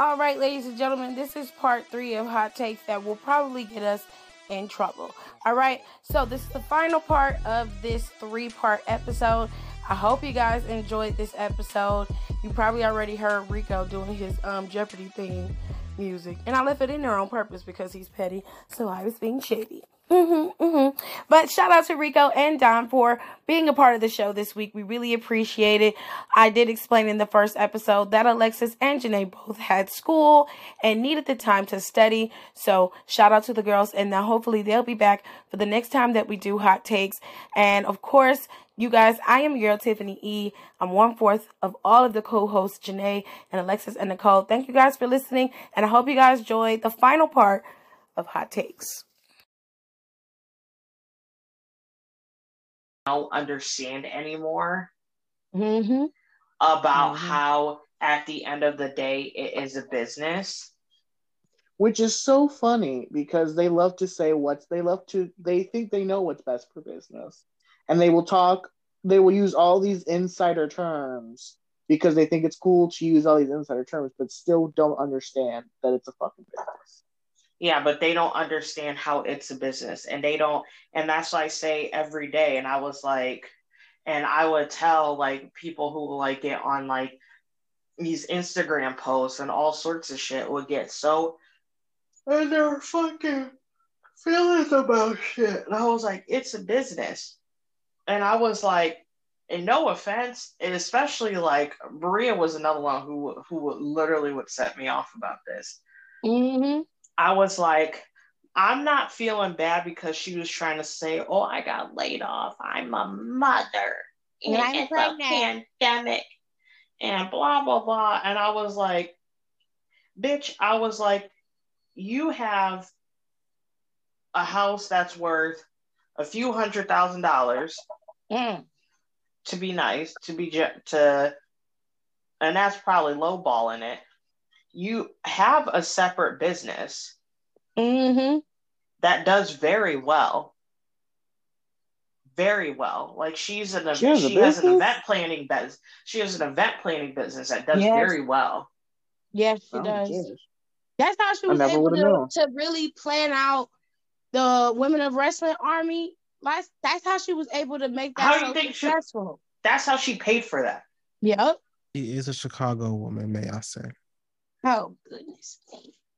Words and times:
All 0.00 0.16
right, 0.16 0.38
ladies 0.38 0.64
and 0.66 0.78
gentlemen, 0.78 1.16
this 1.16 1.34
is 1.34 1.50
part 1.50 1.84
three 1.86 2.14
of 2.14 2.24
hot 2.28 2.54
takes 2.54 2.80
that 2.86 3.04
will 3.04 3.16
probably 3.16 3.64
get 3.64 3.82
us 3.82 4.06
in 4.48 4.68
trouble. 4.68 5.12
All 5.44 5.56
right, 5.56 5.82
so 6.02 6.24
this 6.24 6.40
is 6.40 6.48
the 6.50 6.60
final 6.60 7.00
part 7.00 7.44
of 7.44 7.68
this 7.82 8.08
three 8.20 8.48
part 8.48 8.80
episode. 8.86 9.50
I 9.88 9.96
hope 9.96 10.22
you 10.22 10.32
guys 10.32 10.64
enjoyed 10.66 11.16
this 11.16 11.34
episode. 11.36 12.06
You 12.44 12.50
probably 12.50 12.84
already 12.84 13.16
heard 13.16 13.50
Rico 13.50 13.86
doing 13.86 14.14
his 14.14 14.38
um, 14.44 14.68
Jeopardy 14.68 15.10
theme 15.16 15.56
music, 15.98 16.38
and 16.46 16.54
I 16.54 16.62
left 16.62 16.80
it 16.80 16.90
in 16.90 17.02
there 17.02 17.16
on 17.16 17.28
purpose 17.28 17.64
because 17.64 17.92
he's 17.92 18.08
petty, 18.08 18.44
so 18.68 18.86
I 18.86 19.02
was 19.02 19.18
being 19.18 19.40
shady. 19.40 19.82
Mm-hmm, 20.10 20.64
mm-hmm. 20.64 20.98
But 21.28 21.50
shout 21.50 21.70
out 21.70 21.86
to 21.86 21.94
Rico 21.94 22.30
and 22.30 22.58
Don 22.58 22.88
for 22.88 23.20
being 23.46 23.68
a 23.68 23.74
part 23.74 23.94
of 23.94 24.00
the 24.00 24.08
show 24.08 24.32
this 24.32 24.56
week. 24.56 24.74
We 24.74 24.82
really 24.82 25.12
appreciate 25.12 25.82
it. 25.82 25.94
I 26.34 26.48
did 26.48 26.70
explain 26.70 27.08
in 27.08 27.18
the 27.18 27.26
first 27.26 27.56
episode 27.58 28.10
that 28.12 28.24
Alexis 28.24 28.76
and 28.80 29.02
Janae 29.02 29.30
both 29.30 29.58
had 29.58 29.90
school 29.90 30.48
and 30.82 31.02
needed 31.02 31.26
the 31.26 31.34
time 31.34 31.66
to 31.66 31.78
study. 31.78 32.32
So 32.54 32.92
shout 33.06 33.32
out 33.32 33.44
to 33.44 33.54
the 33.54 33.62
girls, 33.62 33.92
and 33.92 34.08
now 34.08 34.22
hopefully 34.22 34.62
they'll 34.62 34.82
be 34.82 34.94
back 34.94 35.24
for 35.50 35.58
the 35.58 35.66
next 35.66 35.90
time 35.90 36.14
that 36.14 36.26
we 36.26 36.36
do 36.36 36.56
hot 36.56 36.86
takes. 36.86 37.18
And 37.54 37.84
of 37.84 38.00
course, 38.00 38.48
you 38.78 38.88
guys, 38.88 39.18
I 39.26 39.40
am 39.40 39.56
your 39.56 39.76
Tiffany 39.76 40.18
E. 40.22 40.52
I'm 40.80 40.90
one 40.90 41.16
fourth 41.16 41.48
of 41.60 41.76
all 41.84 42.04
of 42.04 42.14
the 42.14 42.22
co-hosts, 42.22 42.78
Janae 42.78 43.24
and 43.52 43.60
Alexis 43.60 43.96
and 43.96 44.08
Nicole. 44.08 44.42
Thank 44.42 44.68
you 44.68 44.74
guys 44.74 44.96
for 44.96 45.06
listening, 45.06 45.50
and 45.76 45.84
I 45.84 45.88
hope 45.90 46.08
you 46.08 46.14
guys 46.14 46.38
enjoyed 46.38 46.80
the 46.80 46.90
final 46.90 47.28
part 47.28 47.62
of 48.16 48.28
hot 48.28 48.50
takes. 48.50 49.04
Don't 53.08 53.32
understand 53.32 54.06
anymore 54.06 54.90
Mm-hmm. 55.54 56.06
about 56.60 57.16
Mhm. 57.16 57.18
how 57.18 57.80
at 58.00 58.26
the 58.26 58.44
end 58.44 58.62
of 58.62 58.76
the 58.76 58.88
day 58.90 59.22
it 59.22 59.62
is 59.62 59.76
a 59.76 59.82
business. 59.82 60.72
Which 61.78 62.00
is 62.00 62.20
so 62.20 62.48
funny 62.48 63.08
because 63.12 63.54
they 63.54 63.68
love 63.68 63.96
to 63.96 64.08
say 64.08 64.32
what's 64.32 64.66
they 64.66 64.82
love 64.82 65.06
to 65.06 65.30
they 65.38 65.62
think 65.64 65.90
they 65.90 66.04
know 66.04 66.22
what's 66.22 66.42
best 66.42 66.72
for 66.72 66.80
business. 66.82 67.44
And 67.88 68.00
they 68.00 68.10
will 68.10 68.24
talk 68.24 68.68
they 69.04 69.18
will 69.20 69.32
use 69.34 69.54
all 69.54 69.80
these 69.80 70.02
insider 70.04 70.68
terms 70.68 71.56
because 71.88 72.14
they 72.14 72.26
think 72.26 72.44
it's 72.44 72.58
cool 72.58 72.90
to 72.90 73.06
use 73.06 73.26
all 73.26 73.38
these 73.38 73.50
insider 73.50 73.84
terms, 73.84 74.12
but 74.18 74.30
still 74.30 74.68
don't 74.76 74.98
understand 74.98 75.66
that 75.82 75.94
it's 75.94 76.08
a 76.08 76.12
fucking 76.12 76.44
business. 76.50 77.04
Yeah, 77.60 77.82
but 77.82 78.00
they 78.00 78.14
don't 78.14 78.34
understand 78.34 78.98
how 78.98 79.22
it's 79.22 79.50
a 79.50 79.56
business 79.56 80.04
and 80.04 80.22
they 80.22 80.36
don't 80.36 80.64
and 80.92 81.08
that's 81.08 81.32
what 81.32 81.42
I 81.42 81.48
say 81.48 81.88
every 81.88 82.30
day 82.30 82.56
and 82.56 82.66
I 82.66 82.80
was 82.80 83.02
like 83.02 83.50
and 84.06 84.24
I 84.24 84.46
would 84.46 84.70
tell 84.70 85.18
like 85.18 85.52
people 85.54 85.92
who 85.92 86.16
like 86.16 86.42
get 86.42 86.62
on 86.62 86.86
like 86.86 87.18
these 87.98 88.28
Instagram 88.28 88.96
posts 88.96 89.40
and 89.40 89.50
all 89.50 89.72
sorts 89.72 90.10
of 90.10 90.20
shit 90.20 90.48
would 90.48 90.68
get 90.68 90.92
so 90.92 91.36
and 92.26 92.52
they're 92.52 92.80
fucking 92.80 93.50
feelings 94.22 94.72
about 94.72 95.18
shit. 95.18 95.66
And 95.66 95.74
I 95.74 95.86
was 95.86 96.04
like, 96.04 96.24
it's 96.28 96.54
a 96.54 96.60
business. 96.60 97.36
And 98.06 98.22
I 98.24 98.36
was 98.36 98.62
like, 98.62 98.98
and 99.50 99.64
no 99.64 99.88
offense, 99.88 100.54
and 100.60 100.74
especially 100.74 101.36
like 101.36 101.74
Maria 101.90 102.34
was 102.34 102.54
another 102.54 102.80
one 102.80 103.02
who 103.02 103.42
who 103.48 103.72
literally 103.80 104.32
would 104.32 104.50
set 104.50 104.76
me 104.76 104.88
off 104.88 105.10
about 105.16 105.38
this. 105.46 105.80
Mm-hmm. 106.22 106.82
I 107.18 107.32
was 107.32 107.58
like, 107.58 108.04
I'm 108.54 108.84
not 108.84 109.12
feeling 109.12 109.54
bad 109.54 109.84
because 109.84 110.16
she 110.16 110.38
was 110.38 110.48
trying 110.48 110.78
to 110.78 110.84
say, 110.84 111.20
"Oh, 111.20 111.42
I 111.42 111.60
got 111.60 111.94
laid 111.94 112.22
off. 112.22 112.56
I'm 112.60 112.94
a 112.94 113.06
mother, 113.08 113.96
and 114.44 114.56
I'm 114.56 114.74
it's 114.74 114.92
a 114.92 115.16
pandemic, 115.20 116.24
and 117.00 117.30
blah 117.30 117.64
blah 117.64 117.84
blah." 117.84 118.20
And 118.24 118.38
I 118.38 118.50
was 118.50 118.76
like, 118.76 119.16
"Bitch," 120.18 120.54
I 120.60 120.78
was 120.78 120.98
like, 120.98 121.30
"You 121.94 122.30
have 122.30 122.88
a 124.34 124.44
house 124.44 124.88
that's 124.88 125.16
worth 125.16 125.62
a 126.16 126.24
few 126.24 126.52
hundred 126.52 126.88
thousand 126.88 127.22
dollars 127.22 127.78
Mm. 128.30 128.66
to 129.46 129.56
be 129.56 129.72
nice, 129.72 130.14
to 130.22 130.32
be 130.32 130.50
to, 130.50 131.36
and 132.40 132.56
that's 132.56 132.76
probably 132.76 133.14
lowballing 133.14 133.82
it. 133.82 134.00
You 134.78 135.10
have 135.24 135.68
a 135.72 135.82
separate 135.82 136.38
business." 136.38 137.14
Mm-hmm. 137.76 138.38
that 139.02 139.24
does 139.26 139.52
very 139.52 139.96
well. 139.96 140.54
Very 142.36 142.72
well. 142.72 143.14
Like 143.16 143.36
she's 143.36 143.74
an 143.74 143.92
She 143.96 144.06
has 144.06 144.20
she 144.20 144.34
has 144.36 144.58
an 144.58 144.74
event 144.74 144.98
planning 145.04 145.46
business. 145.48 145.78
She 146.04 146.20
has 146.20 146.40
an 146.40 146.48
event 146.50 146.74
planning 146.82 147.14
business 147.14 147.48
that 147.48 147.66
does 147.66 147.80
Yes. 147.82 147.92
very 147.94 148.24
well. 148.24 148.68
Yes, 149.32 149.60
she 149.68 149.76
Oh, 149.76 149.82
does. 149.82 150.08
Jesus. 150.08 150.38
That's 150.98 151.16
how 151.18 151.34
she 151.34 151.46
was 151.48 151.60
able 151.60 151.90
to, 151.90 152.26
to 152.32 152.48
really 152.54 152.92
plan 152.92 153.30
out 153.32 153.68
the 154.32 154.72
women 154.76 155.00
of 155.00 155.14
wrestling 155.14 155.54
army. 155.62 156.14
Like 156.42 156.64
that's 156.82 157.04
how 157.04 157.18
she 157.18 157.34
was 157.34 157.48
able 157.52 157.78
to 157.80 157.88
make 157.88 158.16
that 158.16 158.22
How 158.22 158.34
do 158.34 158.40
so 158.40 158.46
you 158.48 158.54
think 158.54 158.74
she- 158.74 158.86
successful. 158.86 159.40
That's 159.64 159.84
how 159.84 159.96
she 159.96 160.16
paid 160.16 160.44
for 160.44 160.62
that. 160.62 160.82
Yep. 161.22 161.56
She 161.96 162.12
is 162.12 162.28
a 162.28 162.32
Chicago 162.34 162.92
woman, 162.94 163.32
may 163.32 163.48
I 163.48 163.60
say. 163.60 163.82
Oh 164.64 164.96
goodness. 165.08 165.58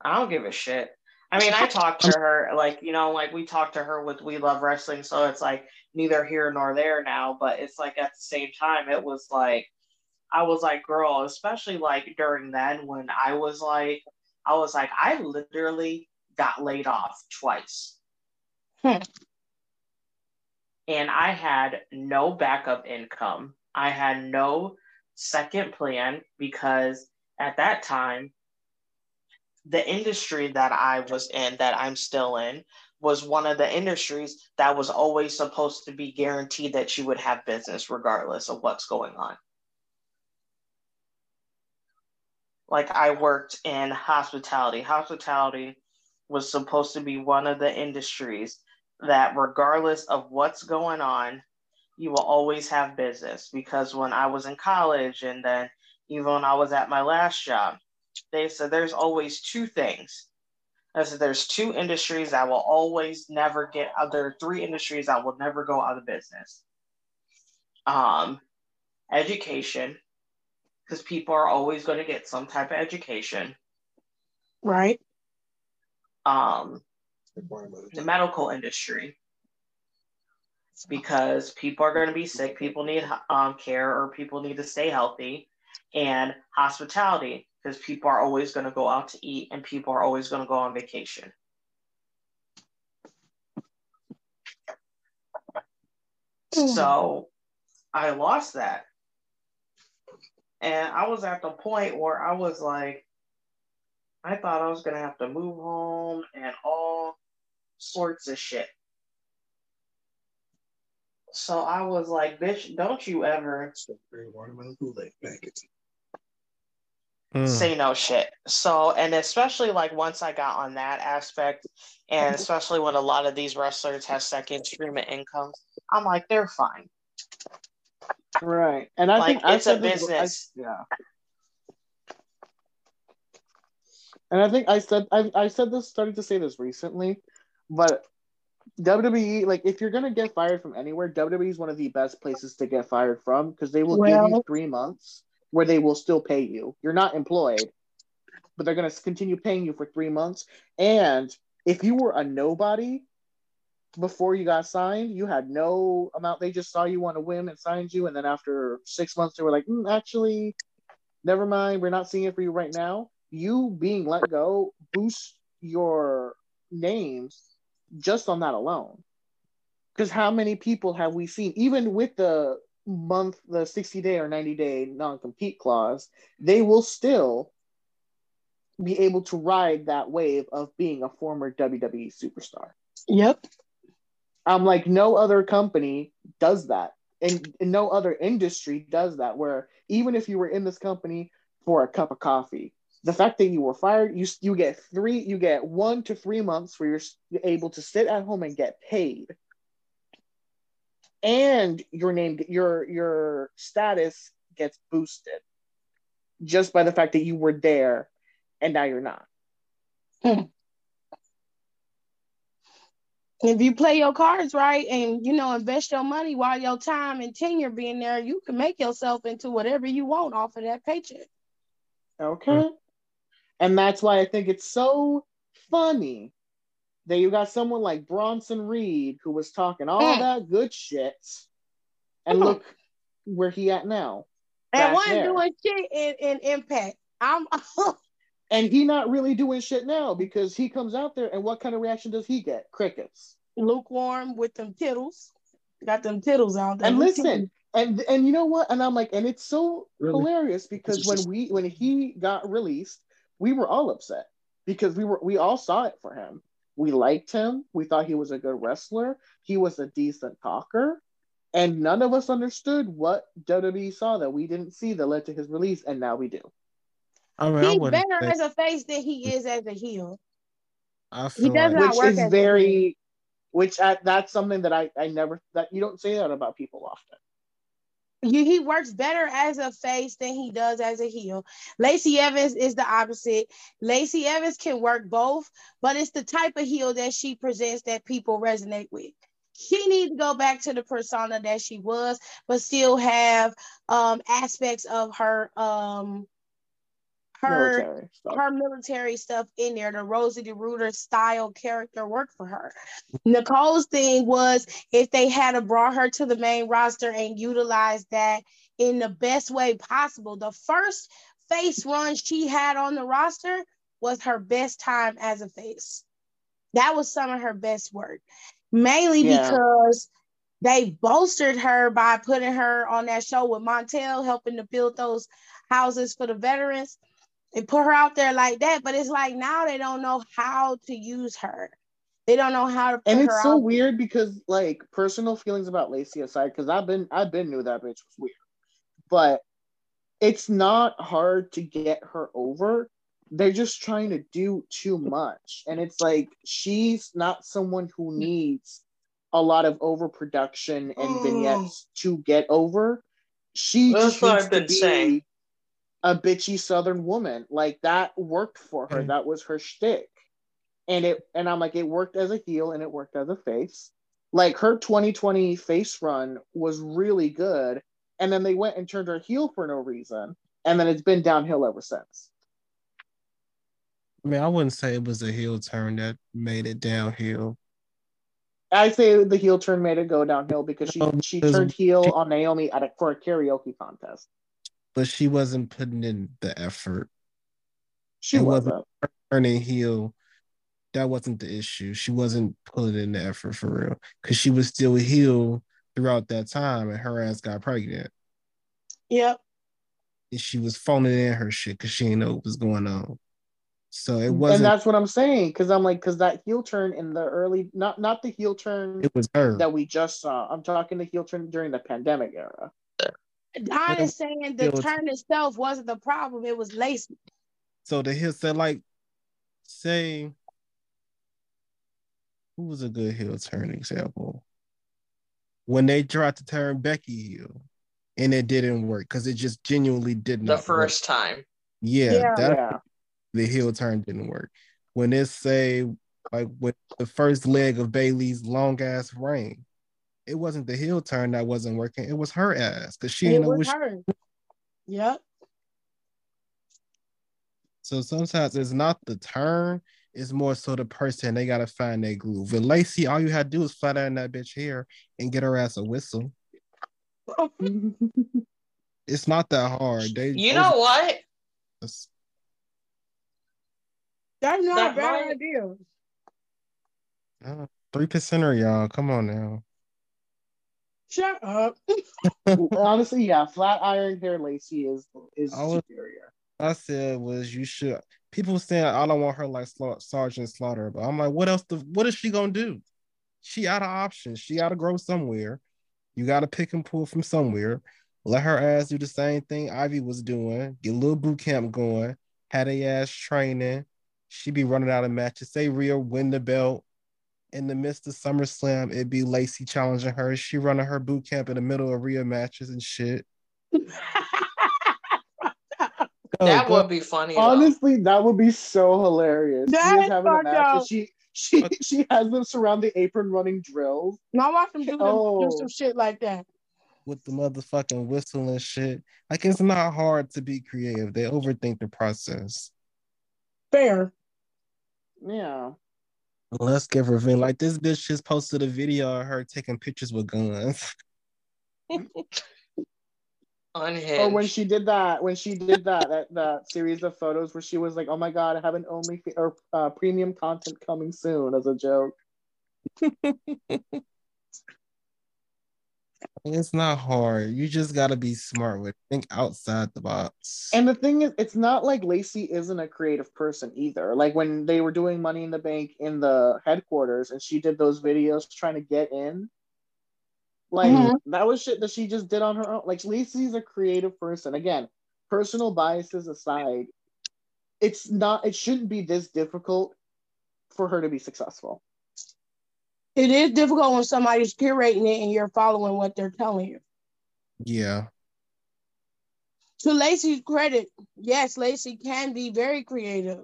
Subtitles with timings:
[0.00, 0.90] I don't give a shit.
[1.32, 4.20] I mean, I talked to her like you know, like we talked to her with
[4.20, 5.64] We Love Wrestling, so it's like
[5.94, 7.36] neither here nor there now.
[7.38, 9.66] But it's like at the same time, it was like
[10.32, 14.02] I was like, girl, especially like during then when I was like,
[14.46, 17.96] I was like, I literally got laid off twice.
[18.82, 19.02] Hmm.
[20.88, 23.54] And I had no backup income.
[23.74, 24.76] I had no
[25.14, 27.09] second plan because
[27.40, 28.32] at that time,
[29.66, 32.64] the industry that I was in, that I'm still in,
[33.00, 37.18] was one of the industries that was always supposed to be guaranteed that you would
[37.18, 39.36] have business regardless of what's going on.
[42.68, 44.82] Like I worked in hospitality.
[44.82, 45.76] Hospitality
[46.28, 48.58] was supposed to be one of the industries
[49.00, 51.42] that, regardless of what's going on,
[51.96, 53.48] you will always have business.
[53.52, 55.70] Because when I was in college and then
[56.10, 57.78] even when I was at my last job,
[58.32, 60.26] they said there's always two things.
[60.94, 65.36] I said there's two industries that will always never get other three industries that will
[65.38, 66.62] never go out of business.
[67.86, 68.40] Um,
[69.12, 69.96] education,
[70.84, 73.54] because people are always going to get some type of education.
[74.62, 75.00] Right.
[76.26, 76.82] Um,
[77.36, 79.16] the medical industry,
[80.88, 84.64] because people are going to be sick, people need um, care, or people need to
[84.64, 85.49] stay healthy,
[85.94, 90.02] and hospitality, because people are always going to go out to eat and people are
[90.02, 91.32] always going to go on vacation.
[96.54, 96.66] Hmm.
[96.68, 97.28] So
[97.92, 98.84] I lost that.
[100.60, 103.06] And I was at the point where I was like,
[104.22, 107.16] I thought I was going to have to move home and all
[107.78, 108.68] sorts of shit.
[111.32, 113.72] So I was like, bitch, don't you ever
[114.32, 115.54] Watermelon Kool-Aid package.
[117.34, 117.46] Mm.
[117.48, 118.28] say no shit.
[118.48, 121.64] So, and especially like once I got on that aspect,
[122.08, 125.54] and especially when a lot of these wrestlers have second stream of incomes,
[125.92, 126.88] I'm like, they're fine.
[128.42, 128.88] Right.
[128.96, 130.50] And I Like, think I it's a said this- I- business.
[130.56, 130.78] yeah.
[134.32, 137.18] and I think I said I, I said this started to say this recently,
[137.68, 138.02] but
[138.82, 142.20] WWE like if you're gonna get fired from anywhere, WWE is one of the best
[142.22, 145.94] places to get fired from because they will give you three months where they will
[145.94, 146.74] still pay you.
[146.82, 147.70] You're not employed,
[148.56, 150.46] but they're gonna continue paying you for three months.
[150.78, 151.34] And
[151.66, 153.02] if you were a nobody
[153.98, 156.40] before you got signed, you had no amount.
[156.40, 159.36] They just saw you on a whim and signed you, and then after six months,
[159.36, 160.56] they were like, "Mm, actually,
[161.24, 163.10] never mind, we're not seeing it for you right now.
[163.30, 166.36] You being let go boosts your
[166.70, 167.49] names
[167.98, 169.02] just on that alone.
[169.94, 174.28] Because how many people have we seen, even with the month, the 60 day or
[174.28, 176.08] 90 day non compete clause,
[176.38, 177.52] they will still
[178.82, 182.70] be able to ride that wave of being a former WWE superstar.
[183.08, 183.46] Yep.
[184.46, 186.92] I'm like, no other company does that.
[187.20, 189.36] And, and no other industry does that.
[189.36, 191.30] Where even if you were in this company
[191.66, 192.72] for a cup of coffee,
[193.04, 196.42] the fact that you were fired, you you get three, you get one to three
[196.42, 196.90] months where
[197.30, 199.28] you're able to sit at home and get paid,
[201.22, 205.40] and your name, your your status gets boosted
[206.42, 208.08] just by the fact that you were there,
[208.60, 209.24] and now you're not.
[210.22, 210.42] Hmm.
[213.42, 217.22] If you play your cards right and you know invest your money while your time
[217.22, 220.84] and tenure being there, you can make yourself into whatever you want off of that
[220.84, 221.26] paycheck.
[222.20, 222.68] Okay.
[223.60, 225.24] And that's why I think it's so
[225.70, 226.32] funny
[227.06, 230.18] that you got someone like Bronson Reed who was talking all Mm.
[230.20, 231.14] that good shit.
[232.26, 232.54] And Come on.
[232.54, 232.64] look
[233.26, 234.24] where he at now.
[234.72, 235.32] And Back wasn't there.
[235.32, 236.96] doing shit in, in impact.
[237.20, 237.46] I'm
[238.50, 241.74] And he not really doing shit now because he comes out there and what kind
[241.74, 242.64] of reaction does he get?
[242.72, 243.36] Crickets.
[243.56, 245.30] lukewarm with them tittles.
[245.86, 246.88] Got them tittles out there.
[246.88, 248.70] And listen, and and you know what?
[248.70, 250.18] And I'm like, and it's so Really?
[250.18, 253.00] hilarious because when we when he got released,
[253.40, 254.26] we were all upset
[254.66, 256.42] because we were we all saw it for him.
[256.76, 257.64] We liked him.
[257.72, 259.18] We thought he was a good wrestler.
[259.42, 261.02] He was a decent talker.
[261.52, 265.32] And none of us understood what WWE saw that we didn't see that led to
[265.32, 266.40] his release, and now we do.
[267.36, 270.20] I mean, he's better say- as a face than he is as a heel.
[271.10, 272.96] I feel does like not Which work is as a very,
[273.50, 276.86] which I, that's something that I I never that you don't say that about people
[276.86, 277.18] often.
[278.22, 281.44] He works better as a face than he does as a heel.
[281.78, 283.50] Lacey Evans is the opposite.
[283.80, 285.50] Lacey Evans can work both,
[285.80, 289.12] but it's the type of heel that she presents that people resonate with.
[289.54, 293.54] She needs to go back to the persona that she was, but still have
[293.88, 296.26] um aspects of her um
[297.40, 298.36] her Military stuff.
[298.36, 299.92] her military stuff in there.
[299.92, 302.72] The Rosie the Riveter style character worked for her.
[303.24, 308.06] Nicole's thing was if they had to brought her to the main roster and utilized
[308.10, 308.42] that
[308.78, 310.36] in the best way possible.
[310.36, 311.10] The first
[311.48, 313.64] face run she had on the roster
[314.00, 316.04] was her best time as a face.
[316.74, 318.20] That was some of her best work,
[318.70, 319.50] mainly Yeah.
[319.50, 320.08] because
[320.62, 325.26] they bolstered her by putting her on that show with Montel, helping to build those
[325.70, 326.98] houses for the veterans
[327.54, 328.82] and put her out there like that.
[328.82, 331.70] But it's like now they don't know how to use her.
[332.26, 333.62] They don't know how to put and her it's so out.
[333.62, 337.82] weird because like personal feelings about Lacey aside, because I've been I've been knew that
[337.82, 338.34] bitch was weird,
[339.08, 339.40] but
[340.20, 342.90] it's not hard to get her over.
[343.32, 348.16] They're just trying to do too much, and it's like she's not someone who mm.
[348.16, 348.82] needs
[349.32, 352.00] a lot of overproduction and vignettes mm.
[352.02, 353.02] to get over.
[353.54, 355.22] She That's just what needs to been be saying.
[356.02, 357.46] A bitchy Southern woman.
[357.50, 359.02] Like that worked for her.
[359.02, 359.08] Mm.
[359.08, 360.08] That was her shtick.
[360.88, 363.36] And it and I'm like, it worked as a heel and it worked as a
[363.36, 363.90] face.
[364.32, 367.82] Like her 2020 face run was really good.
[368.18, 370.36] And then they went and turned her heel for no reason.
[370.64, 372.30] And then it's been downhill ever since.
[374.24, 377.56] I mean, I wouldn't say it was a heel turn that made it downhill.
[378.72, 382.04] I say the heel turn made it go downhill because she Um, she turned heel
[382.14, 384.28] on Naomi at a, for a karaoke contest.
[384.94, 387.08] But she wasn't putting in the effort.
[388.20, 388.84] She It wasn't-.
[389.30, 390.12] Turning heel,
[390.92, 391.94] that wasn't the issue.
[391.94, 395.62] She wasn't putting in the effort for real because she was still heel
[395.94, 398.10] throughout that time, and her ass got pregnant.
[399.08, 399.40] Yep.
[400.32, 403.18] And she was phoning in her shit because she didn't know what was going on.
[403.90, 404.58] So it wasn't.
[404.58, 405.48] And that's what I'm saying.
[405.48, 409.00] Because I'm like, because that heel turn in the early, not not the heel turn
[409.04, 409.58] It was her.
[409.58, 410.46] that we just saw.
[410.48, 412.70] I'm talking the heel turn during the pandemic era.
[413.72, 416.44] I is saying the feels- turn itself wasn't the problem.
[416.44, 417.16] It was Lacey.
[417.84, 418.82] So the heel said, like,
[419.64, 420.30] say,
[422.56, 424.44] who was a good heel turn example?
[425.66, 427.60] When they tried to turn Becky heel,
[428.16, 430.56] and it didn't work because it just genuinely did The not.
[430.58, 430.64] work.
[430.64, 431.44] first time.
[431.80, 432.34] yeah, Yeah.
[432.36, 432.78] that yeah.
[433.32, 434.50] the heel turn didn't work.
[434.94, 435.86] When it say
[436.32, 439.64] like with the first leg of Bayley's long ass reign,
[440.30, 442.04] it wasn't the heel turn that wasn't working.
[442.08, 443.98] It was her ass because she It didn't know was what she her.
[444.86, 445.20] Yep.
[447.82, 449.80] So sometimes it's not the turn,
[450.14, 452.52] it's more so the person they gotta find their groove.
[452.52, 454.86] With Lacey, all you had to do was flat iron that bitch hair
[455.18, 456.30] and get her ass a whistle.
[459.06, 460.14] It's not that hard.
[460.14, 461.18] They You know what?
[461.80, 462.08] That's
[464.40, 465.74] That's not That a bad might- idea.
[467.44, 468.86] uh, three percenter, y'all.
[468.88, 469.64] Come on now.
[471.10, 471.76] Shut up.
[472.76, 476.32] Honestly, yeah, flat iron hair Lacey is is I was- superior.
[476.58, 478.00] I said was you should.
[478.30, 481.64] People saying I don't want her like Sla- Sergeant Slaughter, but I'm like, what else?
[481.68, 482.80] The, what is she gonna do?
[483.42, 484.38] She out of options.
[484.38, 485.60] She got to grow somewhere.
[486.14, 487.80] You got to pick and pull from somewhere.
[488.26, 490.76] Let her ass do the same thing Ivy was doing.
[490.82, 492.16] Get a little boot camp going.
[492.50, 493.86] Had a ass training.
[494.28, 495.50] She be running out of matches.
[495.50, 496.84] Say Rhea win the belt.
[497.52, 500.36] In the midst of SummerSlam, it'd be Lacey challenging her.
[500.36, 503.26] She running her boot camp in the middle of Rhea matches and shit.
[503.72, 503.80] Go,
[506.40, 506.74] oh, that go.
[506.80, 507.34] would be funny.
[507.34, 507.40] though.
[507.40, 509.70] Honestly, that would be so hilarious.
[509.70, 512.98] That She is is having a match and she she she has them surround the
[512.98, 514.18] apron running drills.
[514.32, 515.48] Now watch them do, them, Oh.
[515.50, 516.46] do some shit like that.
[517.06, 519.02] with the motherfucking whistle and shit.
[519.28, 521.12] Like it's not hard to be creative.
[521.14, 522.70] They overthink the process.
[523.72, 524.12] Fair.
[525.26, 525.72] Yeah.
[526.58, 527.38] Let's give revenge.
[527.38, 530.94] Like this bitch just posted a video of her taking pictures with guns.
[533.72, 534.20] Unhinged.
[534.20, 537.62] Or when she did that, when she did that, that that series of photos where
[537.62, 541.12] she was like, "Oh my god, I have an only or uh, premium content coming
[541.12, 542.16] soon" as a joke.
[546.44, 547.50] It's not hard.
[547.50, 550.70] You just gotta be smart with think outside the box.
[550.72, 554.14] And the thing is, it's not like Lacey isn't a creative person either.
[554.14, 557.76] Like when they were doing Money in the Bank in the headquarters, and she did
[557.76, 559.50] those videos trying to get in.
[560.70, 561.20] Like Mhm.
[561.26, 562.82] that was shit that she just did on her own.
[562.84, 564.54] Like Lacey's a creative person.
[564.54, 564.88] Again,
[565.28, 566.86] personal biases aside,
[567.80, 568.46] it's not.
[568.46, 569.94] It shouldn't be this difficult
[570.70, 571.82] for her to be successful.
[573.16, 576.80] It is difficult when somebody's curating it and you're following what they're telling you.
[577.64, 578.06] yeah.
[579.80, 583.40] To Lacey's credit, yes, Lacey can be very creative.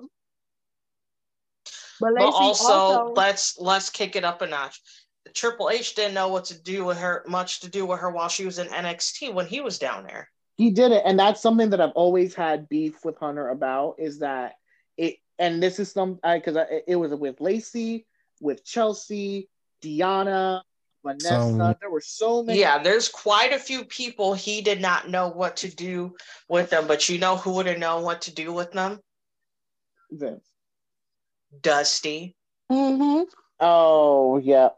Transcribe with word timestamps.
But 1.99 2.13
but 2.15 2.25
also, 2.25 2.73
also, 2.73 3.13
let's 3.15 3.59
let's 3.59 3.89
kick 3.89 4.17
it 4.17 4.25
up 4.25 4.43
a 4.43 4.47
notch. 4.47 4.83
Triple 5.35 5.71
H 5.71 5.95
didn't 5.95 6.15
know 6.15 6.29
what 6.29 6.45
to 6.47 6.63
do 6.63 6.85
with 6.85 6.99
her, 6.99 7.25
much 7.27 7.61
to 7.61 7.71
do 7.71 7.87
with 7.87 8.01
her 8.01 8.11
while 8.11 8.29
she 8.29 8.45
was 8.45 8.59
in 8.59 8.69
NXT 8.69 9.33
when 9.33 9.47
he 9.47 9.61
was 9.61 9.79
down 9.79 10.05
there. 10.05 10.29
He 10.57 10.71
did 10.71 10.93
it, 10.93 11.03
and 11.05 11.19
that's 11.19 11.41
something 11.41 11.71
that 11.71 11.81
I've 11.81 11.91
always 11.91 12.35
had 12.35 12.69
beef 12.69 13.05
with 13.05 13.17
Hunter 13.19 13.49
about. 13.49 13.97
Is 13.99 14.21
that 14.21 14.55
it? 14.97 15.17
And 15.39 15.63
this 15.63 15.79
is 15.79 15.91
some 15.91 16.19
because 16.23 16.57
it 16.87 16.97
was 16.97 17.15
with 17.15 17.41
Lacey, 17.41 18.07
with 18.41 18.65
Chelsea, 18.65 19.49
Diana, 19.81 20.63
Vanessa. 21.05 21.29
So- 21.29 21.75
there 21.81 21.91
were 21.91 22.01
so 22.01 22.43
many. 22.43 22.59
Yeah, 22.61 22.83
there's 22.83 23.09
quite 23.09 23.53
a 23.53 23.59
few 23.59 23.85
people 23.85 24.35
he 24.35 24.61
did 24.63 24.81
not 24.81 25.09
know 25.09 25.29
what 25.29 25.57
to 25.59 25.69
do 25.75 26.17
with 26.49 26.71
them, 26.71 26.87
but 26.87 27.09
you 27.09 27.19
know 27.19 27.37
who 27.37 27.53
would 27.53 27.67
have 27.67 27.79
known 27.79 28.03
what 28.03 28.23
to 28.23 28.35
do 28.35 28.53
with 28.53 28.73
them? 28.73 29.01
Vince. 30.11 30.47
Dusty. 31.61 32.37
Mm-hmm. 32.71 33.23
Oh 33.61 34.39
yeah. 34.39 34.71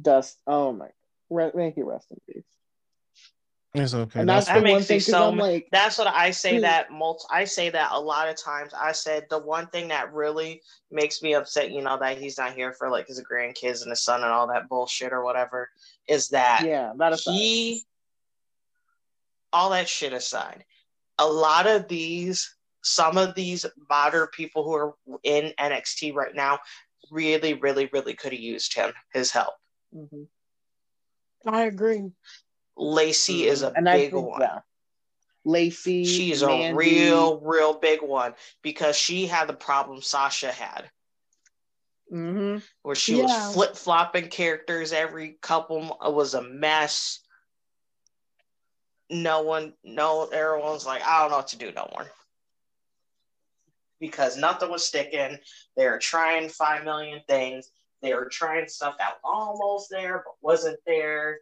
Dust. 0.00 0.38
Oh 0.46 0.72
my. 0.72 0.88
Re- 1.30 1.50
may 1.54 1.74
you 1.76 1.84
rest 1.88 2.10
in 2.10 2.18
peace. 2.26 2.44
It's 3.78 3.94
okay. 3.94 4.20
And 4.20 4.28
that's, 4.28 4.46
That's, 4.46 4.58
That 4.58 4.64
the 4.64 4.70
one 4.70 4.78
makes 4.78 4.86
thing 4.88 4.96
me 4.96 5.00
so 5.00 5.28
I'm 5.28 5.36
like, 5.38 5.68
That's 5.72 5.98
what 5.98 6.06
I 6.08 6.30
say 6.30 6.56
Hmm. 6.56 6.62
that 6.62 6.90
multi- 6.90 7.26
I 7.30 7.44
say 7.44 7.70
that 7.70 7.90
a 7.92 8.00
lot 8.00 8.28
of 8.28 8.36
times. 8.36 8.72
I 8.74 8.92
said 8.92 9.26
the 9.30 9.38
one 9.38 9.66
thing 9.68 9.88
that 9.88 10.12
really 10.12 10.62
makes 10.90 11.22
me 11.22 11.34
upset, 11.34 11.70
you 11.70 11.82
know, 11.82 11.98
that 11.98 12.18
he's 12.18 12.38
not 12.38 12.54
here 12.54 12.72
for 12.72 12.90
like 12.90 13.06
his 13.06 13.22
grandkids 13.22 13.82
and 13.82 13.90
his 13.90 14.02
son 14.02 14.22
and 14.22 14.32
all 14.32 14.46
that 14.48 14.68
bullshit 14.68 15.12
or 15.12 15.22
whatever, 15.24 15.70
is 16.08 16.28
that 16.30 16.62
yeah, 16.64 16.92
that 16.96 17.12
aside. 17.12 17.32
he 17.32 17.82
all 19.52 19.70
that 19.70 19.88
shit 19.88 20.12
aside, 20.12 20.64
a 21.18 21.26
lot 21.26 21.66
of 21.66 21.88
these 21.88 22.54
some 22.82 23.18
of 23.18 23.34
these 23.34 23.66
modern 23.90 24.26
people 24.28 24.62
who 24.64 24.72
are 24.74 24.94
in 25.24 25.52
NXT 25.58 26.14
right 26.14 26.34
now 26.34 26.58
really, 27.10 27.54
really, 27.54 27.88
really 27.92 28.14
could 28.14 28.32
have 28.32 28.40
used 28.40 28.74
him, 28.74 28.92
his 29.12 29.30
help. 29.30 29.54
Mhm. 29.94 30.26
I 31.46 31.62
agree. 31.62 32.10
Lacey 32.78 33.46
is 33.46 33.62
a 33.62 33.72
and 33.74 33.84
big 33.84 34.12
think, 34.12 34.26
one. 34.26 34.40
Yeah. 34.40 34.60
Lacey. 35.44 36.04
She's 36.04 36.42
a 36.42 36.72
real, 36.72 37.40
real 37.40 37.78
big 37.78 38.02
one 38.02 38.34
because 38.62 38.96
she 38.96 39.26
had 39.26 39.48
the 39.48 39.54
problem 39.54 40.02
Sasha 40.02 40.52
had, 40.52 40.90
Mhm. 42.12 42.62
where 42.82 42.94
she 42.94 43.16
Yeah. 43.16 43.22
was 43.24 43.54
flip 43.54 43.76
flopping 43.76 44.28
characters 44.28 44.92
every 44.92 45.34
couple. 45.34 45.98
It 46.04 46.12
was 46.12 46.34
a 46.34 46.42
mess. 46.42 47.20
No 49.10 49.40
one, 49.40 49.74
no, 49.82 50.26
everyone's 50.26 50.84
like, 50.84 51.02
I 51.02 51.20
don't 51.22 51.30
know 51.30 51.38
what 51.38 51.48
to 51.48 51.56
do 51.56 51.72
no 51.72 51.88
more. 51.92 52.10
Because 54.00 54.36
nothing 54.36 54.70
was 54.70 54.86
sticking. 54.86 55.38
They 55.76 55.86
were 55.86 55.98
trying 55.98 56.50
five 56.50 56.84
million 56.84 57.22
things. 57.26 57.70
They 58.02 58.14
were 58.14 58.28
trying 58.28 58.68
stuff 58.68 58.96
that 58.98 59.14
was 59.14 59.20
almost 59.24 59.90
there 59.90 60.22
but 60.24 60.34
wasn't 60.40 60.78
there. 60.86 61.40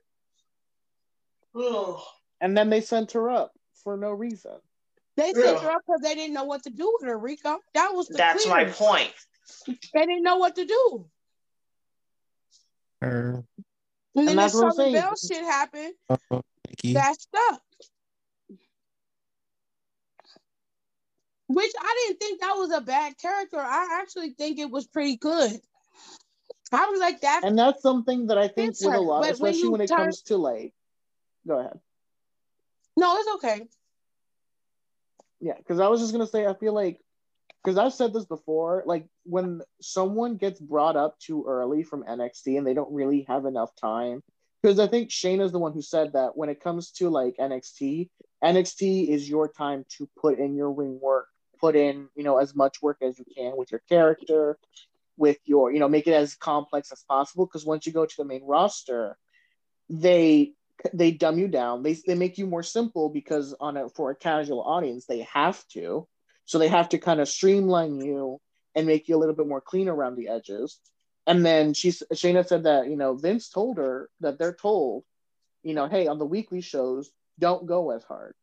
Ugh. 1.56 2.00
And 2.40 2.56
then 2.56 2.68
they 2.70 2.80
sent 2.80 3.12
her 3.12 3.30
up 3.30 3.52
for 3.82 3.96
no 3.96 4.10
reason. 4.10 4.56
They 5.16 5.28
Yeah. 5.28 5.44
sent 5.44 5.60
her 5.60 5.70
up 5.70 5.82
because 5.86 6.00
they 6.02 6.14
didn't 6.14 6.34
know 6.34 6.44
what 6.44 6.62
to 6.64 6.70
do 6.70 6.92
with 6.98 7.08
her, 7.08 7.18
Rico. 7.18 7.60
That 7.74 7.94
was 7.94 8.08
the 8.08 8.18
That's 8.18 8.46
my 8.46 8.64
point. 8.64 9.14
They 9.66 9.76
didn't 10.06 10.22
know 10.22 10.36
what 10.36 10.56
to 10.56 10.64
do. 10.66 11.10
her. 13.00 13.44
And 14.14 14.28
then 14.28 14.28
And 14.28 14.38
the 14.38 14.42
that's 14.42 14.54
what 14.54 14.64
I'm 14.64 14.70
Southern. 14.72 14.92
Belle 14.92 15.14
shit 15.16 15.44
happened. 15.44 15.94
Uh, 16.08 16.16
That 16.84 17.20
stuck. 17.20 17.62
Which 21.48 21.72
I 21.78 22.04
didn't 22.06 22.18
think 22.20 22.40
that 22.40 22.54
was 22.56 22.72
a 22.72 22.80
bad 22.80 23.16
character. 23.18 23.58
I 23.58 24.00
actually 24.00 24.30
think 24.30 24.58
it 24.58 24.70
was 24.70 24.86
pretty 24.86 25.16
good. 25.16 25.60
I 26.72 26.86
was 26.86 26.98
like 27.00 27.20
that. 27.20 27.44
And 27.44 27.56
that's 27.58 27.82
something 27.82 28.26
that 28.26 28.38
I 28.38 28.48
think 28.48 28.70
It's 28.70 28.84
with 28.84 28.94
a 28.94 29.00
lot, 29.00 29.20
but 29.22 29.30
especially 29.32 29.60
you 29.60 29.70
when 29.70 29.80
it 29.80 29.88
turn- 29.88 29.98
comes 29.98 30.22
to 30.22 30.36
like, 30.36 30.74
go 31.46 31.58
ahead. 31.58 31.78
no, 32.96 33.16
it's 33.16 33.28
okay. 33.36 33.66
Yeah, 35.40 35.54
because 35.58 35.80
I 35.80 35.88
was 35.88 36.00
just 36.00 36.12
gonna 36.12 36.26
say, 36.26 36.46
I 36.46 36.54
feel 36.54 36.74
like, 36.74 37.00
because 37.62 37.78
I've 37.78 37.92
said 37.92 38.12
this 38.12 38.24
before, 38.24 38.82
like 38.86 39.06
when 39.24 39.60
someone 39.80 40.36
gets 40.36 40.60
brought 40.60 40.96
up 40.96 41.18
too 41.18 41.44
early 41.46 41.82
from 41.82 42.04
NXT 42.04 42.58
and 42.58 42.66
they 42.66 42.74
don't 42.74 42.92
really 42.92 43.26
have 43.28 43.44
enough 43.44 43.74
time, 43.76 44.22
because 44.62 44.78
I 44.78 44.86
think 44.86 45.10
Shayna's 45.10 45.52
the 45.52 45.58
one 45.58 45.72
who 45.72 45.82
said 45.82 46.14
that 46.14 46.36
when 46.36 46.48
it 46.48 46.60
comes 46.60 46.90
to 46.92 47.10
like 47.10 47.36
NXT, 47.38 48.08
NXT 48.42 49.08
is 49.08 49.28
your 49.28 49.48
time 49.48 49.84
to 49.98 50.08
put 50.20 50.38
in 50.38 50.54
your 50.54 50.72
ring 50.72 50.98
work 51.00 51.28
put 51.58 51.76
in, 51.76 52.08
you 52.14 52.22
know, 52.22 52.38
as 52.38 52.54
much 52.54 52.82
work 52.82 52.98
as 53.02 53.18
you 53.18 53.24
can 53.36 53.56
with 53.56 53.70
your 53.70 53.82
character, 53.88 54.58
with 55.16 55.38
your, 55.44 55.72
you 55.72 55.78
know, 55.78 55.88
make 55.88 56.06
it 56.06 56.12
as 56.12 56.34
complex 56.34 56.92
as 56.92 57.02
possible. 57.08 57.46
Because 57.46 57.64
once 57.64 57.86
you 57.86 57.92
go 57.92 58.06
to 58.06 58.16
the 58.16 58.24
main 58.24 58.44
roster, 58.44 59.16
they 59.88 60.52
they 60.92 61.10
dumb 61.10 61.38
you 61.38 61.48
down. 61.48 61.82
They 61.82 61.94
they 62.06 62.14
make 62.14 62.38
you 62.38 62.46
more 62.46 62.62
simple 62.62 63.08
because 63.08 63.54
on 63.60 63.76
a 63.76 63.88
for 63.88 64.10
a 64.10 64.16
casual 64.16 64.62
audience 64.62 65.06
they 65.06 65.26
have 65.32 65.66
to. 65.68 66.06
So 66.44 66.58
they 66.58 66.68
have 66.68 66.90
to 66.90 66.98
kind 66.98 67.20
of 67.20 67.28
streamline 67.28 68.00
you 68.00 68.40
and 68.74 68.86
make 68.86 69.08
you 69.08 69.16
a 69.16 69.18
little 69.18 69.34
bit 69.34 69.48
more 69.48 69.60
clean 69.60 69.88
around 69.88 70.16
the 70.16 70.28
edges. 70.28 70.78
And 71.26 71.44
then 71.44 71.74
she 71.74 71.90
Shayna 71.90 72.46
said 72.46 72.64
that 72.64 72.88
you 72.88 72.96
know 72.96 73.14
Vince 73.14 73.48
told 73.48 73.78
her 73.78 74.10
that 74.20 74.38
they're 74.38 74.54
told, 74.54 75.04
you 75.62 75.74
know, 75.74 75.88
hey, 75.88 76.06
on 76.06 76.18
the 76.18 76.26
weekly 76.26 76.60
shows, 76.60 77.10
don't 77.38 77.66
go 77.66 77.90
as 77.90 78.04
hard. 78.04 78.34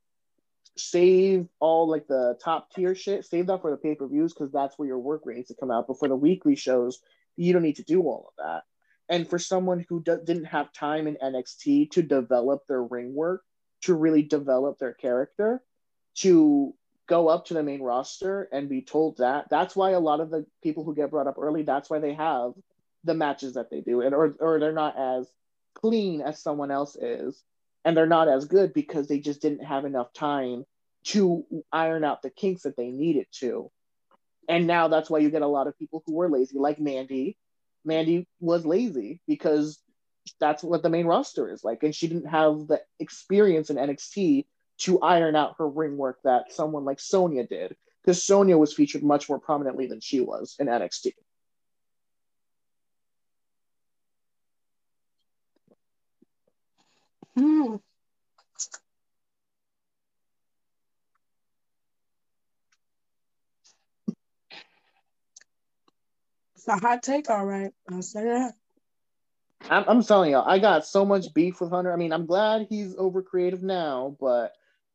Save 0.76 1.48
all 1.60 1.88
like 1.88 2.08
the 2.08 2.38
top 2.44 2.72
tier 2.74 2.96
shit. 2.96 3.26
Save 3.26 3.48
that 3.48 3.62
for 3.62 3.72
the 3.72 3.78
pay 3.78 3.96
per 3.96 4.08
views 4.08 4.34
because 4.34 4.52
that's 4.52 4.78
where 4.78 4.88
your 4.88 5.00
work 5.00 5.22
rate 5.26 5.38
needs 5.38 5.50
to 5.50 5.56
come 5.56 5.72
out. 5.72 5.88
But 5.88 6.00
for 6.00 6.08
the 6.08 6.16
weekly 6.16 6.56
shows, 6.56 7.00
you 7.36 7.54
don't 7.54 7.62
need 7.62 7.78
to 7.78 7.84
do 7.84 8.02
all 8.02 8.34
of 8.38 8.44
that. 8.44 8.64
And 9.10 9.30
for 9.30 9.38
someone 9.40 9.86
who 9.90 10.02
do- 10.02 10.22
didn't 10.24 10.46
have 10.46 10.74
time 10.74 11.08
in 11.08 11.18
NXT 11.18 11.92
to 11.92 12.02
develop 12.02 12.66
their 12.68 12.84
ring 12.84 13.14
work, 13.14 13.44
to 13.82 13.94
really 13.94 14.24
develop 14.24 14.80
their 14.80 14.94
character, 14.94 15.62
to 16.16 16.74
go 17.08 17.28
up 17.28 17.46
to 17.46 17.54
the 17.54 17.64
main 17.64 17.82
roster 17.82 18.48
and 18.52 18.70
be 18.70 18.82
told 18.82 19.18
that, 19.18 19.50
that's 19.50 19.76
why 19.76 19.92
a 19.92 20.00
lot 20.00 20.22
of 20.22 20.30
the 20.30 20.46
people 20.62 20.84
who 20.84 20.96
get 20.96 21.12
brought 21.12 21.28
up 21.28 21.38
early, 21.38 21.64
that's 21.64 21.90
why 21.90 22.00
they 22.00 22.14
have 22.14 22.54
the 23.04 23.14
matches 23.14 23.56
that 23.56 23.70
they 23.70 23.82
do, 23.82 24.02
and 24.02 24.16
or 24.16 24.36
or 24.40 24.60
they're 24.60 24.72
not 24.72 24.98
as 24.98 25.28
clean 25.74 26.22
as 26.22 26.42
someone 26.42 26.72
else 26.72 26.96
is, 26.96 27.44
and 27.84 27.96
they're 27.96 28.06
not 28.06 28.30
as 28.30 28.46
good 28.46 28.74
because 28.74 29.08
they 29.08 29.20
just 29.20 29.42
didn't 29.42 29.66
have 29.66 29.86
enough 29.86 30.14
time 30.14 30.66
to 31.04 31.46
iron 31.72 32.04
out 32.04 32.22
the 32.22 32.30
kinks 32.30 32.64
that 32.64 32.78
they 32.78 32.90
needed 32.90 33.28
to. 33.32 33.70
And 34.48 34.68
now 34.68 34.88
that's 34.88 35.10
why 35.10 35.20
you 35.20 35.30
get 35.30 35.42
a 35.42 35.48
lot 35.48 35.68
of 35.68 35.78
people 35.78 36.04
who 36.06 36.14
were 36.14 36.30
lazy, 36.30 36.58
like 36.58 36.80
Mandy. 36.80 37.38
Mandy 37.86 38.28
was 38.40 38.66
lazy 38.66 39.22
because 39.28 39.80
that's 40.40 40.64
what 40.64 40.84
the 40.84 40.90
main 40.90 41.06
roster 41.06 41.52
is 41.52 41.64
like, 41.64 41.84
and 41.84 41.94
she 41.94 42.08
didn't 42.08 42.30
have 42.30 42.68
the 42.68 42.82
experience 43.00 43.70
in 43.70 43.78
NXT 43.78 44.46
to 44.80 45.02
iron 45.02 45.36
out 45.36 45.56
her 45.58 45.68
ring 45.68 45.98
work 45.98 46.20
that 46.24 46.52
someone 46.52 46.86
like 46.86 47.00
Sonya 47.00 47.46
did, 47.46 47.76
because 48.02 48.24
Sonya 48.24 48.58
was 48.58 48.74
featured 48.74 49.04
much 49.04 49.30
more 49.30 49.40
prominently 49.40 49.88
than 49.88 50.00
she 50.00 50.22
was 50.22 50.56
in 50.60 50.68
NXT. 50.68 51.14
Hmm. 57.36 57.76
It's 66.66 66.70
a 66.70 66.78
hot 66.78 67.04
take, 67.04 67.30
all 67.30 67.46
right. 67.46 67.72
I'll 67.92 68.02
say 68.02 68.24
that. 68.24 68.54
I'm, 69.70 69.84
I'm 69.86 70.04
telling 70.04 70.32
y'all, 70.32 70.48
I 70.48 70.60
got 70.60 70.86
so 70.86 71.04
much 71.04 71.34
beef 71.34 71.60
with 71.60 71.72
Hunter. 71.72 71.92
I 71.92 71.98
mean, 71.98 72.14
I'm 72.14 72.26
glad 72.26 72.68
he's 72.70 72.96
over 72.98 73.22
creative 73.22 73.62
now, 73.62 74.16
but 74.18 74.54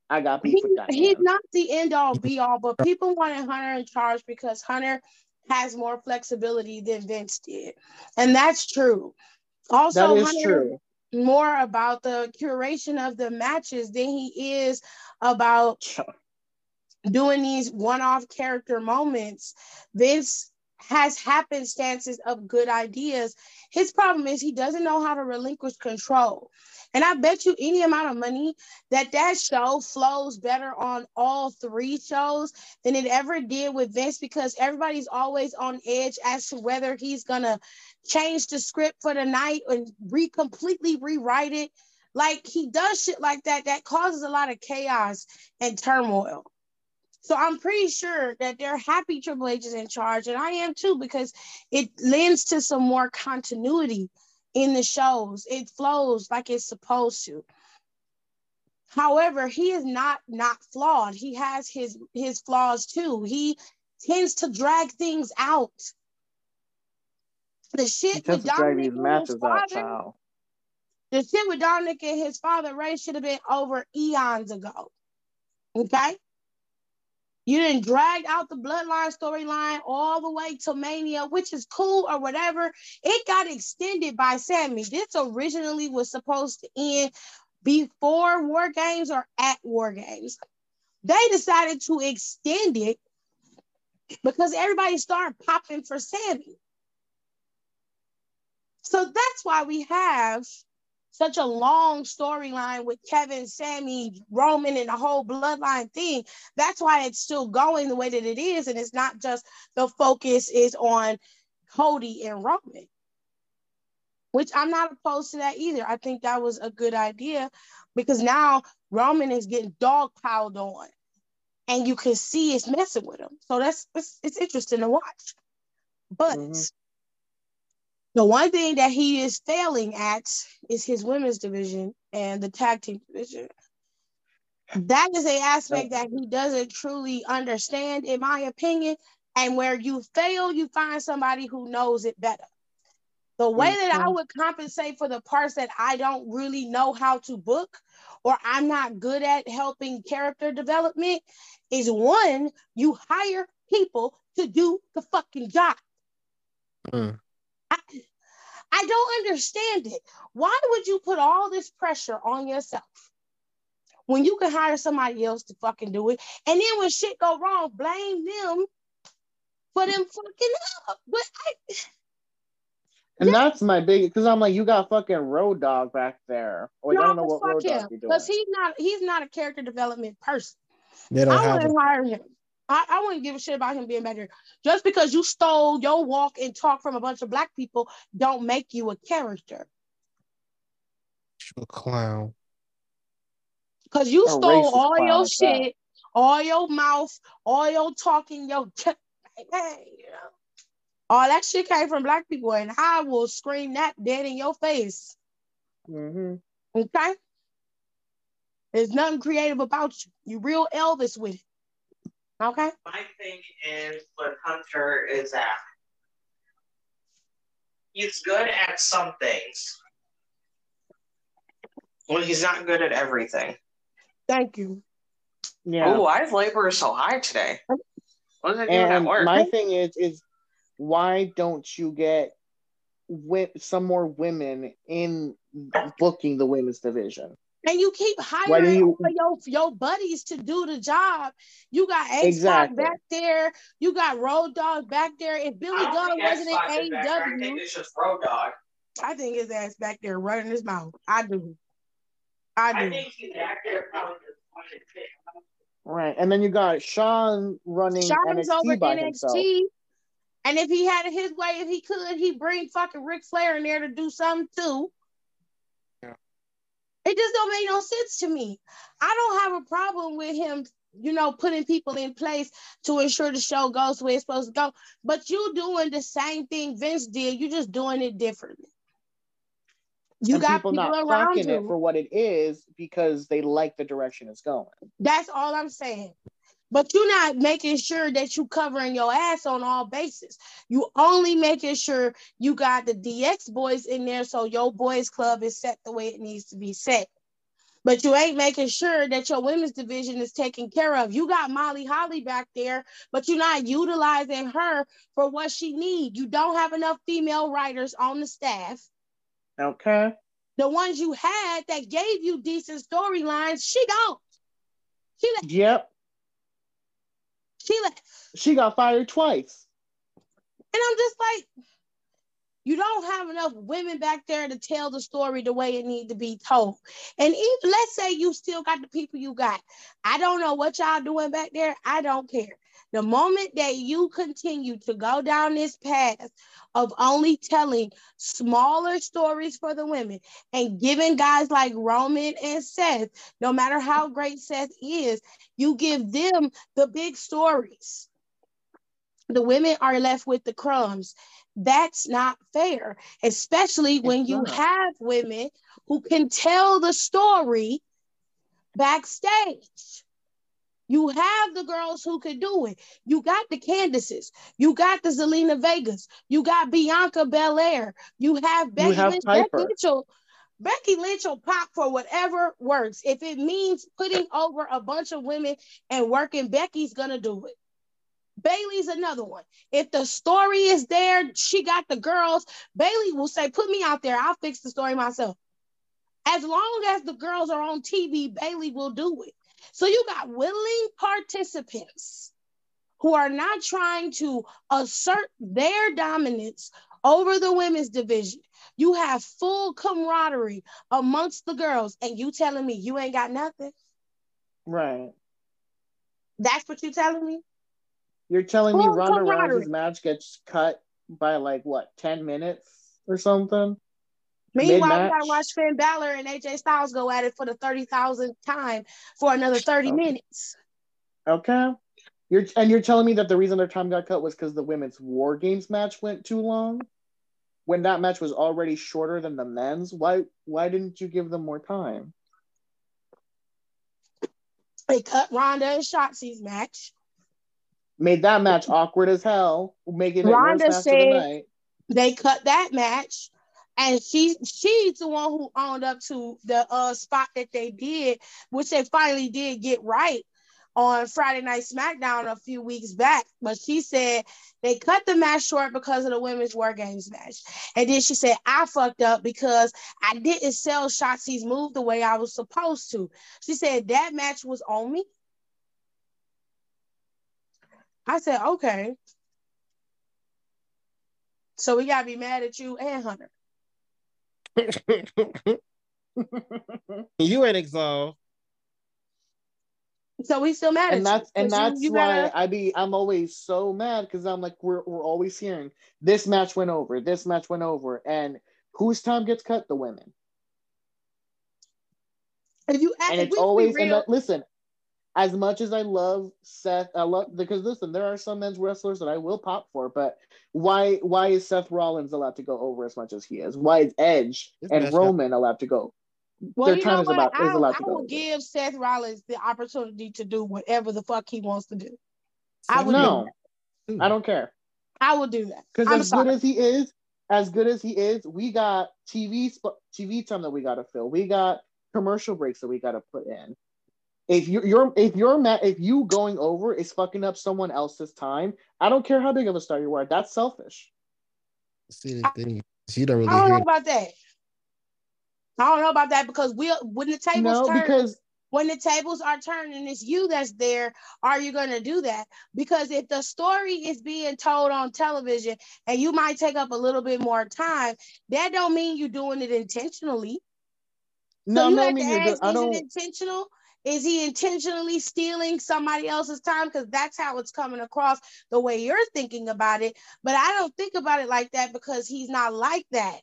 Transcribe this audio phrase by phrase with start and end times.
[0.08, 0.90] I got beef He, with that.
[0.90, 5.02] he's not the end all be all, but people wanted Hunter in charge because Hunter
[5.50, 7.74] has more flexibility than Vince did.
[8.16, 9.14] And that's true.
[9.68, 10.80] Also, that is Hunter true.
[11.12, 14.80] more about the curation of the matches than he is
[15.20, 15.84] about
[17.04, 19.54] doing these one-off character moments.
[19.94, 23.34] Vince has happenstances of good ideas.
[23.70, 26.50] His problem is he doesn't know how to relinquish control.
[26.94, 28.54] And I bet you any amount of money
[28.90, 32.52] that that show flows better on all three shows
[32.82, 37.24] than it ever did with Vince because everybody's always on edge as to whether he's
[37.24, 37.58] gonna
[38.06, 41.70] change the script for the night and re completely rewrite it.
[42.14, 45.26] Like he does shit like that that causes a lot of chaos
[45.60, 46.44] and turmoil.
[47.28, 50.72] So I'm pretty sure that they're happy Triple H is in charge, and I am
[50.72, 51.34] too because
[51.70, 54.08] it lends to some more continuity
[54.54, 55.46] in the shows.
[55.50, 57.44] It flows like it's supposed to.
[58.88, 61.14] However, he is not not flawed.
[61.14, 63.24] He has his his flaws too.
[63.24, 63.58] He
[64.00, 65.78] tends to drag things out.
[67.74, 70.14] The shit with Dominic and his out, father, child.
[71.10, 74.90] the shit with Dominic and his father Rey should have been over eons ago.
[75.76, 76.16] Okay.
[77.48, 82.06] You didn't drag out the bloodline storyline all the way to Mania, which is cool
[82.06, 82.70] or whatever.
[83.02, 84.84] It got extended by Sammy.
[84.84, 87.10] This originally was supposed to end
[87.62, 90.36] before War Games or at War Games.
[91.04, 92.98] They decided to extend it
[94.22, 96.58] because everybody started popping for Sammy.
[98.82, 100.44] So that's why we have
[101.10, 106.24] such a long storyline with Kevin, Sammy, Roman, and the whole bloodline thing.
[106.56, 108.68] That's why it's still going the way that it is.
[108.68, 111.18] And it's not just the focus is on
[111.74, 112.88] Cody and Roman,
[114.32, 115.84] which I'm not opposed to that either.
[115.86, 117.50] I think that was a good idea
[117.96, 120.88] because now Roman is getting dog piled on
[121.68, 123.30] and you can see it's messing with him.
[123.46, 125.34] So that's it's, it's interesting to watch.
[126.16, 126.70] But Mhm.
[128.18, 130.24] The one thing that he is failing at
[130.68, 133.48] is his women's division and the tag team division.
[134.74, 138.96] That is a aspect that he doesn't truly understand, in my opinion.
[139.36, 142.42] And where you fail, you find somebody who knows it better.
[143.38, 144.14] The way that I Mhm.
[144.14, 147.80] would compensate for the parts that I don't really know how to book
[148.24, 151.22] or I'm not good at helping character development
[151.70, 155.76] is one, you hire people to do the fucking job.
[156.92, 157.18] Mm.
[157.70, 157.78] I,
[158.72, 160.02] I don't understand it.
[160.34, 162.84] Why would you put all this pressure on yourself
[164.06, 166.20] when you can hire somebody else to fucking do it?
[166.46, 168.66] And then when shit go wrong, blame them
[169.74, 170.54] for them fucking
[170.88, 170.98] up.
[171.08, 171.74] But I,
[173.20, 176.70] And that's my big because I'm like, you got fucking Road Dog back there.
[176.84, 178.12] Like, I don't know what Road Dog be doing.
[178.12, 180.56] because he's not he's not a character development person.
[181.10, 182.20] They don't I have wouldn't hire him.
[182.68, 184.28] I, I wouldn't give a shit about him being back there.
[184.64, 188.44] Just because you stole your walk and talk from a bunch of black people, don't
[188.46, 189.66] make you a character.
[191.56, 192.34] You a clown.
[193.84, 195.30] Because you A stole all clown your at that.
[195.30, 195.74] shit
[196.14, 198.94] all your mouth, all your talking, your hey,
[199.36, 200.28] you know.
[201.10, 204.54] All that shit came from black people, and I will scream that dead in your
[204.54, 205.16] face.
[205.86, 206.34] hmm
[206.74, 207.14] Okay?
[208.72, 210.12] There's nothing creative about you.
[210.24, 211.40] You real Elvis with it.
[212.42, 212.70] Okay?
[212.86, 215.56] My thing is with Hunter is that
[217.92, 219.76] he's good at some things.
[222.08, 223.56] Well, he's not good at everything.
[224.28, 224.82] Thank you.
[225.64, 225.94] Yeah.
[225.94, 227.58] Oh, why is labor so high today?
[228.40, 229.24] What is it doing at and work?
[229.24, 230.22] my thing is is
[230.76, 232.32] why don't you get
[233.10, 235.34] wi- some more women in
[235.98, 237.36] booking the women's division?
[237.68, 241.32] And you keep hiring you- for your, your buddies to do the job.
[241.70, 242.76] You got X Exactly.
[242.82, 243.52] back there.
[243.78, 245.36] You got Road Dog back there.
[245.36, 247.06] If Billy I Gunn wasn't X-Pac in back.
[247.06, 248.52] I AEW, think it's just Road Dog.
[249.02, 250.94] I think his ass back there running his mouth.
[251.06, 251.56] I do.
[252.56, 252.90] I I do.
[252.90, 255.42] think he's back there probably just wanting to pick up.
[255.84, 256.14] Right.
[256.18, 259.04] And then you got Shawn running Shawn's over NXT by NXT.
[259.04, 259.36] himself.
[260.44, 263.56] And if he had it his way, if he could, he'd bring fucking Ric Flair
[263.56, 264.90] in there to do something too.
[267.08, 268.60] It just don't make no sense to me.
[269.00, 270.66] I don't have a problem with him,
[271.00, 272.50] you know, putting people in place
[272.84, 274.72] to ensure the show goes where it's supposed to go.
[275.02, 278.68] But you doing the same thing Vince did, You're just doing it differently.
[280.20, 281.54] You and got people people, not around you.
[281.54, 284.66] it for what it is because they like the direction it's going.
[285.00, 286.12] That's all I'm saying.
[286.70, 290.36] But you're not making sure that you're covering your ass on all bases.
[290.68, 295.42] You only making sure you got the DX boys in there so your boys club
[295.42, 297.08] is set the way it needs to be set.
[297.84, 301.14] But you ain't making sure that your women's division is taken care of.
[301.14, 306.18] You got Molly Holly back there, but you're not utilizing her for what she needs.
[306.18, 308.78] You don't have enough female writers on the staff.
[309.58, 310.12] Okay.
[310.58, 314.18] The ones you had that gave you decent storylines, she don't.
[315.20, 315.56] She.
[315.56, 315.88] Yep.
[317.68, 318.02] She left.
[318.34, 319.66] She got fired twice.
[320.72, 321.66] And I'm just like,
[322.64, 326.08] you don't have enough women back there to tell the story the way it need
[326.08, 326.76] to be told.
[327.18, 329.60] And even let's say you still got the people you got.
[330.02, 331.74] I don't know what y'all doing back there.
[331.84, 332.56] I don't care.
[332.92, 336.30] The moment that you continue to go down this path
[336.74, 340.20] of only telling smaller stories for the women
[340.52, 345.20] and giving guys like Roman and Seth, no matter how great Seth is,
[345.56, 348.08] you give them the big stories
[349.28, 351.14] the women are left with the crumbs.
[351.56, 355.50] That's not fair, especially when you have women
[355.86, 357.82] who can tell the story
[358.76, 360.04] backstage.
[360.88, 362.80] You have the girls who could do it.
[363.04, 364.32] You got the Candices.
[364.56, 366.08] You got the Zelina Vegas.
[366.28, 367.94] You got Bianca Belair.
[368.18, 369.24] You have Becky have Lynch.
[369.24, 369.58] Piper.
[369.58, 370.06] Becky Lynch will,
[370.60, 373.02] Becky Lynch will pop for whatever works.
[373.04, 375.56] If it means putting over a bunch of women
[375.90, 377.54] and working, Becky's gonna do it.
[378.42, 379.44] Bayley's another one.
[379.72, 382.46] If the story is there, she got the girls.
[382.76, 384.16] Bayley will say, "Put me out there.
[384.18, 385.36] I'll fix the story myself."
[386.24, 389.34] As long as the girls are on TV, Bailey will do it.
[389.72, 392.32] So you got willing participants
[393.00, 396.70] who are not trying to assert their dominance
[397.04, 398.40] over the women's division.
[398.76, 403.72] You have full camaraderie amongst the girls, and you telling me you ain't got nothing?
[404.66, 405.10] Right.
[406.38, 407.40] That's what you're telling me?
[408.28, 409.62] You're telling me Full Ronda camaraderie.
[409.62, 412.70] Rousey's match gets cut by like what, 10 minutes
[413.06, 413.76] or something?
[414.58, 415.10] Meanwhile, we Mid-match.
[415.12, 418.84] gotta watch Finn Balor and AJ Styles go at it for the thirty thousandth time
[419.18, 420.04] for another thirty Okay.
[420.04, 420.56] minutes.
[421.26, 421.72] Okay.
[422.28, 424.62] You're and you're telling me that the reason their time got cut was because the
[424.62, 426.82] women's war games match went too long?
[427.66, 429.94] When that match was already shorter than the men's?
[429.94, 432.12] Why why didn't you give them more time?
[434.88, 436.92] They cut Ronda and Shotzi's match.
[437.98, 441.42] Made that match awkward as hell, making it Ronda match of the night.
[441.90, 443.30] They cut that match,
[443.78, 448.18] and she she's the one who owned up to the uh spot that they did,
[448.50, 450.22] which they finally did get right
[450.76, 453.24] on Friday Night SmackDown a few weeks back.
[453.40, 454.24] But she said
[454.62, 457.36] they cut the match short because of the women's War Games match,
[457.76, 462.02] and then she said I fucked up because I didn't sell Shotzi's move the way
[462.02, 463.10] I was supposed to.
[463.42, 465.04] She said that match was on me.
[468.08, 468.96] I said okay.
[471.56, 473.30] So we gotta be mad at you and Hunter.
[477.18, 478.16] you ain't exhausted.
[480.24, 481.32] So we still mad and at that's you.
[481.36, 484.40] and 'cause you- that's you why gotta- I be I'm always so mad because I'm
[484.40, 485.70] like we're we're always hearing
[486.02, 488.40] this match went over, this match went over, and
[488.72, 489.68] whose time gets cut?
[489.68, 490.12] The women,
[492.66, 494.42] if you and it's we be always and real, that, listen.
[495.18, 499.00] As much as I love Seth, I love because listen, there are some men's wrestlers
[499.00, 500.16] that I will pop for, but
[500.52, 503.56] why why is Seth Rollins allowed to go over as much as he is?
[503.56, 505.92] Why is Edge This and match- Roman allowed to go?
[506.54, 507.14] Well, Their you time know is what?
[507.14, 508.06] about- is I, allowed to I go will over.
[508.06, 511.98] give Seth Rollins the opportunity to do whatever the fuck he wants to do.
[512.68, 513.26] I would No,
[513.88, 514.52] do Dude, I don't care.
[515.00, 515.64] I will do that.
[515.74, 516.26] Because as sorry.
[516.26, 516.92] good as he is,
[517.28, 520.84] as good as he is, we got TV sp- TV time that we got to
[520.84, 521.10] fill.
[521.10, 521.58] We got
[521.92, 523.56] commercial breaks that we got to put in.
[524.28, 528.12] If you're, you're if you're ma- if you going over is fucking up someone else's
[528.12, 530.04] time, I don't care how big of a star you are.
[530.04, 530.92] That's selfish.
[531.90, 533.62] See the thing, is you don't really I don't know hear.
[533.62, 534.08] about that.
[535.58, 538.18] I don't know about that because we when the tables No, turn, because
[538.50, 542.02] when the tables are turned and it's you that's there, are you going to do
[542.02, 542.26] that?
[542.54, 546.76] Because if the story is being told on television and you might take up a
[546.76, 547.94] little bit more time,
[548.28, 550.38] that don't mean you're doing it intentionally.
[551.46, 553.46] no, so you no, I have to ask, is it intentional?
[553.88, 556.68] Is he intentionally stealing somebody else's time?
[556.68, 558.18] Because that's how it's coming across
[558.50, 559.96] the way you're thinking about it.
[560.22, 563.22] But I don't think about it like that because he's not like that.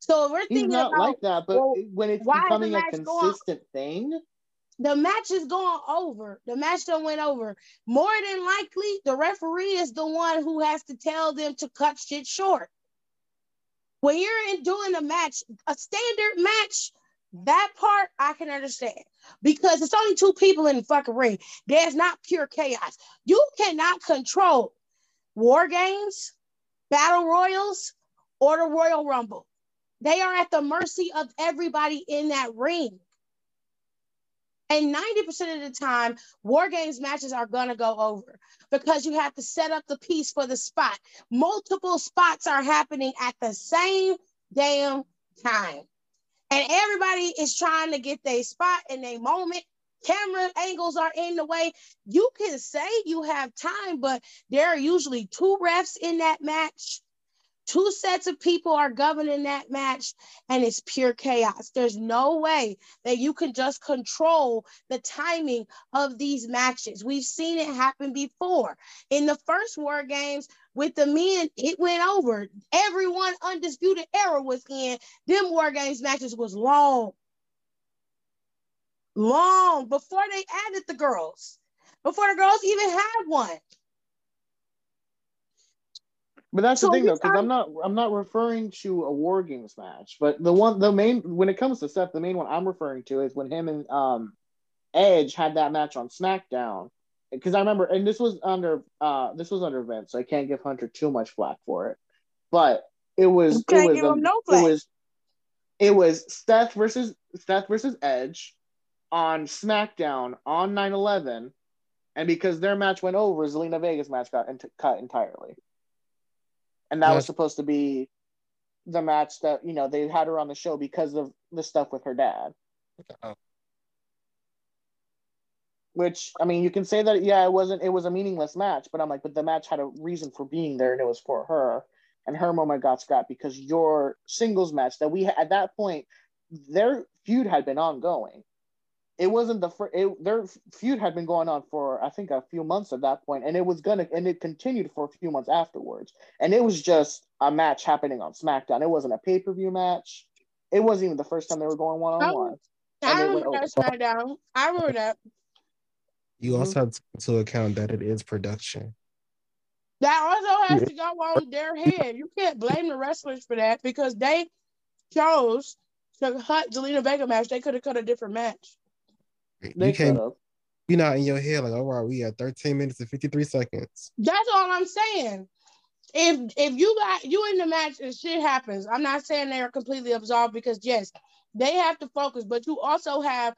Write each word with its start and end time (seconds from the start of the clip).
So 0.00 0.30
we're 0.30 0.40
thinking 0.40 0.64
He's 0.64 0.68
not 0.68 0.88
about 0.88 1.00
like 1.00 1.20
that, 1.22 1.44
but 1.46 1.56
well, 1.56 1.74
when 1.94 2.10
it's 2.10 2.26
why 2.26 2.36
is 2.36 2.42
the 2.42 2.66
becoming 2.66 2.74
a 2.74 2.90
consistent 2.90 3.62
thing, 3.72 4.20
the 4.78 4.96
match 4.96 5.30
is 5.30 5.46
going 5.46 5.80
over. 5.88 6.42
The 6.46 6.56
match 6.56 6.84
done 6.84 7.02
went 7.02 7.22
over. 7.22 7.56
More 7.86 8.12
than 8.28 8.44
likely, 8.44 9.00
the 9.06 9.16
referee 9.16 9.76
is 9.76 9.94
the 9.94 10.06
one 10.06 10.42
who 10.42 10.60
has 10.60 10.82
to 10.84 10.96
tell 10.96 11.32
them 11.32 11.54
to 11.56 11.70
cut 11.70 11.98
shit 11.98 12.26
short. 12.26 12.68
When 14.02 14.18
you're 14.18 14.54
in 14.54 14.62
doing 14.62 14.94
a 14.94 15.00
match, 15.00 15.42
a 15.66 15.74
standard 15.74 16.42
match, 16.42 16.92
that 17.44 17.72
part 17.78 18.08
I 18.18 18.34
can 18.34 18.48
understand 18.48 18.98
because 19.42 19.82
it's 19.82 19.94
only 19.94 20.14
two 20.14 20.34
people 20.34 20.66
in 20.68 20.76
the 20.76 20.82
fucking 20.84 21.14
ring. 21.14 21.38
There's 21.66 21.94
not 21.94 22.22
pure 22.22 22.46
chaos. 22.46 22.96
You 23.24 23.44
cannot 23.58 24.02
control 24.04 24.72
war 25.34 25.68
games, 25.68 26.32
battle 26.90 27.26
royals, 27.26 27.92
or 28.40 28.58
the 28.58 28.66
Royal 28.66 29.04
Rumble. 29.04 29.46
They 30.00 30.20
are 30.20 30.34
at 30.34 30.50
the 30.50 30.62
mercy 30.62 31.10
of 31.16 31.28
everybody 31.38 32.04
in 32.06 32.28
that 32.28 32.50
ring. 32.54 33.00
And 34.70 34.94
90% 34.94 35.56
of 35.56 35.62
the 35.62 35.70
time, 35.78 36.16
War 36.42 36.68
Games 36.68 37.00
matches 37.00 37.32
are 37.32 37.46
going 37.46 37.68
to 37.68 37.76
go 37.76 37.96
over 37.96 38.38
because 38.70 39.04
you 39.06 39.18
have 39.20 39.34
to 39.34 39.42
set 39.42 39.70
up 39.70 39.84
the 39.86 39.98
piece 39.98 40.32
for 40.32 40.46
the 40.46 40.56
spot. 40.56 40.98
Multiple 41.30 41.98
spots 41.98 42.46
are 42.46 42.62
happening 42.62 43.12
at 43.20 43.34
the 43.40 43.52
same 43.52 44.16
damn 44.52 45.04
time. 45.44 45.82
And 46.50 46.66
everybody 46.70 47.34
is 47.40 47.56
trying 47.56 47.92
to 47.92 47.98
get 47.98 48.20
their 48.24 48.42
spot 48.42 48.80
in 48.90 49.02
their 49.02 49.20
moment. 49.20 49.64
Camera 50.04 50.50
angles 50.58 50.96
are 50.96 51.12
in 51.16 51.36
the 51.36 51.44
way. 51.44 51.72
You 52.06 52.28
can 52.38 52.58
say 52.58 52.86
you 53.06 53.22
have 53.22 53.54
time, 53.54 54.00
but 54.00 54.22
there 54.50 54.68
are 54.68 54.78
usually 54.78 55.26
two 55.26 55.58
refs 55.62 55.96
in 56.00 56.18
that 56.18 56.42
match. 56.42 57.00
Two 57.66 57.90
sets 57.90 58.26
of 58.26 58.38
people 58.38 58.72
are 58.72 58.90
governing 58.90 59.44
that 59.44 59.70
match, 59.70 60.12
and 60.50 60.62
it's 60.62 60.82
pure 60.84 61.14
chaos. 61.14 61.70
There's 61.74 61.96
no 61.96 62.38
way 62.38 62.76
that 63.04 63.16
you 63.16 63.32
can 63.32 63.54
just 63.54 63.82
control 63.82 64.66
the 64.90 64.98
timing 64.98 65.66
of 65.94 66.18
these 66.18 66.46
matches. 66.46 67.02
We've 67.02 67.24
seen 67.24 67.58
it 67.58 67.74
happen 67.74 68.12
before. 68.12 68.76
In 69.08 69.24
the 69.24 69.38
first 69.46 69.78
War 69.78 70.02
Games 70.02 70.46
with 70.74 70.94
the 70.94 71.06
men, 71.06 71.48
it 71.56 71.78
went 71.78 72.06
over. 72.06 72.48
Everyone 72.72 73.34
undisputed 73.42 74.06
era 74.14 74.42
was 74.42 74.64
in. 74.68 74.98
Them 75.26 75.50
War 75.50 75.70
Games 75.70 76.02
matches 76.02 76.36
was 76.36 76.54
long. 76.54 77.12
Long 79.14 79.88
before 79.88 80.22
they 80.30 80.44
added 80.68 80.82
the 80.88 80.94
girls. 80.94 81.58
Before 82.02 82.28
the 82.28 82.36
girls 82.36 82.64
even 82.64 82.90
had 82.90 83.22
one. 83.26 83.58
But 86.52 86.62
that's 86.62 86.80
So 86.80 86.86
the 86.86 86.92
thing 86.92 87.04
though, 87.06 87.16
because 87.16 87.32
I'm 87.36 87.48
not 87.48 87.68
I'm 87.82 87.94
not 87.94 88.12
referring 88.12 88.70
to 88.82 89.04
a 89.04 89.12
war 89.12 89.42
games 89.42 89.74
match, 89.76 90.18
but 90.20 90.40
the 90.40 90.52
one 90.52 90.78
the 90.78 90.92
main 90.92 91.20
when 91.22 91.48
it 91.48 91.56
comes 91.58 91.80
to 91.80 91.88
Seth, 91.88 92.12
the 92.12 92.20
main 92.20 92.36
one 92.36 92.46
I'm 92.46 92.66
referring 92.66 93.02
to 93.04 93.22
is 93.22 93.34
when 93.34 93.50
him 93.50 93.68
and 93.68 93.90
um 93.90 94.34
Edge 94.94 95.34
had 95.34 95.56
that 95.56 95.72
match 95.72 95.96
on 95.96 96.08
SmackDown. 96.08 96.90
Because 97.34 97.54
I 97.54 97.60
remember, 97.60 97.84
and 97.84 98.06
this 98.06 98.18
was 98.18 98.38
under 98.42 98.82
uh 99.00 99.32
this 99.34 99.50
was 99.50 99.62
under 99.62 99.82
Vince, 99.82 100.12
so 100.12 100.18
I 100.18 100.22
can't 100.22 100.48
give 100.48 100.62
Hunter 100.62 100.88
too 100.88 101.10
much 101.10 101.30
flack 101.30 101.56
for 101.66 101.90
it. 101.90 101.98
But 102.50 102.84
it 103.16 103.26
was 103.26 103.54
You 103.54 103.60
it 103.60 103.66
can't 103.68 103.86
was 103.86 103.94
give 103.96 104.04
a- 104.04 104.12
him 104.12 104.20
no 104.22 104.40
it 104.48 104.62
was 104.62 104.86
it 105.78 105.94
was 105.94 106.24
Seth 106.32 106.72
versus 106.74 107.14
Seth 107.36 107.68
versus 107.68 107.96
Edge 108.00 108.54
on 109.10 109.46
SmackDown 109.46 110.34
on 110.46 110.74
9/11, 110.74 111.52
and 112.16 112.26
because 112.26 112.60
their 112.60 112.76
match 112.76 113.02
went 113.02 113.16
over, 113.16 113.46
Zelina 113.46 113.80
Vega's 113.80 114.10
match 114.10 114.30
got 114.30 114.48
ent- 114.48 114.64
cut 114.78 114.98
entirely 114.98 115.54
and 116.90 117.02
that 117.02 117.14
was 117.14 117.26
supposed 117.26 117.56
to 117.56 117.62
be 117.62 118.08
the 118.86 119.02
match 119.02 119.40
that 119.40 119.64
you 119.64 119.72
know 119.72 119.88
they 119.88 120.06
had 120.06 120.26
her 120.28 120.38
on 120.38 120.46
the 120.48 120.54
show 120.54 120.76
because 120.76 121.14
of 121.14 121.32
the 121.50 121.62
stuff 121.62 121.90
with 121.90 122.04
her 122.04 122.14
dad. 122.14 122.52
Oh. 123.22 123.34
Which 125.94 126.32
I 126.40 126.44
mean, 126.44 126.62
you 126.62 126.70
can 126.70 126.84
say 126.84 127.02
that 127.02 127.22
yeah, 127.22 127.44
it 127.44 127.52
wasn't 127.52 127.82
it 127.82 127.88
was 127.88 128.04
a 128.04 128.10
meaningless 128.10 128.56
match, 128.56 128.88
but 128.90 129.00
I'm 129.00 129.08
like, 129.08 129.22
but 129.22 129.34
the 129.34 129.42
match 129.42 129.68
had 129.68 129.80
a 129.80 129.86
reason 129.86 130.30
for 130.30 130.44
being 130.44 130.76
there, 130.76 130.92
and 130.92 131.00
it 131.00 131.06
was 131.06 131.20
for 131.20 131.46
her, 131.46 131.84
and 132.26 132.36
her 132.36 132.52
moment 132.52 132.82
got 132.82 133.00
scrapped 133.00 133.28
because 133.28 133.58
your 133.58 134.16
singles 134.26 134.72
match 134.72 134.98
that 134.98 135.10
we 135.10 135.26
at 135.26 135.50
that 135.50 135.76
point, 135.76 136.06
their 136.68 137.06
feud 137.24 137.46
had 137.46 137.64
been 137.64 137.78
ongoing. 137.78 138.42
It 139.16 139.28
wasn't 139.28 139.60
the 139.60 139.70
fir- 139.70 139.92
it, 139.94 140.24
their 140.24 140.44
feud 140.72 140.98
had 140.98 141.14
been 141.14 141.26
going 141.26 141.48
on 141.48 141.62
for 141.70 142.02
I 142.02 142.10
think 142.10 142.32
a 142.32 142.42
few 142.50 142.64
months 142.64 142.92
at 142.92 143.02
that 143.02 143.24
point, 143.24 143.44
and 143.44 143.56
it 143.56 143.64
was 143.64 143.80
gonna 143.80 144.08
and 144.12 144.26
it 144.26 144.40
continued 144.40 144.90
for 144.96 145.04
a 145.04 145.18
few 145.18 145.30
months 145.30 145.48
afterwards, 145.48 146.12
and 146.40 146.52
it 146.52 146.64
was 146.64 146.82
just 146.82 147.24
a 147.40 147.52
match 147.52 147.84
happening 147.84 148.20
on 148.20 148.32
SmackDown. 148.32 148.82
It 148.82 148.90
wasn't 148.90 149.14
a 149.14 149.18
pay 149.18 149.38
per 149.38 149.52
view 149.52 149.70
match. 149.70 150.26
It 150.72 150.80
wasn't 150.80 151.06
even 151.06 151.16
the 151.18 151.24
first 151.24 151.48
time 151.48 151.60
they 151.60 151.66
were 151.66 151.76
going 151.76 152.00
one 152.00 152.14
on 152.14 152.34
one. 152.34 152.56
I 153.04 153.22
remember 153.22 153.52
that 153.52 153.70
SmackDown. 153.70 154.36
I 154.56 154.68
remember 154.68 154.92
that. 154.94 155.18
You 156.44 156.52
mm-hmm. 156.52 156.60
also 156.60 156.80
have 156.80 156.90
to 156.90 157.00
take 157.00 157.28
into 157.28 157.38
account 157.38 157.76
that 157.76 157.90
it 157.90 158.02
is 158.02 158.22
production. 158.22 158.94
That 160.00 160.20
also 160.22 160.74
has 160.74 160.88
to 160.88 160.94
go 160.94 161.02
on 161.02 161.48
their 161.48 161.74
head. 161.74 162.16
You 162.16 162.30
can't 162.36 162.58
blame 162.58 162.88
the 162.88 162.96
wrestlers 162.96 163.46
for 163.46 163.56
that 163.56 163.82
because 163.82 164.14
they 164.14 164.46
chose 165.14 165.76
to 166.20 166.42
cut 166.46 166.70
Zelina 166.70 167.02
Vega 167.02 167.26
match. 167.26 167.48
They 167.48 167.60
could 167.60 167.72
have 167.74 167.82
cut 167.82 167.96
a 167.96 168.02
different 168.02 168.34
match. 168.34 168.76
They 169.62 169.68
you 169.68 169.94
can't. 169.94 170.16
could 170.16 170.22
have. 170.22 170.32
You're 170.88 170.98
not 170.98 171.16
in 171.16 171.22
your 171.22 171.40
head 171.40 171.64
like, 171.64 171.72
oh, 171.72 171.76
all 171.76 171.84
right, 171.84 172.06
we 172.06 172.20
got 172.20 172.36
13 172.36 172.76
minutes 172.76 173.00
and 173.00 173.08
53 173.08 173.44
seconds. 173.44 174.12
That's 174.18 174.48
all 174.54 174.70
I'm 174.70 174.84
saying. 174.84 175.48
If 176.12 176.52
if 176.58 176.74
you 176.74 176.94
got 176.98 177.24
you 177.24 177.48
in 177.52 177.56
the 177.56 177.66
match 177.66 177.94
and 178.02 178.14
shit 178.14 178.42
happens, 178.42 178.86
I'm 178.86 179.02
not 179.02 179.24
saying 179.24 179.48
they 179.48 179.62
are 179.62 179.70
completely 179.70 180.12
absolved 180.12 180.52
because 180.52 180.80
yes, 180.82 181.10
they 181.54 181.72
have 181.72 181.98
to 182.00 182.08
focus, 182.08 182.44
but 182.44 182.66
you 182.66 182.78
also 182.78 183.22
have 183.22 183.54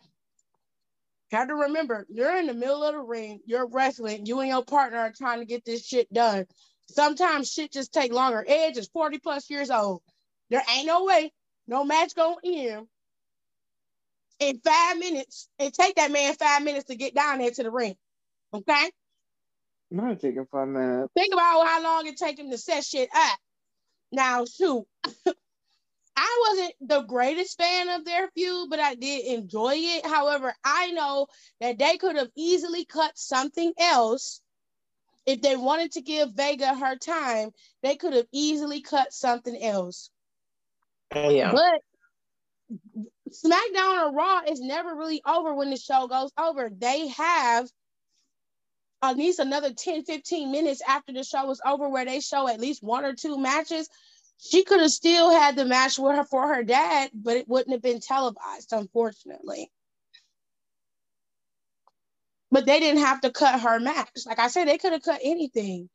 have 1.30 1.48
to 1.48 1.54
remember 1.54 2.06
you're 2.08 2.36
in 2.36 2.46
the 2.46 2.54
middle 2.54 2.84
of 2.84 2.94
the 2.94 3.00
ring, 3.00 3.40
you're 3.46 3.68
wrestling, 3.68 4.26
you 4.26 4.40
and 4.40 4.48
your 4.48 4.64
partner 4.64 4.98
are 4.98 5.12
trying 5.16 5.40
to 5.40 5.46
get 5.46 5.64
this 5.64 5.84
shit 5.84 6.12
done. 6.12 6.46
Sometimes 6.88 7.50
shit 7.50 7.72
just 7.72 7.92
take 7.92 8.12
longer. 8.12 8.44
Edge 8.46 8.76
is 8.76 8.88
40 8.88 9.18
plus 9.18 9.50
years 9.50 9.70
old. 9.70 10.02
There 10.50 10.62
ain't 10.76 10.86
no 10.86 11.04
way 11.04 11.32
no 11.66 11.84
match 11.84 12.14
gonna 12.14 12.36
end 12.44 12.86
in 14.38 14.60
five 14.64 14.98
minutes. 14.98 15.48
It 15.58 15.74
take 15.74 15.96
that 15.96 16.10
man 16.10 16.34
five 16.34 16.62
minutes 16.62 16.86
to 16.86 16.96
get 16.96 17.14
down 17.14 17.38
there 17.38 17.50
to 17.50 17.62
the 17.62 17.70
ring. 17.70 17.96
Okay? 18.54 18.90
Not 19.90 20.20
taking 20.20 20.46
five 20.50 20.68
minutes. 20.68 21.12
Think 21.14 21.32
about 21.32 21.66
how 21.66 21.82
long 21.82 22.06
it 22.06 22.16
take 22.16 22.38
him 22.38 22.50
to 22.50 22.58
set 22.58 22.84
shit 22.84 23.08
up. 23.14 23.38
Now, 24.12 24.44
shoot, 24.44 24.84
I 26.16 26.48
wasn't 26.48 26.74
the 26.80 27.02
greatest 27.02 27.58
fan 27.58 27.88
of 27.90 28.04
their 28.04 28.28
feud, 28.30 28.70
but 28.70 28.80
I 28.80 28.94
did 28.94 29.26
enjoy 29.26 29.74
it. 29.74 30.06
However, 30.06 30.54
I 30.64 30.90
know 30.92 31.26
that 31.60 31.78
they 31.78 31.98
could 31.98 32.16
have 32.16 32.30
easily 32.34 32.84
cut 32.86 33.18
something 33.18 33.72
else. 33.78 34.40
If 35.26 35.42
they 35.42 35.56
wanted 35.56 35.92
to 35.92 36.02
give 36.02 36.32
Vega 36.34 36.74
her 36.74 36.96
time, 36.96 37.50
they 37.82 37.96
could 37.96 38.14
have 38.14 38.26
easily 38.32 38.80
cut 38.80 39.12
something 39.12 39.60
else. 39.62 40.10
Yeah. 41.14 41.52
But 41.52 41.80
SmackDown 43.30 44.06
or 44.06 44.12
Raw 44.12 44.40
is 44.48 44.60
never 44.60 44.94
really 44.94 45.20
over 45.26 45.54
when 45.54 45.70
the 45.70 45.76
show 45.76 46.06
goes 46.06 46.30
over. 46.38 46.70
They 46.70 47.08
have 47.08 47.68
at 49.02 49.16
least 49.16 49.38
another 49.38 49.72
10, 49.72 50.04
15 50.04 50.50
minutes 50.50 50.80
after 50.86 51.12
the 51.12 51.24
show 51.24 51.44
was 51.46 51.60
over 51.64 51.88
where 51.88 52.04
they 52.04 52.20
show 52.20 52.48
at 52.48 52.60
least 52.60 52.82
one 52.82 53.04
or 53.04 53.14
two 53.14 53.38
matches. 53.38 53.88
She 54.38 54.64
could 54.64 54.80
have 54.80 54.92
still 54.92 55.30
had 55.30 55.56
the 55.56 55.64
match 55.64 55.98
with 55.98 56.16
her 56.16 56.24
for 56.24 56.54
her 56.54 56.62
dad, 56.64 57.10
but 57.14 57.36
it 57.36 57.48
wouldn't 57.48 57.72
have 57.72 57.82
been 57.82 58.00
televised, 58.00 58.72
unfortunately. 58.72 59.70
But 62.50 62.66
they 62.66 62.80
didn't 62.80 63.02
have 63.02 63.22
to 63.22 63.30
cut 63.32 63.60
her 63.60 63.80
match. 63.80 64.10
Like 64.26 64.38
I 64.38 64.48
said, 64.48 64.68
they 64.68 64.78
could 64.78 64.92
have 64.92 65.02
cut 65.02 65.20
anything. 65.24 65.88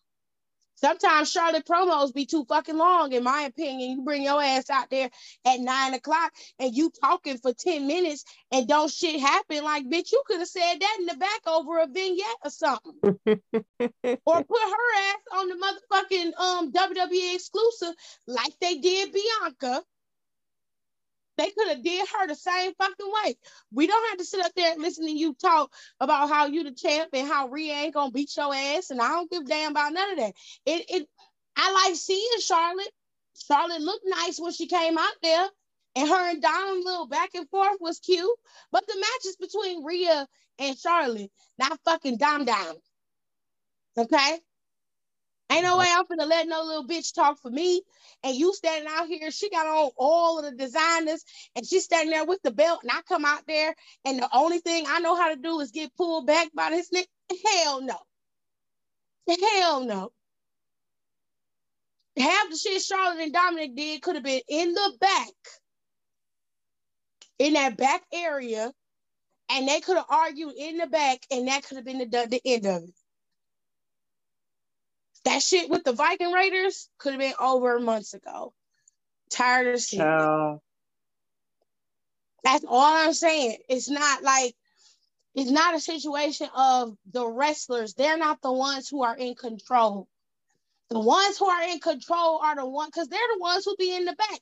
Sometimes 0.84 1.32
Charlotte 1.32 1.66
promos 1.66 2.14
be 2.14 2.26
too 2.26 2.46
fucking 2.46 2.78
long, 2.78 3.14
in 3.14 3.24
my 3.24 3.44
opinion. 3.44 3.92
You 3.92 4.04
bring 4.04 4.24
your 4.24 4.42
ass 4.42 4.70
out 4.70 4.90
there 4.90 5.10
at 5.46 5.60
nine 5.60 5.94
o'clock 5.94 6.34
and 6.60 6.76
you 6.76 6.92
talking 7.04 7.38
for 7.38 7.54
10 7.54 7.88
minutes 7.88 8.26
and 8.52 8.68
don't 8.68 8.92
shit 8.92 9.20
happen. 9.20 9.64
Like, 9.64 9.86
bitch, 9.86 10.12
you 10.12 10.24
could 10.28 10.40
have 10.40 10.48
said 10.48 10.76
that 10.80 10.98
in 11.00 11.06
the 11.08 11.16
back 11.18 11.42
over 11.48 11.80
a 11.80 11.88
vignette 11.88 12.26
or 12.44 12.52
something. 12.52 12.94
or 14.26 14.44
put 14.44 14.62
her 14.62 14.96
ass 15.10 15.22
on 15.36 15.50
the 15.50 15.56
motherfucking 15.56 16.32
um 16.40 16.72
WWE 16.72 17.36
exclusive 17.36 17.96
like 18.28 18.54
they 18.62 18.78
did 18.78 19.14
Bianca 19.14 19.84
they 21.42 21.52
could 21.52 21.70
have 21.70 21.84
did 21.84 22.08
her 22.08 22.28
the 22.28 22.36
same 22.36 22.74
fucking 22.76 23.12
way. 23.24 23.36
We 23.74 23.88
don't 23.88 24.10
have 24.10 24.20
to 24.20 24.26
sit 24.26 24.46
up 24.46 24.52
there 24.56 24.74
and 24.74 24.82
listen 24.82 25.06
to 25.06 25.12
you 25.12 25.34
talk 25.34 25.72
about 26.00 26.30
how 26.30 26.46
you 26.48 26.64
the 26.64 26.72
champ 26.72 27.10
and 27.14 27.28
how 27.28 27.48
Rhea 27.50 27.74
ain't 27.74 27.94
gonna 27.96 28.12
beat 28.12 28.36
your 28.38 28.54
ass, 28.54 28.92
and 28.92 29.02
I 29.02 29.10
don't 29.10 29.30
give 29.32 29.44
a 29.44 29.46
damn 29.46 29.72
about 29.72 29.94
none 29.94 30.12
of 30.12 30.18
that. 30.20 30.34
It 30.66 30.86
it 30.90 31.10
I 31.56 31.72
like 31.72 31.96
seeing 31.96 32.40
Charlotte. 32.42 32.92
Charlotte 33.48 33.82
looked 33.82 34.06
nice 34.06 34.40
when 34.40 34.52
she 34.52 34.68
came 34.68 34.98
out 34.98 35.16
there, 35.24 35.48
and 35.96 36.10
her 36.10 36.30
and 36.30 36.42
Dom 36.42 36.82
little 36.84 37.08
back 37.08 37.32
and 37.34 37.50
forth 37.50 37.78
was 37.80 38.00
cute. 38.00 38.30
But 38.72 38.86
the 38.88 38.96
matches 38.96 39.38
between 39.40 39.84
Rhea 39.84 40.28
and 40.60 40.78
Charlotte, 40.78 41.32
not 41.58 41.80
fucking 41.86 42.18
Dom 42.18 42.46
Dom. 42.46 42.76
Okay? 43.98 44.40
Ain't 45.52 45.64
no 45.66 45.78
way 45.78 45.88
I'm 45.90 46.06
gonna 46.10 46.28
let 46.28 46.48
no 46.48 46.64
little 46.64 46.88
bitch 46.88 47.16
talk 47.16 47.40
for 47.42 47.52
me. 47.52 47.84
And 48.24 48.36
you 48.36 48.54
standing 48.56 48.90
out 48.92 49.08
here, 49.08 49.32
she 49.32 49.52
got 49.52 49.68
on 49.68 49.92
all 49.98 50.40
of 50.40 50.46
the 50.46 50.58
designers 50.58 51.24
and 51.56 51.68
she's 51.68 51.86
standing 51.86 52.12
there 52.12 52.26
with 52.26 52.42
the 52.44 52.52
belt. 52.52 52.82
And 52.84 52.92
I 52.92 53.02
come 53.04 53.26
out 53.26 53.44
there, 53.48 53.76
and 54.06 54.20
the 54.20 54.30
only 54.34 54.60
thing 54.60 54.86
I 54.90 55.02
know 55.02 55.16
how 55.16 55.30
to 55.36 55.42
do 55.42 55.60
is 55.62 55.72
get 55.72 55.96
pulled 55.98 56.28
back 56.28 56.50
by 56.56 56.72
this 56.72 56.92
nigga. 56.92 57.08
Hell 57.64 57.82
no. 57.84 57.98
Hell 59.30 59.86
no. 59.86 60.12
Half 62.18 62.50
the 62.52 62.58
shit 62.58 62.82
Charlotte 62.84 63.22
and 63.22 63.34
Dominic 63.34 63.76
did 63.76 64.02
could 64.02 64.16
have 64.16 64.24
been 64.24 64.42
in 64.48 64.74
the 64.74 64.94
back, 65.02 65.34
in 67.40 67.54
that 67.54 67.78
back 67.78 68.04
area, 68.14 68.72
and 69.52 69.68
they 69.68 69.82
could 69.82 69.98
have 69.98 70.08
argued 70.10 70.54
in 70.58 70.78
the 70.78 70.88
back, 70.88 71.20
and 71.32 71.48
that 71.50 71.64
could 71.66 71.78
have 71.78 71.86
been 71.86 72.00
the, 72.00 72.28
the 72.30 72.42
end 72.46 72.66
of 72.68 72.84
it. 72.84 73.01
That 75.32 75.42
shit 75.42 75.70
with 75.70 75.86
the 75.86 75.94
Viking 75.94 76.34
Raiders 76.34 76.90
could 76.98 77.14
have 77.14 77.22
been 77.22 77.34
over 77.40 77.80
months 77.80 78.14
ago. 78.14 78.54
Tired 79.30 79.74
of 79.74 79.80
seeing. 79.80 80.04
That's 82.44 82.66
all 82.68 83.08
I'm 83.08 83.14
saying. 83.14 83.60
It's 83.70 83.90
not 83.90 84.24
like 84.24 84.54
it's 85.34 85.50
not 85.50 85.74
a 85.74 85.80
situation 85.80 86.50
of 86.54 86.98
the 87.14 87.26
wrestlers. 87.26 87.94
They're 87.94 88.18
not 88.18 88.42
the 88.42 88.52
ones 88.52 88.90
who 88.90 89.04
are 89.04 89.16
in 89.16 89.36
control. 89.36 90.10
The 90.90 91.00
ones 91.00 91.38
who 91.38 91.46
are 91.46 91.64
in 91.64 91.80
control 91.80 92.42
are 92.44 92.58
the 92.58 92.66
ones 92.66 92.90
because 92.94 93.08
they're 93.08 93.20
the 93.34 93.40
ones 93.40 93.64
who 93.64 93.78
be 93.78 93.96
in 93.96 94.04
the 94.04 94.16
back. 94.16 94.40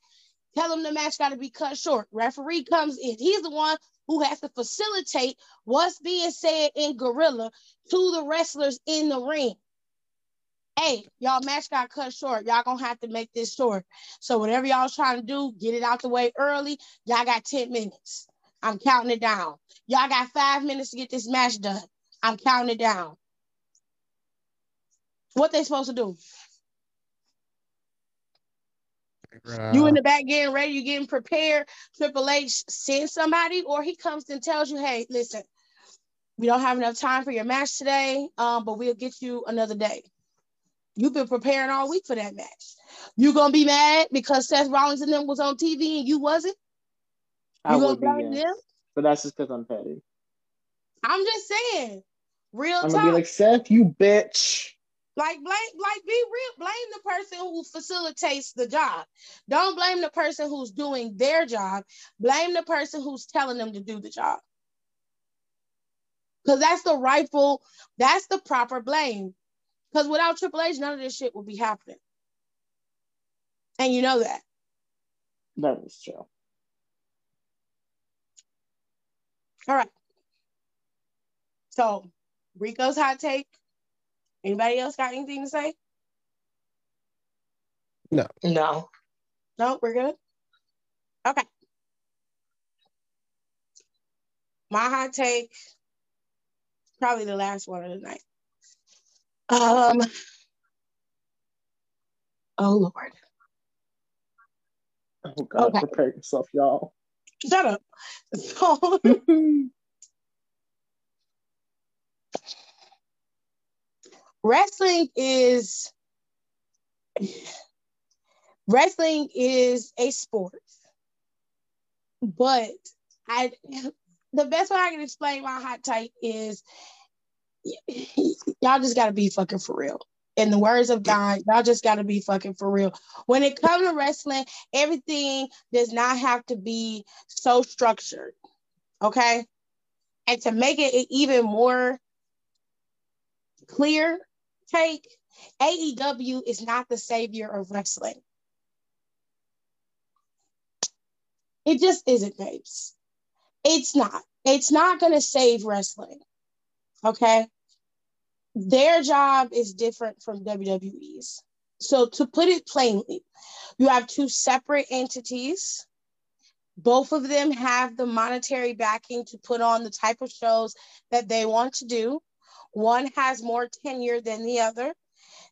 Tell 0.58 0.70
them 0.70 0.82
the 0.82 0.92
match 0.92 1.20
got 1.20 1.30
to 1.30 1.38
be 1.38 1.52
cut 1.52 1.78
short. 1.78 2.08
Referee 2.12 2.64
comes 2.64 2.98
in. 2.98 3.16
He's 3.20 3.44
the 3.44 3.52
one 3.52 3.78
who 4.08 4.24
has 4.24 4.40
to 4.40 4.50
facilitate 4.50 5.38
what's 5.66 6.00
being 6.00 6.32
said 6.32 6.72
in 6.76 6.98
gorilla 6.98 7.52
to 7.92 8.12
the 8.12 8.26
wrestlers 8.26 8.80
in 8.88 9.10
the 9.10 9.22
ring 9.22 9.54
hey, 10.80 11.06
y'all 11.20 11.44
match 11.44 11.70
got 11.70 11.90
cut 11.90 12.14
short. 12.14 12.46
Y'all 12.46 12.64
gonna 12.64 12.84
have 12.84 13.00
to 13.02 13.08
make 13.08 13.32
this 13.34 13.54
short. 13.54 13.86
So 14.20 14.38
whatever 14.38 14.68
y'all 14.68 14.90
trying 14.90 15.20
to 15.22 15.26
do, 15.26 15.54
get 15.60 15.74
it 15.76 15.84
out 15.84 16.02
the 16.02 16.10
way 16.10 16.32
early. 16.38 16.80
Y'all 17.06 17.26
got 17.26 17.46
10 17.46 17.72
minutes. 17.72 18.28
I'm 18.64 18.80
counting 18.80 19.12
it 19.12 19.22
down. 19.22 19.56
Y'all 19.88 20.10
got 20.10 20.30
five 20.30 20.64
minutes 20.64 20.92
to 20.92 20.98
get 20.98 21.10
this 21.10 21.30
match 21.30 21.60
done. 21.62 21.82
I'm 22.24 22.38
counting 22.38 22.72
it 22.76 22.80
down. 22.80 23.16
What 25.36 25.52
they 25.52 25.64
supposed 25.64 25.90
to 25.90 25.96
do? 25.96 26.18
You 29.70 29.88
in 29.88 29.96
the 29.96 30.02
back 30.02 30.26
getting 30.26 30.54
ready, 30.54 30.74
you 30.74 30.84
getting 30.84 31.08
prepared. 31.08 31.68
Triple 31.98 32.30
H 32.30 32.64
sends 32.70 33.14
somebody, 33.14 33.64
or 33.64 33.84
he 33.84 33.96
comes 33.96 34.30
and 34.30 34.42
tells 34.44 34.72
you, 34.72 34.78
hey, 34.78 35.06
listen, 35.10 35.44
we 36.38 36.48
don't 36.48 36.62
have 36.62 36.78
enough 36.78 37.00
time 37.00 37.24
for 37.24 37.32
your 37.32 37.46
match 37.46 37.78
today, 37.78 38.28
um, 38.38 38.66
but 38.66 38.78
we'll 38.78 38.96
get 38.96 39.22
you 39.22 39.44
another 39.48 39.76
day. 39.76 40.04
You've 40.96 41.14
been 41.14 41.28
preparing 41.28 41.70
all 41.70 41.90
week 41.90 42.04
for 42.06 42.16
that 42.16 42.36
match. 42.36 42.76
You 43.16 43.34
gonna 43.34 43.54
be 43.54 43.66
mad 43.66 44.08
because 44.12 44.48
Seth 44.48 44.70
Rollins 44.70 45.02
and 45.02 45.12
them 45.12 45.28
was 45.28 45.40
on 45.40 45.56
TV 45.56 46.00
and 46.00 46.08
you 46.08 46.20
wasn't? 46.20 46.56
You 47.68 47.76
I 47.76 47.80
gonna 47.80 47.96
blame 47.98 48.32
them? 48.32 48.54
But 48.96 49.04
that's 49.04 49.24
just 49.24 49.38
because 49.38 49.52
I'm 49.52 49.66
petty. 49.66 50.02
I'm 51.04 51.24
just 51.24 51.48
saying, 51.48 52.04
real 52.52 52.82
I'm 52.82 52.90
talk. 52.90 53.00
gonna 53.00 53.12
be 53.12 53.12
like 53.12 53.26
Seth, 53.28 53.72
you 53.72 53.96
bitch. 54.00 54.70
Like 55.16 55.38
blame, 55.38 55.48
like 55.78 56.02
be 56.08 56.14
real. 56.14 56.60
Blame 56.60 56.72
the 56.94 57.10
person 57.10 57.40
who 57.40 57.64
facilitates 57.64 58.54
the 58.54 58.68
job. 58.68 59.06
Don't 59.50 59.76
blame 59.76 60.02
the 60.02 60.10
person 60.10 60.48
who's 60.48 60.72
doing 60.72 61.18
their 61.18 61.46
job. 61.46 61.84
Blame 62.20 62.54
the 62.54 62.64
person 62.64 63.02
who's 63.02 63.26
telling 63.26 63.58
them 63.58 63.74
to 63.74 63.82
do 63.82 64.00
the 64.00 64.10
job. 64.10 64.40
Because 66.44 66.62
that's 66.62 66.84
the 66.84 66.98
rightful, 66.98 67.62
that's 67.98 68.28
the 68.28 68.40
proper 68.40 68.82
blame. 68.82 69.36
Because 69.92 70.08
without 70.08 70.38
Triple 70.38 70.62
H, 70.62 70.78
none 70.80 70.94
of 70.94 71.00
this 71.00 71.16
shit 71.16 71.36
would 71.36 71.46
be 71.48 71.58
happening. 71.58 71.98
And 73.80 73.94
you 73.94 74.02
know 74.02 74.20
that. 74.20 74.42
That 75.58 75.80
is 75.86 76.00
true. 76.04 76.26
All 79.68 79.76
right. 79.76 79.90
So, 81.72 82.10
Rico's 82.58 82.98
hot 82.98 83.20
take. 83.20 83.48
Anybody 84.44 84.80
else 84.80 84.96
got 84.96 85.14
anything 85.14 85.44
to 85.44 85.50
say? 85.50 85.74
No. 88.12 88.28
No. 88.44 88.90
No, 89.60 89.80
we're 89.82 89.94
good. 89.94 90.16
Okay. 91.28 91.44
My 94.72 94.90
hot 94.90 95.14
take, 95.14 95.52
probably 97.00 97.26
the 97.26 97.36
last 97.36 97.68
one 97.68 97.84
of 97.84 97.92
the 97.92 97.98
night. 98.08 98.22
Um, 99.50 100.02
oh 102.58 102.74
Lord. 102.78 103.12
Oh 105.26 105.44
God, 105.44 105.70
okay. 105.70 105.80
prepare 105.80 106.16
yourself, 106.16 106.48
y'all. 106.54 106.94
Shut 107.50 107.66
up. 107.66 107.82
So, 108.36 109.00
wrestling 114.44 115.10
is 115.16 115.92
wrestling 118.68 119.30
is 119.36 119.94
a 119.98 120.12
sport, 120.12 120.62
but 122.22 122.70
I 123.28 123.52
the 124.34 124.46
best 124.46 124.72
way 124.72 124.78
I 124.78 124.92
can 124.92 125.02
explain 125.02 125.44
my 125.44 125.60
hot 125.60 125.84
take 125.84 126.14
is 126.22 126.64
y'all 128.62 128.80
just 128.80 128.96
gotta 128.96 129.14
be 129.14 129.30
fucking 129.30 129.60
for 129.60 129.76
real. 129.76 130.00
In 130.36 130.52
the 130.52 130.60
words 130.60 130.90
of 130.90 131.04
God, 131.04 131.42
y'all 131.48 131.64
just 131.64 131.84
gotta 131.84 132.04
be 132.04 132.22
fucking 132.22 132.54
for 132.54 132.70
real. 132.70 132.94
When 133.26 133.44
it 133.44 133.62
comes 133.62 133.88
to 133.88 133.96
wrestling, 133.96 134.46
everything 134.74 135.50
does 135.74 135.92
not 135.92 136.18
have 136.18 136.46
to 136.48 136.56
be 136.56 137.06
so 137.28 137.62
structured. 137.62 138.34
Okay. 139.02 139.46
And 140.28 140.42
to 140.44 140.52
make 140.52 140.80
it 140.80 141.08
even 141.10 141.46
more 141.46 142.00
clear, 143.68 144.20
take 144.74 145.08
AEW 145.62 146.42
is 146.46 146.62
not 146.62 146.88
the 146.88 146.98
savior 146.98 147.50
of 147.50 147.72
wrestling. 147.72 148.22
It 151.66 151.80
just 151.80 152.08
isn't, 152.08 152.38
babes. 152.38 152.96
It's 153.64 153.96
not. 153.96 154.22
It's 154.46 154.72
not 154.72 155.00
going 155.00 155.14
to 155.14 155.22
save 155.22 155.66
wrestling. 155.66 156.20
Okay. 157.04 157.48
Their 158.56 159.02
job 159.02 159.50
is 159.52 159.74
different 159.74 160.22
from 160.22 160.44
WWE's. 160.44 161.42
So, 161.80 162.08
to 162.08 162.28
put 162.28 162.50
it 162.50 162.68
plainly, 162.68 163.24
you 163.78 163.88
have 163.88 164.08
two 164.08 164.28
separate 164.28 164.88
entities. 164.90 165.86
Both 166.78 167.14
of 167.14 167.28
them 167.28 167.52
have 167.52 167.96
the 167.96 168.06
monetary 168.06 168.74
backing 168.74 169.26
to 169.26 169.38
put 169.38 169.62
on 169.62 169.84
the 169.84 169.90
type 169.90 170.18
of 170.22 170.32
shows 170.32 170.76
that 171.12 171.30
they 171.30 171.46
want 171.46 171.76
to 171.76 171.86
do. 171.86 172.22
One 172.72 173.08
has 173.16 173.42
more 173.42 173.70
tenure 173.86 174.22
than 174.22 174.46
the 174.46 174.62
other, 174.62 174.94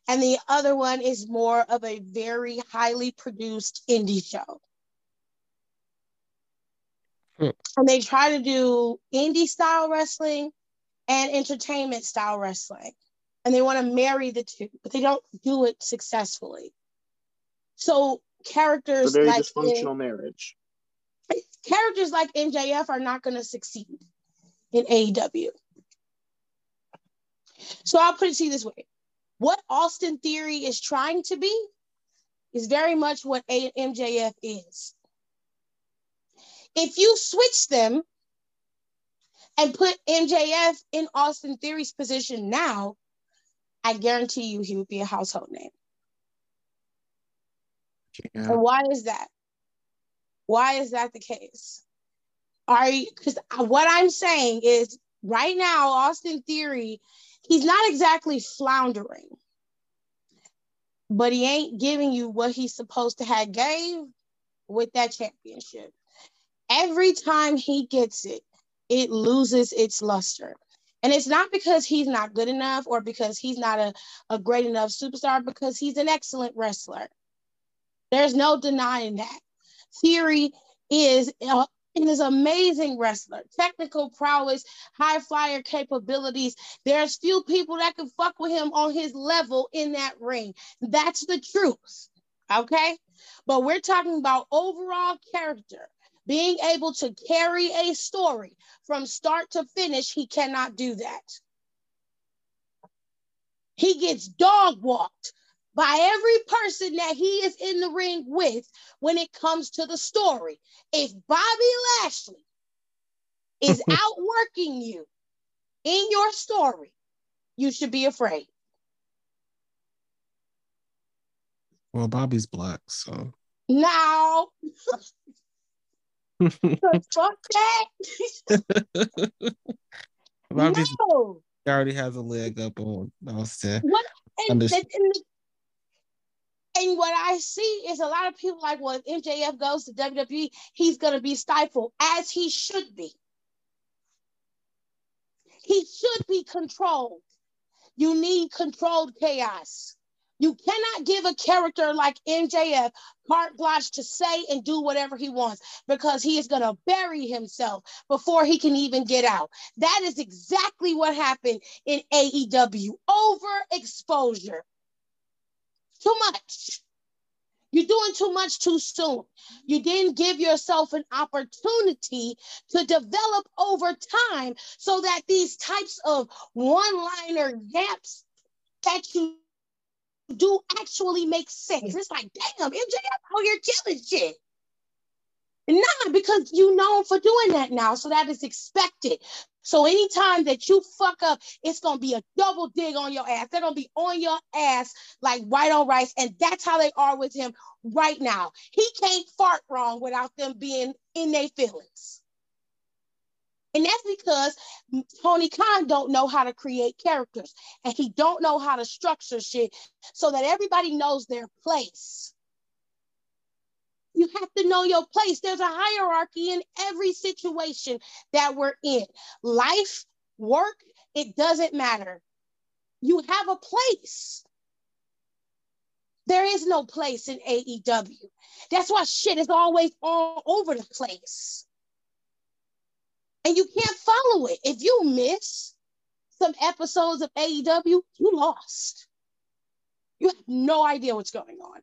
and 0.06 0.22
the 0.22 0.38
other 0.48 0.76
one 0.76 1.00
is 1.00 1.28
more 1.28 1.60
of 1.60 1.84
a 1.84 2.00
very 2.00 2.60
highly 2.70 3.12
produced 3.12 3.82
indie 3.88 4.24
show. 4.24 4.60
Hmm. 7.38 7.50
And 7.76 7.88
they 7.88 8.00
try 8.00 8.36
to 8.36 8.42
do 8.42 8.98
indie 9.14 9.46
style 9.46 9.88
wrestling 9.88 10.50
and 11.08 11.34
entertainment 11.34 12.04
style 12.04 12.38
wrestling. 12.38 12.92
And 13.44 13.54
they 13.54 13.62
want 13.62 13.80
to 13.80 13.94
marry 13.94 14.30
the 14.30 14.44
two, 14.44 14.68
but 14.82 14.92
they 14.92 15.00
don't 15.00 15.24
do 15.42 15.64
it 15.64 15.82
successfully. 15.82 16.72
So 17.76 18.20
characters 18.44 19.14
very 19.14 19.26
like 19.26 19.42
dysfunctional 19.42 19.96
marriage. 19.96 20.56
characters 21.64 22.10
like 22.10 22.32
MJF 22.34 22.88
are 22.88 23.00
not 23.00 23.22
going 23.22 23.36
to 23.36 23.44
succeed 23.44 23.86
in 24.72 24.84
AEW. 24.84 25.48
So 27.84 27.98
I'll 28.00 28.14
put 28.14 28.28
it 28.28 28.34
to 28.36 28.44
you 28.44 28.50
this 28.50 28.64
way. 28.64 28.86
What 29.38 29.60
Austin 29.70 30.18
Theory 30.18 30.58
is 30.58 30.80
trying 30.80 31.22
to 31.24 31.36
be 31.36 31.66
is 32.52 32.66
very 32.66 32.94
much 32.94 33.24
what 33.24 33.46
MJF 33.48 34.32
is. 34.42 34.94
If 36.74 36.98
you 36.98 37.16
switch 37.16 37.68
them 37.68 38.02
and 39.58 39.74
put 39.74 39.94
MJF 40.08 40.76
in 40.92 41.08
Austin 41.14 41.56
Theory's 41.56 41.92
position 41.92 42.48
now, 42.48 42.94
I 43.82 43.94
guarantee 43.94 44.52
you 44.52 44.62
he 44.62 44.76
would 44.76 44.88
be 44.88 45.00
a 45.00 45.04
household 45.04 45.48
name. 45.50 45.70
Yeah. 48.34 48.52
And 48.52 48.60
why 48.60 48.82
is 48.90 49.04
that? 49.04 49.28
Why 50.46 50.74
is 50.74 50.92
that 50.92 51.12
the 51.12 51.20
case? 51.20 51.82
Are 52.66 52.88
you 52.88 53.06
because 53.16 53.38
what 53.56 53.86
I'm 53.88 54.10
saying 54.10 54.60
is 54.64 54.98
right 55.22 55.56
now, 55.56 55.88
Austin 55.90 56.42
Theory, 56.42 57.00
he's 57.48 57.64
not 57.64 57.90
exactly 57.90 58.40
floundering, 58.40 59.28
but 61.10 61.32
he 61.32 61.44
ain't 61.46 61.80
giving 61.80 62.12
you 62.12 62.28
what 62.28 62.52
he's 62.52 62.74
supposed 62.74 63.18
to 63.18 63.24
have 63.24 63.52
gave 63.52 64.04
with 64.68 64.92
that 64.92 65.12
championship. 65.12 65.90
Every 66.70 67.12
time 67.14 67.56
he 67.56 67.86
gets 67.86 68.26
it, 68.26 68.42
it 68.88 69.10
loses 69.10 69.72
its 69.72 70.02
luster. 70.02 70.54
And 71.02 71.12
it's 71.12 71.28
not 71.28 71.52
because 71.52 71.86
he's 71.86 72.08
not 72.08 72.34
good 72.34 72.48
enough 72.48 72.86
or 72.86 73.00
because 73.00 73.38
he's 73.38 73.58
not 73.58 73.78
a, 73.78 73.92
a 74.30 74.38
great 74.38 74.66
enough 74.66 74.90
superstar, 74.90 75.44
because 75.44 75.78
he's 75.78 75.96
an 75.96 76.08
excellent 76.08 76.54
wrestler. 76.56 77.06
There's 78.10 78.34
no 78.34 78.58
denying 78.60 79.16
that. 79.16 79.40
Theory 80.00 80.52
is 80.90 81.32
uh, 81.46 81.66
is 81.94 82.20
amazing 82.20 82.98
wrestler, 82.98 83.42
technical 83.58 84.10
prowess, 84.10 84.64
high 84.94 85.18
flyer 85.18 85.62
capabilities. 85.62 86.54
There's 86.84 87.16
few 87.16 87.42
people 87.42 87.78
that 87.78 87.96
can 87.96 88.08
fuck 88.10 88.38
with 88.38 88.52
him 88.52 88.72
on 88.72 88.92
his 88.92 89.14
level 89.14 89.68
in 89.72 89.92
that 89.92 90.14
ring. 90.20 90.54
That's 90.80 91.26
the 91.26 91.40
truth. 91.40 92.08
Okay, 92.54 92.96
but 93.46 93.64
we're 93.64 93.80
talking 93.80 94.18
about 94.18 94.46
overall 94.50 95.16
character. 95.34 95.88
Being 96.28 96.58
able 96.74 96.92
to 96.92 97.14
carry 97.26 97.72
a 97.72 97.94
story 97.94 98.54
from 98.86 99.06
start 99.06 99.50
to 99.52 99.64
finish, 99.74 100.12
he 100.12 100.26
cannot 100.26 100.76
do 100.76 100.94
that. 100.94 101.40
He 103.76 103.98
gets 103.98 104.28
dog 104.28 104.82
walked 104.82 105.32
by 105.74 106.10
every 106.14 106.38
person 106.46 106.96
that 106.96 107.14
he 107.16 107.38
is 107.38 107.56
in 107.58 107.80
the 107.80 107.90
ring 107.90 108.24
with 108.26 108.70
when 109.00 109.16
it 109.16 109.32
comes 109.32 109.70
to 109.70 109.86
the 109.86 109.96
story. 109.96 110.60
If 110.92 111.12
Bobby 111.28 111.42
Lashley 112.02 112.44
is 113.62 113.82
outworking 113.90 114.82
you 114.82 115.06
in 115.84 116.06
your 116.10 116.32
story, 116.32 116.92
you 117.56 117.72
should 117.72 117.90
be 117.90 118.04
afraid. 118.04 118.48
Well, 121.94 122.08
Bobby's 122.08 122.46
black, 122.46 122.80
so. 122.86 123.32
Now, 123.68 124.48
fuck 126.40 127.38
that. 127.52 129.32
No. 130.50 131.42
already 131.68 131.92
has 131.92 132.16
a 132.16 132.20
leg 132.20 132.58
up 132.58 132.80
on 132.80 133.12
Austin. 133.28 133.82
What 133.82 134.04
and, 134.48 134.62
and, 134.62 134.72
and, 134.72 135.12
and 136.78 136.98
what 136.98 137.12
I 137.14 137.38
see 137.38 137.84
is 137.88 138.00
a 138.00 138.06
lot 138.06 138.28
of 138.28 138.36
people 138.36 138.60
like, 138.62 138.80
well, 138.80 139.00
if 139.04 139.22
MJF 139.24 139.58
goes 139.58 139.84
to 139.84 139.92
WWE, 139.92 140.48
he's 140.72 140.96
gonna 140.96 141.20
be 141.20 141.34
stifled, 141.34 141.92
as 142.00 142.30
he 142.30 142.50
should 142.50 142.96
be. 142.96 143.12
He 145.64 145.84
should 145.84 146.26
be 146.26 146.44
controlled. 146.44 147.20
You 147.96 148.14
need 148.14 148.50
controlled 148.52 149.12
chaos. 149.20 149.96
You 150.38 150.54
cannot 150.54 151.06
give 151.06 151.24
a 151.24 151.34
character 151.34 151.92
like 151.92 152.18
MJF 152.26 152.92
carte 153.26 153.56
blanche 153.56 153.90
to 153.92 154.04
say 154.04 154.44
and 154.50 154.64
do 154.64 154.80
whatever 154.80 155.16
he 155.16 155.28
wants 155.28 155.62
because 155.86 156.22
he 156.22 156.38
is 156.38 156.46
going 156.46 156.62
to 156.62 156.78
bury 156.86 157.26
himself 157.26 157.84
before 158.08 158.44
he 158.44 158.58
can 158.58 158.76
even 158.76 159.04
get 159.04 159.24
out. 159.24 159.50
That 159.78 160.00
is 160.04 160.18
exactly 160.18 160.94
what 160.94 161.14
happened 161.14 161.62
in 161.84 162.00
AEW 162.12 162.90
overexposure. 163.08 164.60
Too 166.00 166.14
much. 166.20 166.80
You're 167.70 167.84
doing 167.84 168.12
too 168.14 168.32
much 168.32 168.60
too 168.60 168.78
soon. 168.78 169.24
You 169.66 169.82
didn't 169.82 170.16
give 170.16 170.40
yourself 170.40 170.94
an 170.94 171.04
opportunity 171.12 172.36
to 172.70 172.84
develop 172.86 173.46
over 173.58 173.94
time 174.30 174.54
so 174.78 175.00
that 175.02 175.20
these 175.28 175.56
types 175.56 176.00
of 176.04 176.28
one 176.54 176.96
liner 176.96 177.52
gaps 177.72 178.24
that 178.84 179.02
you 179.14 179.36
do 180.34 180.60
actually 180.80 181.26
make 181.26 181.50
sense. 181.50 181.94
It's 181.94 182.10
like, 182.10 182.28
damn, 182.58 182.70
MJF 182.70 182.74
out 182.74 183.42
here 183.42 183.58
killing 183.64 184.02
shit. 184.02 184.36
Nah, 185.68 186.12
because 186.12 186.50
you 186.52 186.76
known 186.76 187.04
for 187.04 187.18
doing 187.20 187.52
that 187.52 187.70
now, 187.70 187.94
so 187.94 188.10
that 188.10 188.28
is 188.28 188.42
expected. 188.42 189.18
So 189.62 189.86
anytime 189.86 190.44
that 190.44 190.68
you 190.68 190.82
fuck 190.98 191.22
up, 191.22 191.40
it's 191.62 191.80
gonna 191.80 191.98
be 191.98 192.14
a 192.14 192.22
double 192.38 192.68
dig 192.68 192.96
on 192.96 193.12
your 193.12 193.28
ass. 193.28 193.48
They're 193.50 193.60
gonna 193.60 193.74
be 193.74 193.90
on 193.94 194.20
your 194.20 194.38
ass 194.54 194.94
like 195.22 195.42
white 195.42 195.72
on 195.72 195.86
rice, 195.86 196.14
and 196.18 196.34
that's 196.40 196.64
how 196.64 196.78
they 196.78 196.90
are 196.96 197.18
with 197.18 197.34
him 197.34 197.52
right 197.84 198.20
now. 198.20 198.52
He 198.72 198.86
can't 199.00 199.26
fart 199.38 199.60
wrong 199.70 200.00
without 200.00 200.32
them 200.38 200.54
being 200.58 200.94
in 201.14 201.32
their 201.32 201.48
feelings. 201.48 202.17
And 203.74 203.84
that's 203.84 204.02
because 204.16 204.56
Tony 205.22 205.48
Khan 205.48 205.86
don't 205.86 206.10
know 206.10 206.26
how 206.26 206.44
to 206.44 206.54
create 206.54 207.00
characters 207.02 207.54
and 207.84 207.94
he 207.94 208.08
don't 208.08 208.42
know 208.42 208.58
how 208.58 208.76
to 208.76 208.84
structure 208.84 209.40
shit 209.40 209.74
so 210.14 210.30
that 210.30 210.44
everybody 210.44 210.96
knows 210.96 211.26
their 211.26 211.46
place. 211.62 212.32
You 214.14 214.28
have 214.40 214.48
to 214.56 214.68
know 214.68 214.84
your 214.84 215.04
place. 215.12 215.40
There's 215.40 215.60
a 215.60 215.68
hierarchy 215.68 216.50
in 216.50 216.62
every 216.80 217.12
situation 217.12 217.98
that 218.32 218.56
we're 218.56 218.74
in. 218.82 219.04
Life, 219.42 220.04
work, 220.38 220.76
it 221.14 221.36
doesn't 221.36 221.74
matter. 221.74 222.20
You 223.00 223.22
have 223.28 223.48
a 223.48 223.56
place. 223.56 224.44
There 226.26 226.44
is 226.44 226.66
no 226.66 226.84
place 226.84 227.28
in 227.28 227.38
AEW. 227.38 228.16
That's 228.70 228.90
why 228.90 229.04
shit 229.04 229.38
is 229.38 229.48
always 229.50 229.92
all 230.02 230.42
over 230.46 230.74
the 230.74 230.86
place 230.92 231.67
and 233.44 233.56
you 233.56 233.64
can't 233.64 233.96
follow 233.96 234.46
it. 234.46 234.58
If 234.64 234.82
you 234.82 235.02
miss 235.04 235.74
some 236.40 236.54
episodes 236.62 237.22
of 237.22 237.32
AEW, 237.34 237.84
you 237.84 238.30
lost. 238.32 239.06
You 240.20 240.28
have 240.28 240.36
no 240.46 240.86
idea 240.86 241.14
what's 241.14 241.30
going 241.30 241.58
on. 241.62 241.80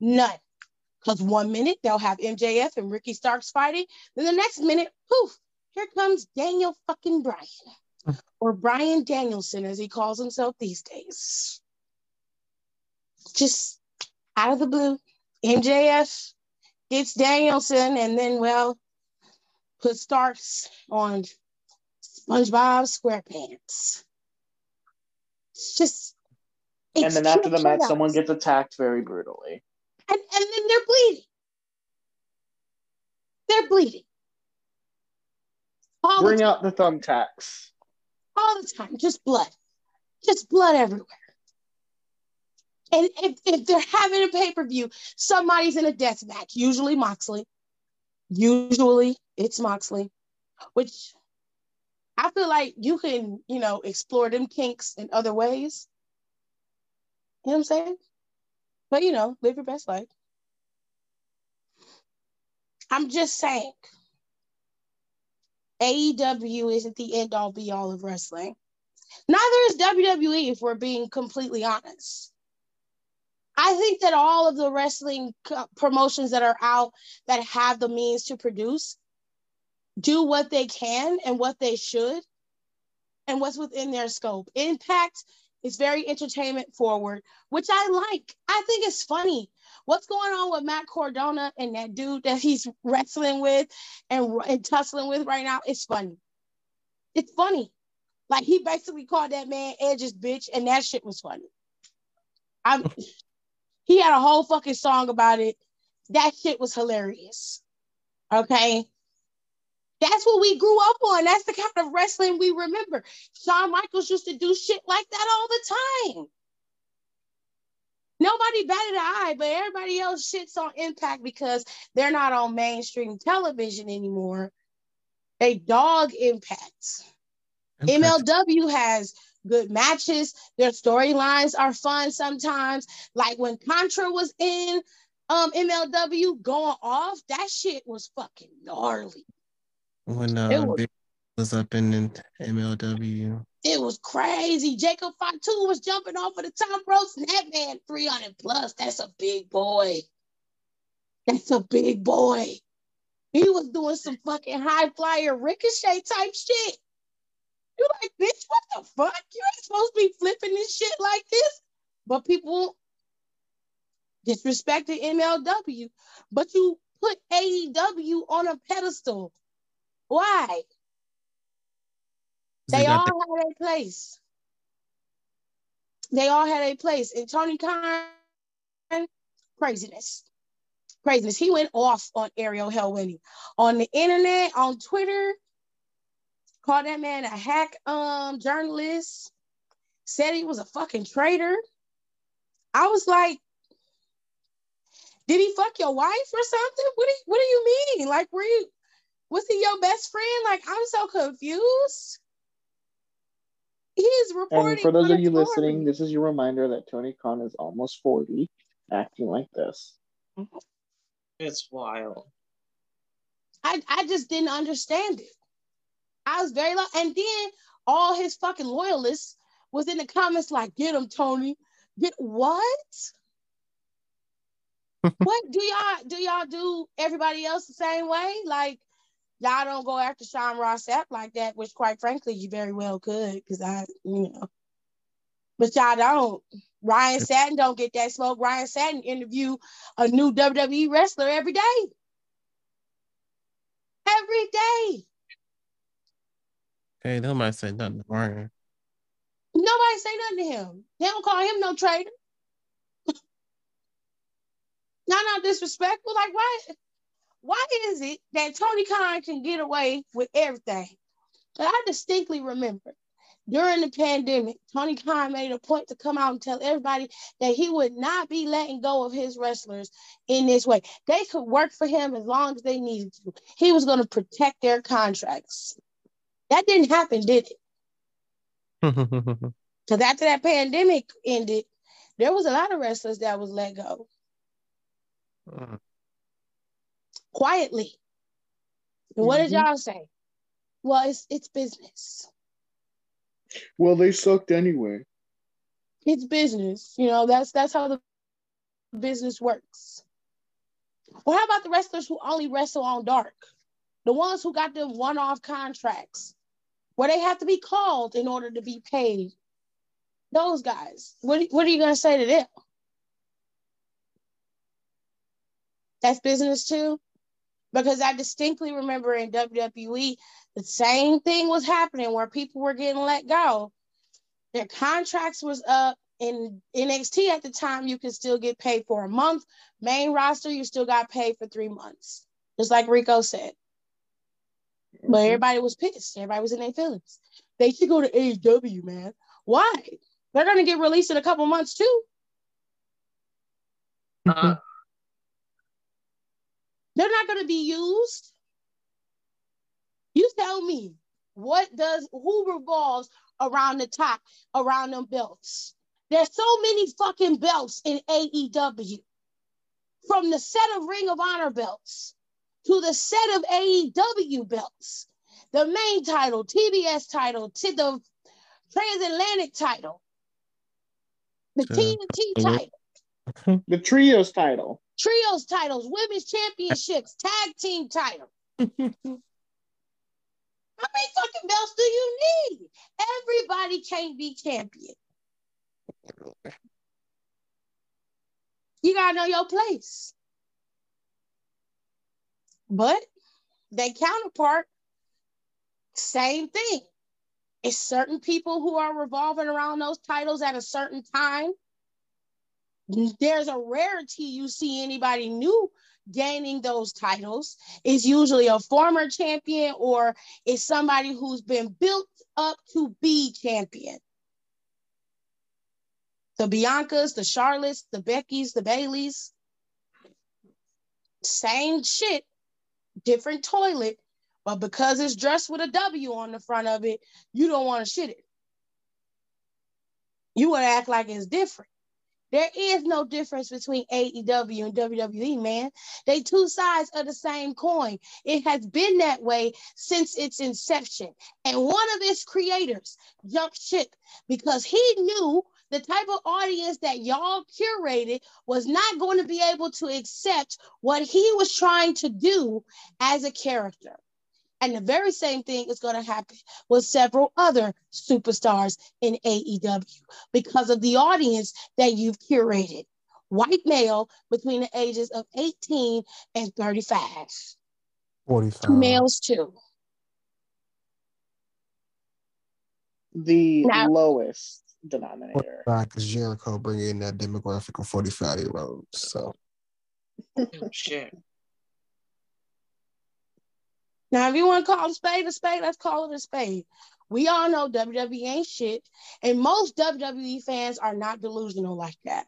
None. 0.00 0.38
Because 1.00 1.22
one 1.22 1.52
minute 1.52 1.78
they'll 1.82 1.98
have 1.98 2.18
MJF 2.18 2.76
and 2.76 2.90
Ricky 2.90 3.14
Starks 3.14 3.50
fighting, 3.50 3.86
then 4.16 4.26
the 4.26 4.32
next 4.32 4.60
minute, 4.60 4.88
poof, 5.10 5.36
here 5.72 5.86
comes 5.94 6.26
Daniel 6.36 6.74
fucking 6.86 7.22
Bryan. 7.22 8.16
or 8.40 8.52
Bryan 8.52 9.04
Danielson, 9.04 9.64
as 9.64 9.78
he 9.78 9.88
calls 9.88 10.18
himself 10.18 10.54
these 10.58 10.82
days. 10.82 11.60
Just 13.34 13.78
out 14.36 14.52
of 14.52 14.58
the 14.58 14.66
blue, 14.66 14.98
MJF 15.44 16.32
gets 16.90 17.14
Danielson, 17.14 17.96
and 17.96 18.18
then, 18.18 18.40
well, 18.40 18.76
put 19.80 19.96
Starks 19.96 20.68
on 20.90 21.24
SpongeBob 22.02 22.84
SquarePants. 22.84 24.04
It's 25.54 25.76
just. 25.76 26.14
and 26.94 27.06
it's 27.06 27.14
then 27.14 27.26
after 27.26 27.48
the 27.48 27.62
match, 27.62 27.80
someone 27.82 28.12
gets 28.12 28.30
attacked 28.30 28.76
very 28.76 29.02
brutally. 29.02 29.62
and, 30.08 30.18
and 30.18 30.44
then 30.56 30.68
they're 30.68 30.86
bleeding. 30.86 31.22
They're 33.48 33.68
bleeding. 33.68 34.02
All 36.02 36.22
Bring 36.22 36.38
the 36.38 36.44
out 36.46 36.62
the 36.62 36.72
thumbtacks. 36.72 37.70
all 38.36 38.62
the 38.62 38.68
time, 38.68 38.96
just 38.96 39.22
blood, 39.24 39.48
just 40.24 40.48
blood 40.48 40.74
everywhere. 40.76 41.06
And 42.92 43.08
if, 43.22 43.38
if 43.44 43.66
they're 43.66 43.80
having 43.80 44.24
a 44.24 44.28
pay 44.28 44.52
per 44.52 44.66
view, 44.66 44.90
somebody's 45.16 45.76
in 45.76 45.84
a 45.84 45.92
death 45.92 46.24
match, 46.26 46.52
usually 46.54 46.96
Moxley. 46.96 47.44
Usually 48.30 49.16
it's 49.36 49.58
Moxley, 49.58 50.10
which 50.74 51.12
I 52.16 52.30
feel 52.30 52.48
like 52.48 52.74
you 52.78 52.98
can, 52.98 53.40
you 53.48 53.58
know, 53.58 53.80
explore 53.80 54.30
them 54.30 54.46
kinks 54.46 54.94
in 54.94 55.08
other 55.12 55.34
ways. 55.34 55.88
You 57.44 57.50
know 57.50 57.58
what 57.58 57.58
I'm 57.58 57.64
saying? 57.64 57.96
But 58.90 59.02
you 59.02 59.12
know, 59.12 59.36
live 59.42 59.56
your 59.56 59.64
best 59.64 59.88
life. 59.88 60.08
I'm 62.90 63.08
just 63.08 63.36
saying, 63.36 63.72
AEW 65.82 66.74
isn't 66.76 66.96
the 66.96 67.20
end 67.20 67.34
all 67.34 67.52
be 67.52 67.70
all 67.70 67.92
of 67.92 68.04
wrestling. 68.04 68.54
Neither 69.28 69.42
is 69.70 69.76
WWE, 69.76 70.50
if 70.52 70.60
we're 70.60 70.74
being 70.74 71.08
completely 71.08 71.64
honest. 71.64 72.32
I 73.62 73.74
think 73.74 74.00
that 74.00 74.14
all 74.14 74.48
of 74.48 74.56
the 74.56 74.72
wrestling 74.72 75.34
promotions 75.76 76.30
that 76.30 76.42
are 76.42 76.56
out 76.62 76.92
that 77.26 77.44
have 77.44 77.78
the 77.78 77.90
means 77.90 78.24
to 78.24 78.38
produce 78.38 78.96
do 80.00 80.22
what 80.22 80.48
they 80.48 80.66
can 80.66 81.18
and 81.26 81.38
what 81.38 81.58
they 81.58 81.76
should 81.76 82.22
and 83.26 83.38
what's 83.38 83.58
within 83.58 83.90
their 83.90 84.08
scope. 84.08 84.48
Impact 84.54 85.24
is 85.62 85.76
very 85.76 86.08
entertainment 86.08 86.74
forward, 86.74 87.22
which 87.50 87.66
I 87.70 87.88
like. 88.10 88.34
I 88.48 88.62
think 88.66 88.86
it's 88.86 89.04
funny. 89.04 89.50
What's 89.84 90.06
going 90.06 90.32
on 90.32 90.52
with 90.52 90.64
Matt 90.64 90.86
Cardona 90.86 91.52
and 91.58 91.74
that 91.74 91.94
dude 91.94 92.22
that 92.22 92.38
he's 92.38 92.66
wrestling 92.82 93.42
with 93.42 93.68
and, 94.08 94.40
and 94.48 94.64
tussling 94.64 95.06
with 95.06 95.26
right 95.26 95.44
now? 95.44 95.60
It's 95.66 95.84
funny. 95.84 96.16
It's 97.14 97.32
funny. 97.32 97.70
Like 98.30 98.44
he 98.44 98.62
basically 98.64 99.04
called 99.04 99.32
that 99.32 99.48
man 99.48 99.74
Edge's 99.82 100.14
bitch, 100.14 100.48
and 100.54 100.66
that 100.66 100.82
shit 100.82 101.04
was 101.04 101.20
funny. 101.20 101.44
I'm 102.64 102.84
he 103.90 104.00
had 104.00 104.16
a 104.16 104.20
whole 104.20 104.44
fucking 104.44 104.74
song 104.74 105.08
about 105.08 105.40
it. 105.40 105.56
That 106.10 106.30
shit 106.40 106.60
was 106.60 106.72
hilarious. 106.72 107.60
Okay. 108.32 108.84
That's 110.00 110.24
what 110.24 110.40
we 110.40 110.58
grew 110.58 110.78
up 110.80 110.96
on. 111.02 111.24
That's 111.24 111.42
the 111.42 111.54
kind 111.54 111.88
of 111.88 111.92
wrestling 111.92 112.38
we 112.38 112.50
remember. 112.50 113.02
Shawn 113.44 113.72
Michaels 113.72 114.08
used 114.08 114.26
to 114.26 114.38
do 114.38 114.54
shit 114.54 114.80
like 114.86 115.06
that 115.10 115.28
all 115.32 115.48
the 115.48 116.14
time. 116.14 116.26
Nobody 118.20 118.64
batted 118.64 118.94
an 118.94 119.00
eye, 119.00 119.34
but 119.36 119.48
everybody 119.48 119.98
else 119.98 120.32
shits 120.32 120.56
on 120.56 120.70
Impact 120.76 121.24
because 121.24 121.64
they're 121.96 122.12
not 122.12 122.32
on 122.32 122.54
mainstream 122.54 123.18
television 123.18 123.90
anymore. 123.90 124.52
They 125.40 125.56
dog 125.56 126.12
Impact. 126.14 127.02
Impact. 127.80 128.22
MLW 128.24 128.70
has 128.70 129.14
good 129.46 129.70
matches. 129.70 130.34
Their 130.58 130.70
storylines 130.70 131.54
are 131.58 131.72
fun 131.72 132.12
sometimes. 132.12 132.86
Like 133.14 133.38
when 133.38 133.58
Contra 133.58 134.10
was 134.10 134.32
in 134.38 134.80
um 135.28 135.52
MLW 135.52 136.42
going 136.42 136.76
off, 136.82 137.18
that 137.28 137.48
shit 137.50 137.82
was 137.86 138.10
fucking 138.16 138.50
gnarly. 138.62 139.24
When 140.04 140.36
uh, 140.36 140.64
was, 140.64 140.86
was 141.36 141.52
up 141.54 141.74
in, 141.74 141.92
in 141.94 142.10
MLW. 142.40 143.44
It 143.62 143.80
was 143.80 143.98
crazy. 144.02 144.76
Jacob 144.76 145.12
Fatu 145.18 145.66
was 145.66 145.80
jumping 145.80 146.16
off 146.16 146.36
of 146.36 146.44
the 146.44 146.50
top 146.50 146.82
ropes, 146.86 147.16
and 147.16 147.28
that 147.28 147.44
man 147.52 147.78
300 147.86 148.36
plus. 148.38 148.72
That's 148.74 149.00
a 149.00 149.08
big 149.18 149.50
boy. 149.50 149.98
That's 151.26 151.50
a 151.50 151.60
big 151.60 152.02
boy. 152.02 152.46
He 153.32 153.48
was 153.48 153.68
doing 153.68 153.96
some 153.96 154.18
fucking 154.24 154.60
high 154.60 154.88
flyer 154.90 155.36
ricochet 155.36 156.00
type 156.00 156.34
shit. 156.34 156.76
You're 157.80 157.88
like, 158.02 158.12
bitch, 158.20 158.46
what 158.48 158.62
the 158.84 158.90
fuck? 158.96 159.24
You 159.34 159.42
ain't 159.56 159.64
supposed 159.64 159.92
to 159.94 160.00
be 160.00 160.14
flipping 160.20 160.54
this 160.54 160.76
shit 160.76 160.92
like 161.00 161.24
this. 161.32 161.62
But 162.06 162.26
people 162.26 162.76
disrespected 164.28 165.02
MLW. 165.02 165.90
But 166.32 166.54
you 166.54 166.78
put 167.02 167.18
AEW 167.32 168.22
on 168.28 168.48
a 168.48 168.58
pedestal. 168.70 169.32
Why? 170.08 170.62
They, 172.70 172.82
they 172.82 172.86
all 172.86 173.04
the- 173.06 173.36
had 173.38 173.52
a 173.52 173.64
place. 173.64 174.20
They 176.12 176.28
all 176.28 176.46
had 176.46 176.72
a 176.72 176.76
place. 176.76 177.12
And 177.16 177.30
Tony 177.30 177.58
Khan, 177.58 178.04
craziness. 179.58 180.24
Craziness. 181.04 181.38
He 181.38 181.50
went 181.50 181.70
off 181.72 182.10
on 182.14 182.30
Ariel 182.36 182.70
Helwani. 182.70 183.20
On 183.58 183.78
the 183.78 183.88
internet, 183.92 184.52
on 184.56 184.78
Twitter, 184.78 185.34
called 186.70 186.86
that 186.86 187.00
man 187.00 187.24
a 187.24 187.28
hack 187.28 187.76
um 187.84 188.38
journalist, 188.38 189.32
said 190.04 190.34
he 190.34 190.44
was 190.44 190.60
a 190.60 190.64
fucking 190.64 191.04
traitor. 191.04 191.56
I 192.72 192.86
was 192.86 193.08
like, 193.08 193.38
did 195.26 195.40
he 195.40 195.52
fuck 195.56 195.72
your 195.80 195.92
wife 195.92 196.30
or 196.32 196.42
something? 196.44 196.84
What 196.94 197.06
do 197.06 197.10
you, 197.10 197.22
what 197.26 197.38
do 197.38 197.44
you 197.44 197.64
mean? 197.96 198.08
Like, 198.08 198.28
were 198.32 198.42
you 198.42 198.66
was 199.30 199.46
he 199.48 199.60
your 199.60 199.80
best 199.80 200.12
friend? 200.12 200.44
Like, 200.44 200.62
I'm 200.68 200.86
so 200.86 201.06
confused. 201.08 202.20
He's 203.96 204.32
reporting. 204.36 204.70
And 204.70 204.80
for 204.80 204.92
those 204.92 205.10
of 205.10 205.18
you 205.18 205.30
listening, 205.30 205.84
this 205.84 206.00
is 206.00 206.12
your 206.12 206.22
reminder 206.22 206.68
that 206.68 206.88
Tony 206.88 207.16
Khan 207.20 207.40
is 207.40 207.56
almost 207.58 208.00
40, 208.02 208.48
acting 208.92 209.26
like 209.26 209.50
this. 209.54 209.96
It's 211.40 211.68
wild. 211.72 212.26
I, 213.64 213.82
I 213.88 214.06
just 214.06 214.28
didn't 214.30 214.48
understand 214.48 215.20
it. 215.20 215.32
I 216.30 216.42
was 216.42 216.52
very 216.52 216.74
low. 216.74 216.84
And 216.96 217.14
then 217.14 217.50
all 217.86 218.14
his 218.14 218.36
fucking 218.36 218.66
loyalists 218.66 219.36
was 219.72 219.88
in 219.88 219.98
the 219.98 220.06
comments 220.06 220.50
like, 220.50 220.74
get 220.76 220.94
him, 220.94 221.08
Tony. 221.08 221.56
Get 221.98 222.14
what? 222.18 222.86
what 225.02 225.44
do 225.50 225.62
y'all 225.62 226.04
do 226.06 226.16
y'all 226.16 226.46
do 226.46 226.86
everybody 226.98 227.44
else 227.44 227.66
the 227.66 227.72
same 227.72 228.08
way? 228.08 228.34
Like 228.44 228.78
y'all 229.40 229.64
don't 229.64 229.86
go 229.86 229.98
after 229.98 230.24
Sean 230.24 230.58
Ross 230.58 230.86
Sapp 230.86 231.04
like 231.10 231.32
that, 231.34 231.56
which 231.56 231.74
quite 231.74 232.00
frankly 232.00 232.34
you 232.34 232.48
very 232.50 232.72
well 232.72 233.00
could, 233.00 233.34
because 233.34 233.62
I, 233.62 233.86
you 234.04 234.30
know. 234.30 234.48
But 235.58 235.74
y'all 235.74 235.96
don't. 235.96 236.42
Ryan 236.82 237.20
Satin 237.20 237.56
don't 237.56 237.76
get 237.76 237.92
that 237.92 238.12
smoke. 238.12 238.38
Ryan 238.40 238.66
Satin 238.66 239.02
interview 239.02 239.56
a 239.98 240.08
new 240.08 240.32
WWE 240.32 240.90
wrestler 240.90 241.28
every 241.28 241.52
day. 241.52 241.60
Every 244.08 244.48
day. 244.52 245.04
Hey, 247.02 247.20
nobody 247.20 247.52
say 247.52 247.72
nothing 247.72 247.98
to 247.98 248.04
Ryan. 248.08 248.50
Nobody 249.54 249.98
say 249.98 250.10
nothing 250.16 250.38
to 250.38 250.44
him. 250.44 250.84
They 250.98 251.06
don't 251.06 251.24
call 251.24 251.40
him 251.40 251.60
no 251.60 251.74
traitor. 251.74 252.10
not 255.08 255.24
not 255.24 255.42
disrespectful. 255.42 256.14
Like 256.14 256.34
why? 256.34 256.58
Why 257.42 257.64
is 257.88 258.02
it 258.02 258.18
that 258.34 258.54
Tony 258.54 258.84
Khan 258.84 259.22
can 259.22 259.42
get 259.42 259.60
away 259.60 260.02
with 260.12 260.28
everything? 260.34 260.88
But 261.56 261.68
I 261.68 261.82
distinctly 261.86 262.40
remember 262.42 262.94
during 263.50 263.80
the 263.80 263.90
pandemic, 263.90 264.56
Tony 264.72 264.94
Khan 264.94 265.32
made 265.32 265.50
a 265.50 265.58
point 265.58 265.88
to 265.88 265.96
come 265.96 266.16
out 266.16 266.32
and 266.32 266.42
tell 266.42 266.60
everybody 266.62 267.08
that 267.40 267.54
he 267.54 267.68
would 267.68 267.92
not 267.92 268.28
be 268.28 268.46
letting 268.46 268.80
go 268.80 269.04
of 269.04 269.12
his 269.12 269.36
wrestlers 269.36 269.90
in 270.28 270.46
this 270.46 270.66
way. 270.66 270.82
They 271.06 271.24
could 271.24 271.42
work 271.42 271.72
for 271.72 271.86
him 271.86 272.14
as 272.14 272.24
long 272.24 272.54
as 272.54 272.62
they 272.62 272.78
needed 272.78 273.12
to. 273.14 273.32
He 273.56 273.72
was 273.72 273.84
going 273.84 274.00
to 274.00 274.06
protect 274.06 274.60
their 274.62 274.82
contracts. 274.82 275.76
That 276.50 276.66
didn't 276.66 276.90
happen, 276.90 277.20
did 277.22 277.48
it? 278.82 279.52
Because 279.90 280.02
after 280.02 280.24
that 280.26 280.42
pandemic 280.44 281.10
ended, 281.24 281.64
there 282.16 282.32
was 282.32 282.46
a 282.46 282.52
lot 282.52 282.72
of 282.72 282.78
wrestlers 282.78 283.18
that 283.18 283.40
was 283.40 283.50
let 283.50 283.74
go. 283.74 284.06
Uh. 285.50 285.78
Quietly. 287.32 287.90
What 289.14 289.40
mm-hmm. 289.40 289.50
did 289.50 289.52
y'all 289.52 289.76
say? 289.76 290.02
Well, 290.84 291.10
it's 291.10 291.26
it's 291.28 291.48
business. 291.48 292.28
Well, 293.78 293.96
they 293.96 294.12
sucked 294.12 294.52
anyway. 294.52 295.00
It's 296.06 296.24
business. 296.24 296.94
You 296.96 297.08
know, 297.08 297.26
that's 297.26 297.50
that's 297.50 297.72
how 297.72 297.88
the 297.88 298.00
business 298.96 299.40
works. 299.40 300.04
Well, 301.26 301.36
how 301.36 301.44
about 301.46 301.64
the 301.64 301.70
wrestlers 301.70 302.06
who 302.06 302.18
only 302.22 302.46
wrestle 302.46 302.84
on 302.84 303.04
dark? 303.04 303.34
The 304.04 304.12
ones 304.12 304.44
who 304.44 304.52
got 304.52 304.72
them 304.72 304.96
one-off 304.96 305.42
contracts 305.42 306.34
where 307.00 307.08
they 307.08 307.20
have 307.20 307.38
to 307.38 307.46
be 307.46 307.58
called 307.58 308.14
in 308.14 308.28
order 308.28 308.50
to 308.50 308.60
be 308.60 308.82
paid. 308.90 309.32
Those 310.32 310.60
guys, 310.60 311.14
what, 311.22 311.40
what 311.50 311.66
are 311.66 311.70
you 311.70 311.78
going 311.78 311.94
to 311.94 311.96
say 311.96 312.18
to 312.18 312.26
them? 312.26 312.44
That's 316.02 316.20
business 316.20 316.68
too? 316.68 317.00
Because 317.72 318.02
I 318.02 318.12
distinctly 318.12 318.72
remember 318.72 319.14
in 319.14 319.30
WWE, 319.30 320.16
the 320.56 320.62
same 320.62 321.20
thing 321.20 321.48
was 321.48 321.64
happening 321.64 322.12
where 322.12 322.26
people 322.26 322.60
were 322.60 322.74
getting 322.74 323.00
let 323.00 323.26
go. 323.26 323.72
Their 324.52 324.66
contracts 324.66 325.42
was 325.42 325.62
up 325.66 325.96
in 326.18 326.60
NXT 326.76 327.30
at 327.30 327.42
the 327.42 327.50
time, 327.50 327.88
you 327.88 327.98
could 327.98 328.12
still 328.12 328.36
get 328.36 328.58
paid 328.58 328.84
for 328.86 329.04
a 329.04 329.08
month. 329.08 329.42
Main 329.80 330.12
roster, 330.12 330.50
you 330.50 330.64
still 330.64 330.84
got 330.84 331.10
paid 331.10 331.38
for 331.38 331.46
three 331.46 331.70
months. 331.70 332.26
Just 332.58 332.70
like 332.70 332.88
Rico 332.88 333.22
said. 333.22 333.52
But 335.08 335.24
everybody 335.24 335.58
was 335.58 335.76
pissed. 335.76 336.16
Everybody 336.16 336.40
was 336.40 336.52
in 336.52 336.60
their 336.60 336.72
feelings. 336.72 337.18
They 337.58 337.72
should 337.72 337.88
go 337.88 338.00
to 338.00 338.10
AEW, 338.10 338.84
man. 338.84 339.12
Why? 339.44 339.72
They're 340.32 340.44
gonna 340.44 340.64
get 340.64 340.78
released 340.78 341.10
in 341.10 341.16
a 341.16 341.22
couple 341.22 341.46
months 341.46 341.74
too. 341.74 342.02
Uh-huh. 344.28 344.56
They're 346.96 347.10
not 347.10 347.26
gonna 347.26 347.46
be 347.46 347.68
used. 347.68 348.32
You 350.14 350.30
tell 350.38 350.60
me, 350.60 350.94
what 351.34 351.74
does 351.74 352.08
who 352.12 352.54
revolves 352.56 353.08
around 353.40 353.78
the 353.78 353.86
top, 353.86 354.20
around 354.54 354.90
them 354.90 355.06
belts? 355.06 355.74
There's 356.10 356.34
so 356.34 356.60
many 356.60 356.92
fucking 356.98 357.36
belts 357.36 357.80
in 357.84 358.00
AEW. 358.08 358.98
From 360.08 360.30
the 360.30 360.38
set 360.38 360.76
of 360.76 360.86
Ring 360.86 361.08
of 361.08 361.20
Honor 361.20 361.50
belts 361.50 362.14
to 362.66 362.80
the 362.80 362.92
set 362.94 363.36
of 363.36 363.42
AEW 363.44 364.48
belts. 364.48 365.06
the 365.52 365.66
main 365.66 366.04
title, 366.04 366.44
TBS 366.44 367.10
title, 367.10 367.50
to 367.50 367.72
the 367.72 368.00
transatlantic 368.72 369.52
title, 369.54 370.00
the 371.56 371.64
uh, 371.64 371.66
Yeah. 371.70 371.76
TNT 371.76 372.34
title, 372.42 372.70
The 373.68 373.78
trios 373.78 374.32
title. 374.32 374.80
trios 374.98 375.44
titles, 375.46 375.88
women's 375.90 376.24
championships, 376.26 377.14
tag 377.16 377.56
team 377.58 377.88
title. 377.88 378.30
How 378.58 378.66
many 380.94 381.08
fucking 381.14 381.48
belts 381.48 381.74
do 381.76 381.82
you 381.82 382.18
need? 382.50 382.58
Everybody 383.20 383.82
can't 383.82 384.16
be 384.18 384.34
champion. 384.34 384.94
You 388.82 388.94
gotta 388.94 389.14
know 389.14 389.24
your 389.26 389.44
place. 389.46 390.14
But 392.70 393.00
their 393.72 393.90
counterpart, 393.90 394.66
same 395.94 396.48
thing. 396.48 396.80
It's 397.62 397.76
certain 397.76 398.20
people 398.20 398.60
who 398.60 398.76
are 398.76 398.98
revolving 398.98 399.48
around 399.48 399.80
those 399.80 399.98
titles 399.98 400.40
at 400.40 400.54
a 400.54 400.62
certain 400.62 401.02
time. 401.02 401.52
There's 403.20 403.48
a 403.48 403.58
rarity 403.58 404.24
you 404.24 404.48
see 404.48 404.82
anybody 404.82 405.28
new 405.28 405.70
gaining 406.10 406.62
those 406.62 406.92
titles. 406.92 407.56
It's 407.84 408.04
usually 408.04 408.46
a 408.46 408.58
former 408.58 409.08
champion 409.08 409.74
or 409.78 410.14
it's 410.46 410.64
somebody 410.64 411.12
who's 411.12 411.42
been 411.42 411.68
built 411.68 412.08
up 412.36 412.56
to 412.72 412.94
be 413.02 413.32
champion. 413.32 413.98
The 416.38 416.48
Biancas, 416.48 417.14
the 417.14 417.22
Charlottes, 417.22 417.84
the 417.92 418.02
Beckys, 418.02 418.54
the 418.54 418.62
Bayleys. 418.62 419.30
Same 421.22 421.84
shit, 421.84 422.24
different 423.04 423.44
toilet, 423.44 423.98
but 424.44 424.56
because 424.56 425.00
it's 425.00 425.16
dressed 425.16 425.50
with 425.50 425.60
a 425.60 425.68
W 425.68 426.14
on 426.14 426.32
the 426.32 426.40
front 426.40 426.68
of 426.68 426.84
it, 426.84 427.00
you 427.32 427.48
don't 427.48 427.66
want 427.66 427.84
to 427.84 427.90
shit 427.90 428.10
it. 428.10 428.24
You 430.34 430.50
want 430.50 430.62
to 430.62 430.68
act 430.68 430.88
like 430.88 431.08
it's 431.08 431.26
different. 431.26 431.70
There 432.32 432.48
is 432.56 432.84
no 432.84 433.04
difference 433.04 433.48
between 433.48 433.84
AEW 433.92 434.66
and 434.66 434.74
WWE, 434.74 435.42
man. 435.42 435.70
They 436.06 436.20
two 436.20 436.48
sides 436.48 436.90
of 436.94 437.06
the 437.06 437.12
same 437.12 437.54
coin. 437.54 437.98
It 438.24 438.44
has 438.44 438.64
been 438.64 438.98
that 438.98 439.20
way 439.20 439.52
since 439.74 440.16
its 440.16 440.38
inception. 440.38 441.12
And 441.44 441.64
one 441.64 441.88
of 441.96 442.02
its 442.02 442.24
creators 442.24 442.96
jumped 443.26 443.60
ship 443.60 443.88
because 444.28 444.64
he 444.64 444.80
knew 444.98 445.42
the 445.70 445.80
type 445.80 446.06
of 446.12 446.20
audience 446.24 446.78
that 446.78 446.98
y'all 447.00 447.44
curated 447.44 448.20
was 448.46 448.66
not 448.66 448.98
going 448.98 449.18
to 449.18 449.26
be 449.26 449.40
able 449.52 449.70
to 449.70 449.86
accept 449.86 450.58
what 450.80 451.02
he 451.02 451.30
was 451.36 451.54
trying 451.54 451.94
to 451.94 452.08
do 452.08 452.64
as 453.00 453.24
a 453.24 453.30
character. 453.30 453.96
And 454.60 454.74
the 454.74 454.80
very 454.80 455.12
same 455.12 455.42
thing 455.42 455.70
is 455.70 455.78
going 455.80 455.94
to 455.94 456.02
happen 456.02 456.36
with 456.68 456.84
several 456.84 457.32
other 457.36 457.72
superstars 457.92 458.76
in 459.00 459.16
AEW 459.24 459.84
because 460.32 460.68
of 460.70 460.80
the 460.82 460.96
audience 460.96 461.54
that 461.78 461.94
you've 461.94 462.18
curated. 462.18 462.84
White 463.30 463.60
male 463.64 464.10
between 464.30 464.62
the 464.62 464.68
ages 464.74 465.10
of 465.10 465.24
18 465.38 466.02
and 466.34 466.54
35. 466.56 467.00
45. 468.26 468.70
Males, 468.70 469.20
too. 469.20 469.54
The 473.14 473.64
Now- 473.64 473.88
lowest 473.88 474.62
denominator. 474.86 475.62
Because 475.66 476.06
Jericho 476.06 476.58
bringing 476.58 476.90
in 476.90 476.98
that 477.00 477.18
demographic 477.18 477.78
of 477.78 477.86
45 477.86 478.38
year 478.38 478.50
olds. 478.54 478.86
So 478.92 479.34
oh, 480.38 480.48
Shit. 480.72 481.16
Now, 484.12 484.28
if 484.28 484.34
you 484.34 484.46
want 484.46 484.66
to 484.66 484.72
call 484.72 484.90
a 484.90 484.94
spade 484.94 485.26
a 485.26 485.32
spade, 485.32 485.62
let's 485.62 485.76
call 485.76 486.10
it 486.10 486.14
a 486.14 486.18
spade. 486.18 486.64
We 487.08 487.28
all 487.28 487.48
know 487.48 487.68
WWE 487.68 488.22
ain't 488.22 488.46
shit, 488.46 488.82
and 489.22 489.38
most 489.38 489.76
WWE 489.76 490.42
fans 490.42 490.78
are 490.78 490.94
not 490.94 491.20
delusional 491.20 491.76
like 491.76 491.96
that. 492.04 492.26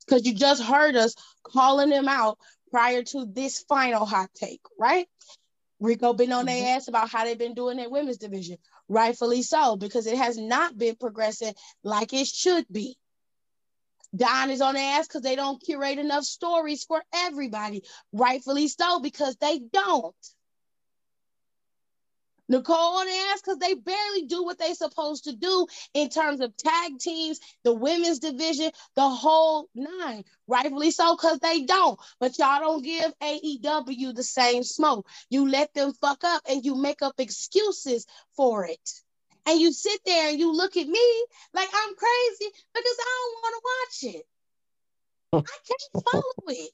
Because 0.00 0.26
you 0.26 0.34
just 0.34 0.62
heard 0.62 0.96
us 0.96 1.14
calling 1.42 1.90
them 1.90 2.08
out 2.08 2.38
prior 2.70 3.02
to 3.02 3.26
this 3.26 3.64
final 3.68 4.04
hot 4.04 4.30
take, 4.34 4.60
right? 4.78 5.06
Rico 5.80 6.12
been 6.12 6.32
on 6.32 6.46
their 6.46 6.56
mm-hmm. 6.56 6.76
ass 6.76 6.88
about 6.88 7.10
how 7.10 7.24
they've 7.24 7.38
been 7.38 7.54
doing 7.54 7.76
their 7.76 7.90
women's 7.90 8.18
division, 8.18 8.58
rightfully 8.88 9.42
so, 9.42 9.76
because 9.76 10.06
it 10.06 10.16
has 10.18 10.36
not 10.36 10.76
been 10.76 10.96
progressing 10.96 11.54
like 11.82 12.12
it 12.12 12.26
should 12.26 12.66
be. 12.70 12.96
Don 14.14 14.50
is 14.50 14.60
on 14.60 14.74
their 14.74 14.98
ass 14.98 15.08
because 15.08 15.22
they 15.22 15.34
don't 15.36 15.62
curate 15.62 15.98
enough 15.98 16.24
stories 16.24 16.84
for 16.84 17.02
everybody 17.12 17.82
rightfully 18.12 18.68
so 18.68 19.00
because 19.00 19.36
they 19.36 19.58
don't. 19.58 20.14
Nicole 22.48 22.98
on 22.98 23.08
ass 23.08 23.40
because 23.40 23.58
they 23.58 23.74
barely 23.74 24.26
do 24.26 24.44
what 24.44 24.58
they 24.58 24.74
supposed 24.74 25.24
to 25.24 25.34
do 25.34 25.66
in 25.94 26.08
terms 26.10 26.40
of 26.40 26.56
tag 26.56 26.98
teams, 26.98 27.40
the 27.62 27.72
women's 27.72 28.18
division, 28.18 28.70
the 28.96 29.08
whole 29.08 29.68
nine. 29.74 30.24
Rightfully 30.46 30.90
so 30.90 31.16
because 31.16 31.38
they 31.38 31.62
don't. 31.62 31.98
But 32.20 32.38
y'all 32.38 32.60
don't 32.60 32.84
give 32.84 33.12
AEW 33.20 34.14
the 34.14 34.22
same 34.22 34.62
smoke. 34.62 35.06
You 35.30 35.48
let 35.48 35.72
them 35.74 35.92
fuck 35.94 36.22
up 36.24 36.42
and 36.48 36.64
you 36.64 36.74
make 36.74 37.02
up 37.02 37.14
excuses 37.18 38.06
for 38.36 38.66
it. 38.66 38.90
And 39.46 39.60
you 39.60 39.72
sit 39.72 40.00
there 40.04 40.30
and 40.30 40.38
you 40.38 40.52
look 40.52 40.76
at 40.76 40.86
me 40.86 41.26
like 41.52 41.68
I'm 41.72 41.94
crazy 41.94 42.52
because 42.74 42.96
I 43.00 43.32
don't 43.32 43.42
want 43.42 43.54
to 43.54 44.10
watch 44.10 44.14
it. 44.14 44.26
I 45.32 45.58
can't 45.66 46.04
follow 46.04 46.58
it. 46.58 46.70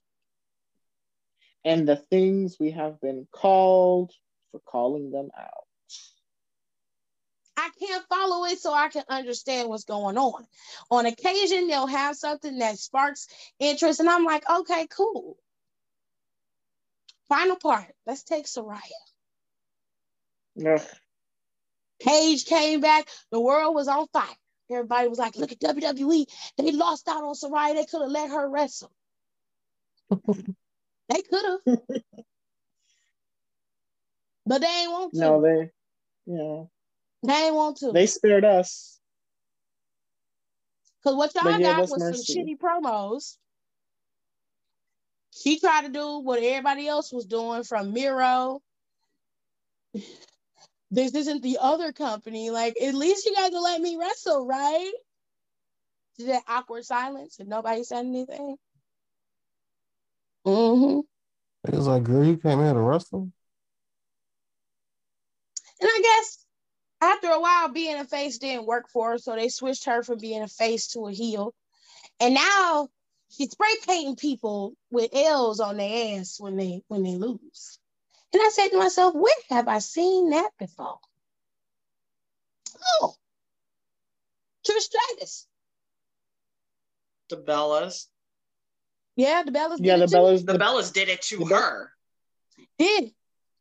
And 1.64 1.86
the 1.86 1.96
things 1.96 2.56
we 2.58 2.70
have 2.70 3.00
been 3.00 3.26
called 3.32 4.12
for 4.50 4.60
calling 4.60 5.10
them 5.10 5.30
out. 5.38 5.59
I 7.60 7.68
can't 7.78 8.04
follow 8.08 8.46
it 8.46 8.58
so 8.58 8.72
I 8.72 8.88
can 8.88 9.04
understand 9.08 9.68
what's 9.68 9.84
going 9.84 10.16
on. 10.16 10.46
On 10.90 11.04
occasion, 11.04 11.68
they'll 11.68 11.86
have 11.86 12.16
something 12.16 12.58
that 12.58 12.78
sparks 12.78 13.28
interest, 13.58 14.00
and 14.00 14.08
I'm 14.08 14.24
like, 14.24 14.48
okay, 14.48 14.86
cool. 14.86 15.36
Final 17.28 17.56
part. 17.56 17.92
Let's 18.06 18.22
take 18.24 18.46
Saraya. 18.46 18.80
Ugh. 20.66 20.80
Paige 22.00 22.46
came 22.46 22.80
back. 22.80 23.08
The 23.30 23.40
world 23.40 23.74
was 23.74 23.88
on 23.88 24.06
fire. 24.10 24.26
Everybody 24.70 25.08
was 25.08 25.18
like, 25.18 25.36
look 25.36 25.52
at 25.52 25.60
WWE. 25.60 26.26
They 26.56 26.72
lost 26.72 27.08
out 27.08 27.24
on 27.24 27.34
Saraya. 27.34 27.74
They 27.74 27.84
could 27.84 28.00
have 28.00 28.10
let 28.10 28.30
her 28.30 28.48
wrestle. 28.48 28.90
they 30.10 31.22
could 31.22 31.44
have. 31.44 31.60
but 34.46 34.60
they 34.62 34.66
ain't 34.66 34.92
want 34.92 35.12
to. 35.12 35.20
No, 35.20 35.42
they, 35.42 35.70
you 36.26 36.38
know, 36.38 36.70
they 37.22 37.34
ain't 37.34 37.54
want 37.54 37.78
to. 37.78 37.92
they 37.92 38.06
spared 38.06 38.44
us. 38.44 38.98
Because 41.02 41.16
what 41.16 41.34
y'all 41.34 41.58
got 41.58 41.80
was 41.80 41.98
mercy. 41.98 42.34
some 42.34 42.44
shitty 42.44 42.58
promos. 42.58 43.36
She 45.32 45.58
tried 45.58 45.86
to 45.86 45.92
do 45.92 46.18
what 46.18 46.42
everybody 46.42 46.86
else 46.86 47.12
was 47.12 47.24
doing 47.24 47.62
from 47.62 47.92
Miro. 47.92 48.60
This 50.90 51.14
isn't 51.14 51.42
the 51.42 51.58
other 51.60 51.92
company. 51.92 52.50
Like, 52.50 52.74
at 52.82 52.94
least 52.94 53.24
you 53.24 53.34
guys 53.34 53.52
will 53.52 53.62
let 53.62 53.80
me 53.80 53.96
wrestle, 53.96 54.44
right? 54.46 54.92
Did 56.18 56.28
that 56.28 56.42
awkward 56.48 56.84
silence 56.84 57.38
and 57.38 57.48
nobody 57.48 57.84
said 57.84 58.04
anything? 58.04 58.56
Mm-hmm. 60.46 61.00
it 61.68 61.76
was 61.76 61.86
like, 61.86 62.02
girl, 62.02 62.24
you 62.24 62.36
came 62.36 62.58
here 62.58 62.72
to 62.72 62.80
wrestle? 62.80 63.30
And 65.80 65.88
I 65.88 66.00
guess 66.02 66.39
after 67.00 67.28
a 67.28 67.40
while, 67.40 67.68
being 67.68 67.96
a 67.98 68.04
face 68.04 68.38
didn't 68.38 68.66
work 68.66 68.88
for 68.88 69.12
her, 69.12 69.18
so 69.18 69.34
they 69.34 69.48
switched 69.48 69.84
her 69.86 70.02
from 70.02 70.18
being 70.18 70.42
a 70.42 70.48
face 70.48 70.88
to 70.88 71.06
a 71.06 71.12
heel. 71.12 71.54
And 72.20 72.34
now 72.34 72.88
she's 73.30 73.50
spray 73.50 73.74
painting 73.86 74.16
people 74.16 74.74
with 74.90 75.10
L's 75.14 75.60
on 75.60 75.76
their 75.78 76.18
ass 76.18 76.38
when 76.38 76.56
they 76.56 76.82
when 76.88 77.02
they 77.02 77.14
lose. 77.14 77.78
And 78.32 78.42
I 78.42 78.50
said 78.52 78.68
to 78.68 78.78
myself, 78.78 79.14
where 79.14 79.32
have 79.48 79.66
I 79.66 79.78
seen 79.78 80.30
that 80.30 80.50
before? 80.58 80.98
Oh, 83.00 83.14
Trish 84.66 84.80
Stratus. 84.80 85.46
The 87.28 87.36
Bellas. 87.38 88.06
Yeah, 89.16 89.42
the 89.42 89.52
Bellas 89.52 89.78
Yeah, 89.80 89.96
did 89.96 90.00
the 90.00 90.04
it 90.04 90.08
too. 90.10 90.16
Bellas. 90.16 90.46
The 90.46 90.58
Bellas 90.58 90.92
did 90.92 91.08
it 91.08 91.22
to 91.22 91.44
her. 91.46 91.92
did. 92.78 93.12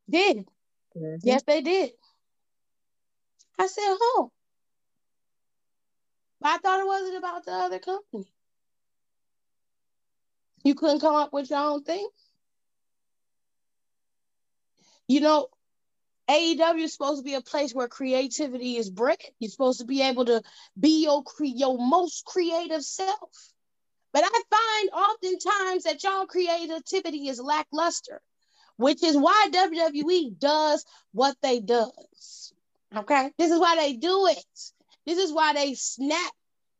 Did. 0.10 0.48
Mhm. 0.96 1.20
Yes, 1.24 1.44
they 1.44 1.62
did. 1.62 1.92
I 3.60 3.68
said, 3.68 3.97
who? 3.99 4.32
I 6.43 6.60
thought 6.60 6.82
it 6.82 6.88
wasn't 6.88 7.18
about 7.18 7.45
the 7.45 7.53
other 7.53 7.80
company. 7.80 8.32
You 10.64 10.76
couldn't 10.76 11.01
come 11.01 11.16
up 11.16 11.34
with 11.34 11.49
your 11.51 11.60
own 11.60 11.84
thing? 11.84 12.10
You 15.07 15.22
know, 15.22 15.47
AEW 16.30 16.84
is 16.84 16.93
supposed 16.93 17.20
to 17.20 17.26
be 17.26 17.36
a 17.36 17.41
place 17.41 17.74
where 17.76 17.88
creativity 17.89 18.78
is 18.78 18.89
bred. 18.91 19.20
You're 19.39 19.51
supposed 19.51 19.82
to 19.82 19.86
be 19.88 20.03
able 20.03 20.26
to 20.26 20.43
be 20.80 21.03
your 21.05 21.24
cre- 21.24 21.45
your 21.45 21.78
most 21.80 22.26
creative 22.26 22.84
self. 22.84 23.53
But 24.14 24.24
I 24.26 24.41
find 24.51 24.91
oftentimes 25.05 25.84
that 25.86 26.03
y'all 26.03 26.28
creativity 26.28 27.30
is 27.30 27.41
lackluster. 27.41 28.22
which 28.78 29.03
is 29.03 29.18
why 29.18 29.49
WWE 29.51 30.39
does 30.39 30.86
what 31.14 31.38
they 31.43 31.62
does. 31.62 32.53
Okay, 32.96 33.32
this 33.38 33.52
is 33.52 33.60
why 33.60 33.76
they 33.76 33.94
do 33.94 34.28
it. 34.28 34.46
This 35.06 35.20
is 35.20 35.32
why 35.32 35.54
they 35.54 35.76
snap 35.76 36.32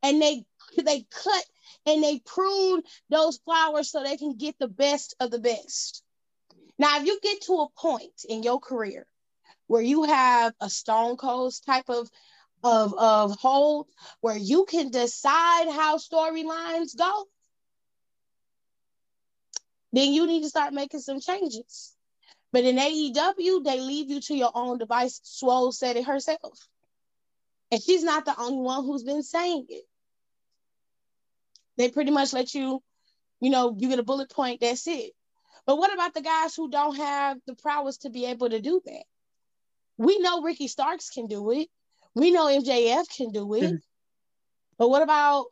and 0.02 0.22
they 0.22 0.44
they 0.84 1.06
cut 1.12 1.46
and 1.86 2.04
they 2.04 2.20
prune 2.20 2.82
those 3.10 3.38
flowers 3.38 3.92
so 3.92 4.04
they 4.04 4.18
can 4.18 4.36
get 4.36 4.56
the 4.60 4.68
best 4.68 5.16
of 5.20 5.32
the 5.32 5.40
best. 5.40 6.04
Now, 6.78 7.00
if 7.00 7.06
you 7.06 7.20
get 7.22 7.42
to 7.44 7.54
a 7.54 7.70
point 7.78 8.26
in 8.28 8.44
your 8.44 8.60
career 8.60 9.06
where 9.68 9.82
you 9.82 10.04
have 10.04 10.54
a 10.62 10.70
stone 10.70 11.18
cold 11.18 11.54
type 11.66 11.90
of 11.90 12.10
of 12.64 12.94
of 12.94 13.36
hold 13.40 13.88
where 14.22 14.38
you 14.38 14.66
can 14.66 14.90
decide 14.90 15.70
how 15.70 15.98
storylines 15.98 16.98
go, 16.98 17.26
then 19.94 20.12
you 20.12 20.28
need 20.28 20.42
to 20.44 20.50
start 20.50 20.74
making 20.74 21.00
some 21.02 21.20
changes. 21.20 21.96
But 22.52 22.64
in 22.64 22.78
AEW, 22.78 23.64
they 23.64 23.80
leave 23.80 24.10
you 24.10 24.22
to 24.22 24.36
your 24.36 24.52
own 24.54 24.78
device. 24.80 25.20
Swole 25.24 25.72
said 25.72 25.98
it 25.98 26.06
herself. 26.06 26.68
And 27.72 27.82
she's 27.82 28.04
not 28.04 28.26
the 28.26 28.40
only 28.40 28.62
one 28.62 28.84
who's 28.84 29.04
been 29.04 29.22
saying 29.22 29.68
it. 29.70 29.84
They 31.78 31.90
pretty 31.90 32.12
much 32.12 32.34
let 32.34 32.54
you, 32.54 32.82
you 33.40 33.50
know, 33.52 33.76
you 33.78 33.90
get 33.90 34.00
a 34.00 34.04
bullet 34.04 34.32
point, 34.32 34.62
that's 34.62 34.88
it. 34.88 35.12
But 35.66 35.78
what 35.78 35.94
about 35.94 36.14
the 36.14 36.22
guys 36.22 36.56
who 36.56 36.70
don't 36.70 36.98
have 36.98 37.38
the 37.46 37.56
prowess 37.56 37.98
to 38.00 38.10
be 38.10 38.26
able 38.26 38.50
to 38.50 38.60
do 38.60 38.82
that? 38.86 39.04
We 39.98 40.18
know 40.20 40.42
Ricky 40.42 40.68
Starks 40.68 41.10
can 41.10 41.28
do 41.28 41.52
it. 41.52 41.68
We 42.16 42.32
know 42.32 42.48
MJF 42.48 43.16
can 43.16 43.32
do 43.32 43.54
it. 43.54 43.64
Mm-hmm. 43.64 43.76
But 44.78 44.90
what 44.90 45.04
about 45.04 45.46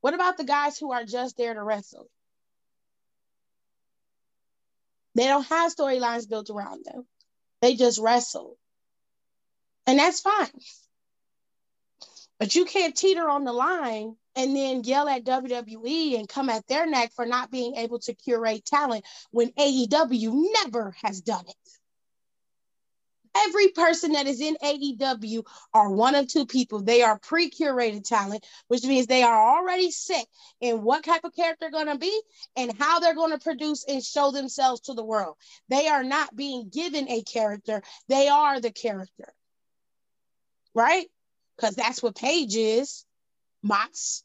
what 0.00 0.14
about 0.14 0.38
the 0.38 0.44
guys 0.44 0.78
who 0.78 0.92
are 0.92 1.04
just 1.04 1.36
there 1.36 1.52
to 1.52 1.62
wrestle? 1.62 2.08
They 5.14 5.24
don't 5.24 5.46
have 5.46 5.74
storylines 5.74 6.28
built 6.28 6.50
around 6.50 6.84
them. 6.84 7.06
They 7.60 7.74
just 7.74 7.98
wrestle. 7.98 8.56
And 9.86 9.98
that's 9.98 10.20
fine. 10.20 10.48
But 12.38 12.54
you 12.54 12.64
can't 12.64 12.96
teeter 12.96 13.28
on 13.28 13.44
the 13.44 13.52
line 13.52 14.16
and 14.34 14.56
then 14.56 14.82
yell 14.84 15.08
at 15.08 15.24
WWE 15.24 16.18
and 16.18 16.28
come 16.28 16.48
at 16.48 16.66
their 16.68 16.86
neck 16.86 17.12
for 17.14 17.26
not 17.26 17.50
being 17.50 17.76
able 17.76 17.98
to 18.00 18.14
curate 18.14 18.64
talent 18.64 19.04
when 19.30 19.50
AEW 19.50 20.46
never 20.64 20.94
has 21.02 21.20
done 21.20 21.44
it. 21.46 21.79
Every 23.36 23.68
person 23.68 24.12
that 24.12 24.26
is 24.26 24.40
in 24.40 24.56
AEW 24.62 25.44
are 25.72 25.90
one 25.90 26.14
of 26.14 26.26
two 26.26 26.46
people. 26.46 26.82
They 26.82 27.02
are 27.02 27.18
pre-curated 27.18 28.04
talent, 28.04 28.44
which 28.68 28.84
means 28.84 29.06
they 29.06 29.22
are 29.22 29.56
already 29.56 29.90
set 29.92 30.26
in 30.60 30.82
what 30.82 31.04
type 31.04 31.24
of 31.24 31.34
character 31.34 31.68
they're 31.70 31.84
going 31.84 31.92
to 31.92 31.98
be 31.98 32.20
and 32.56 32.72
how 32.78 32.98
they're 32.98 33.14
going 33.14 33.30
to 33.30 33.38
produce 33.38 33.84
and 33.84 34.02
show 34.02 34.32
themselves 34.32 34.80
to 34.82 34.94
the 34.94 35.04
world. 35.04 35.36
They 35.68 35.86
are 35.86 36.02
not 36.02 36.34
being 36.34 36.70
given 36.70 37.08
a 37.08 37.22
character. 37.22 37.82
They 38.08 38.28
are 38.28 38.60
the 38.60 38.72
character. 38.72 39.32
Right? 40.74 41.06
Because 41.56 41.76
that's 41.76 42.02
what 42.02 42.16
Page 42.16 42.56
is. 42.56 43.04
Mox. 43.62 44.24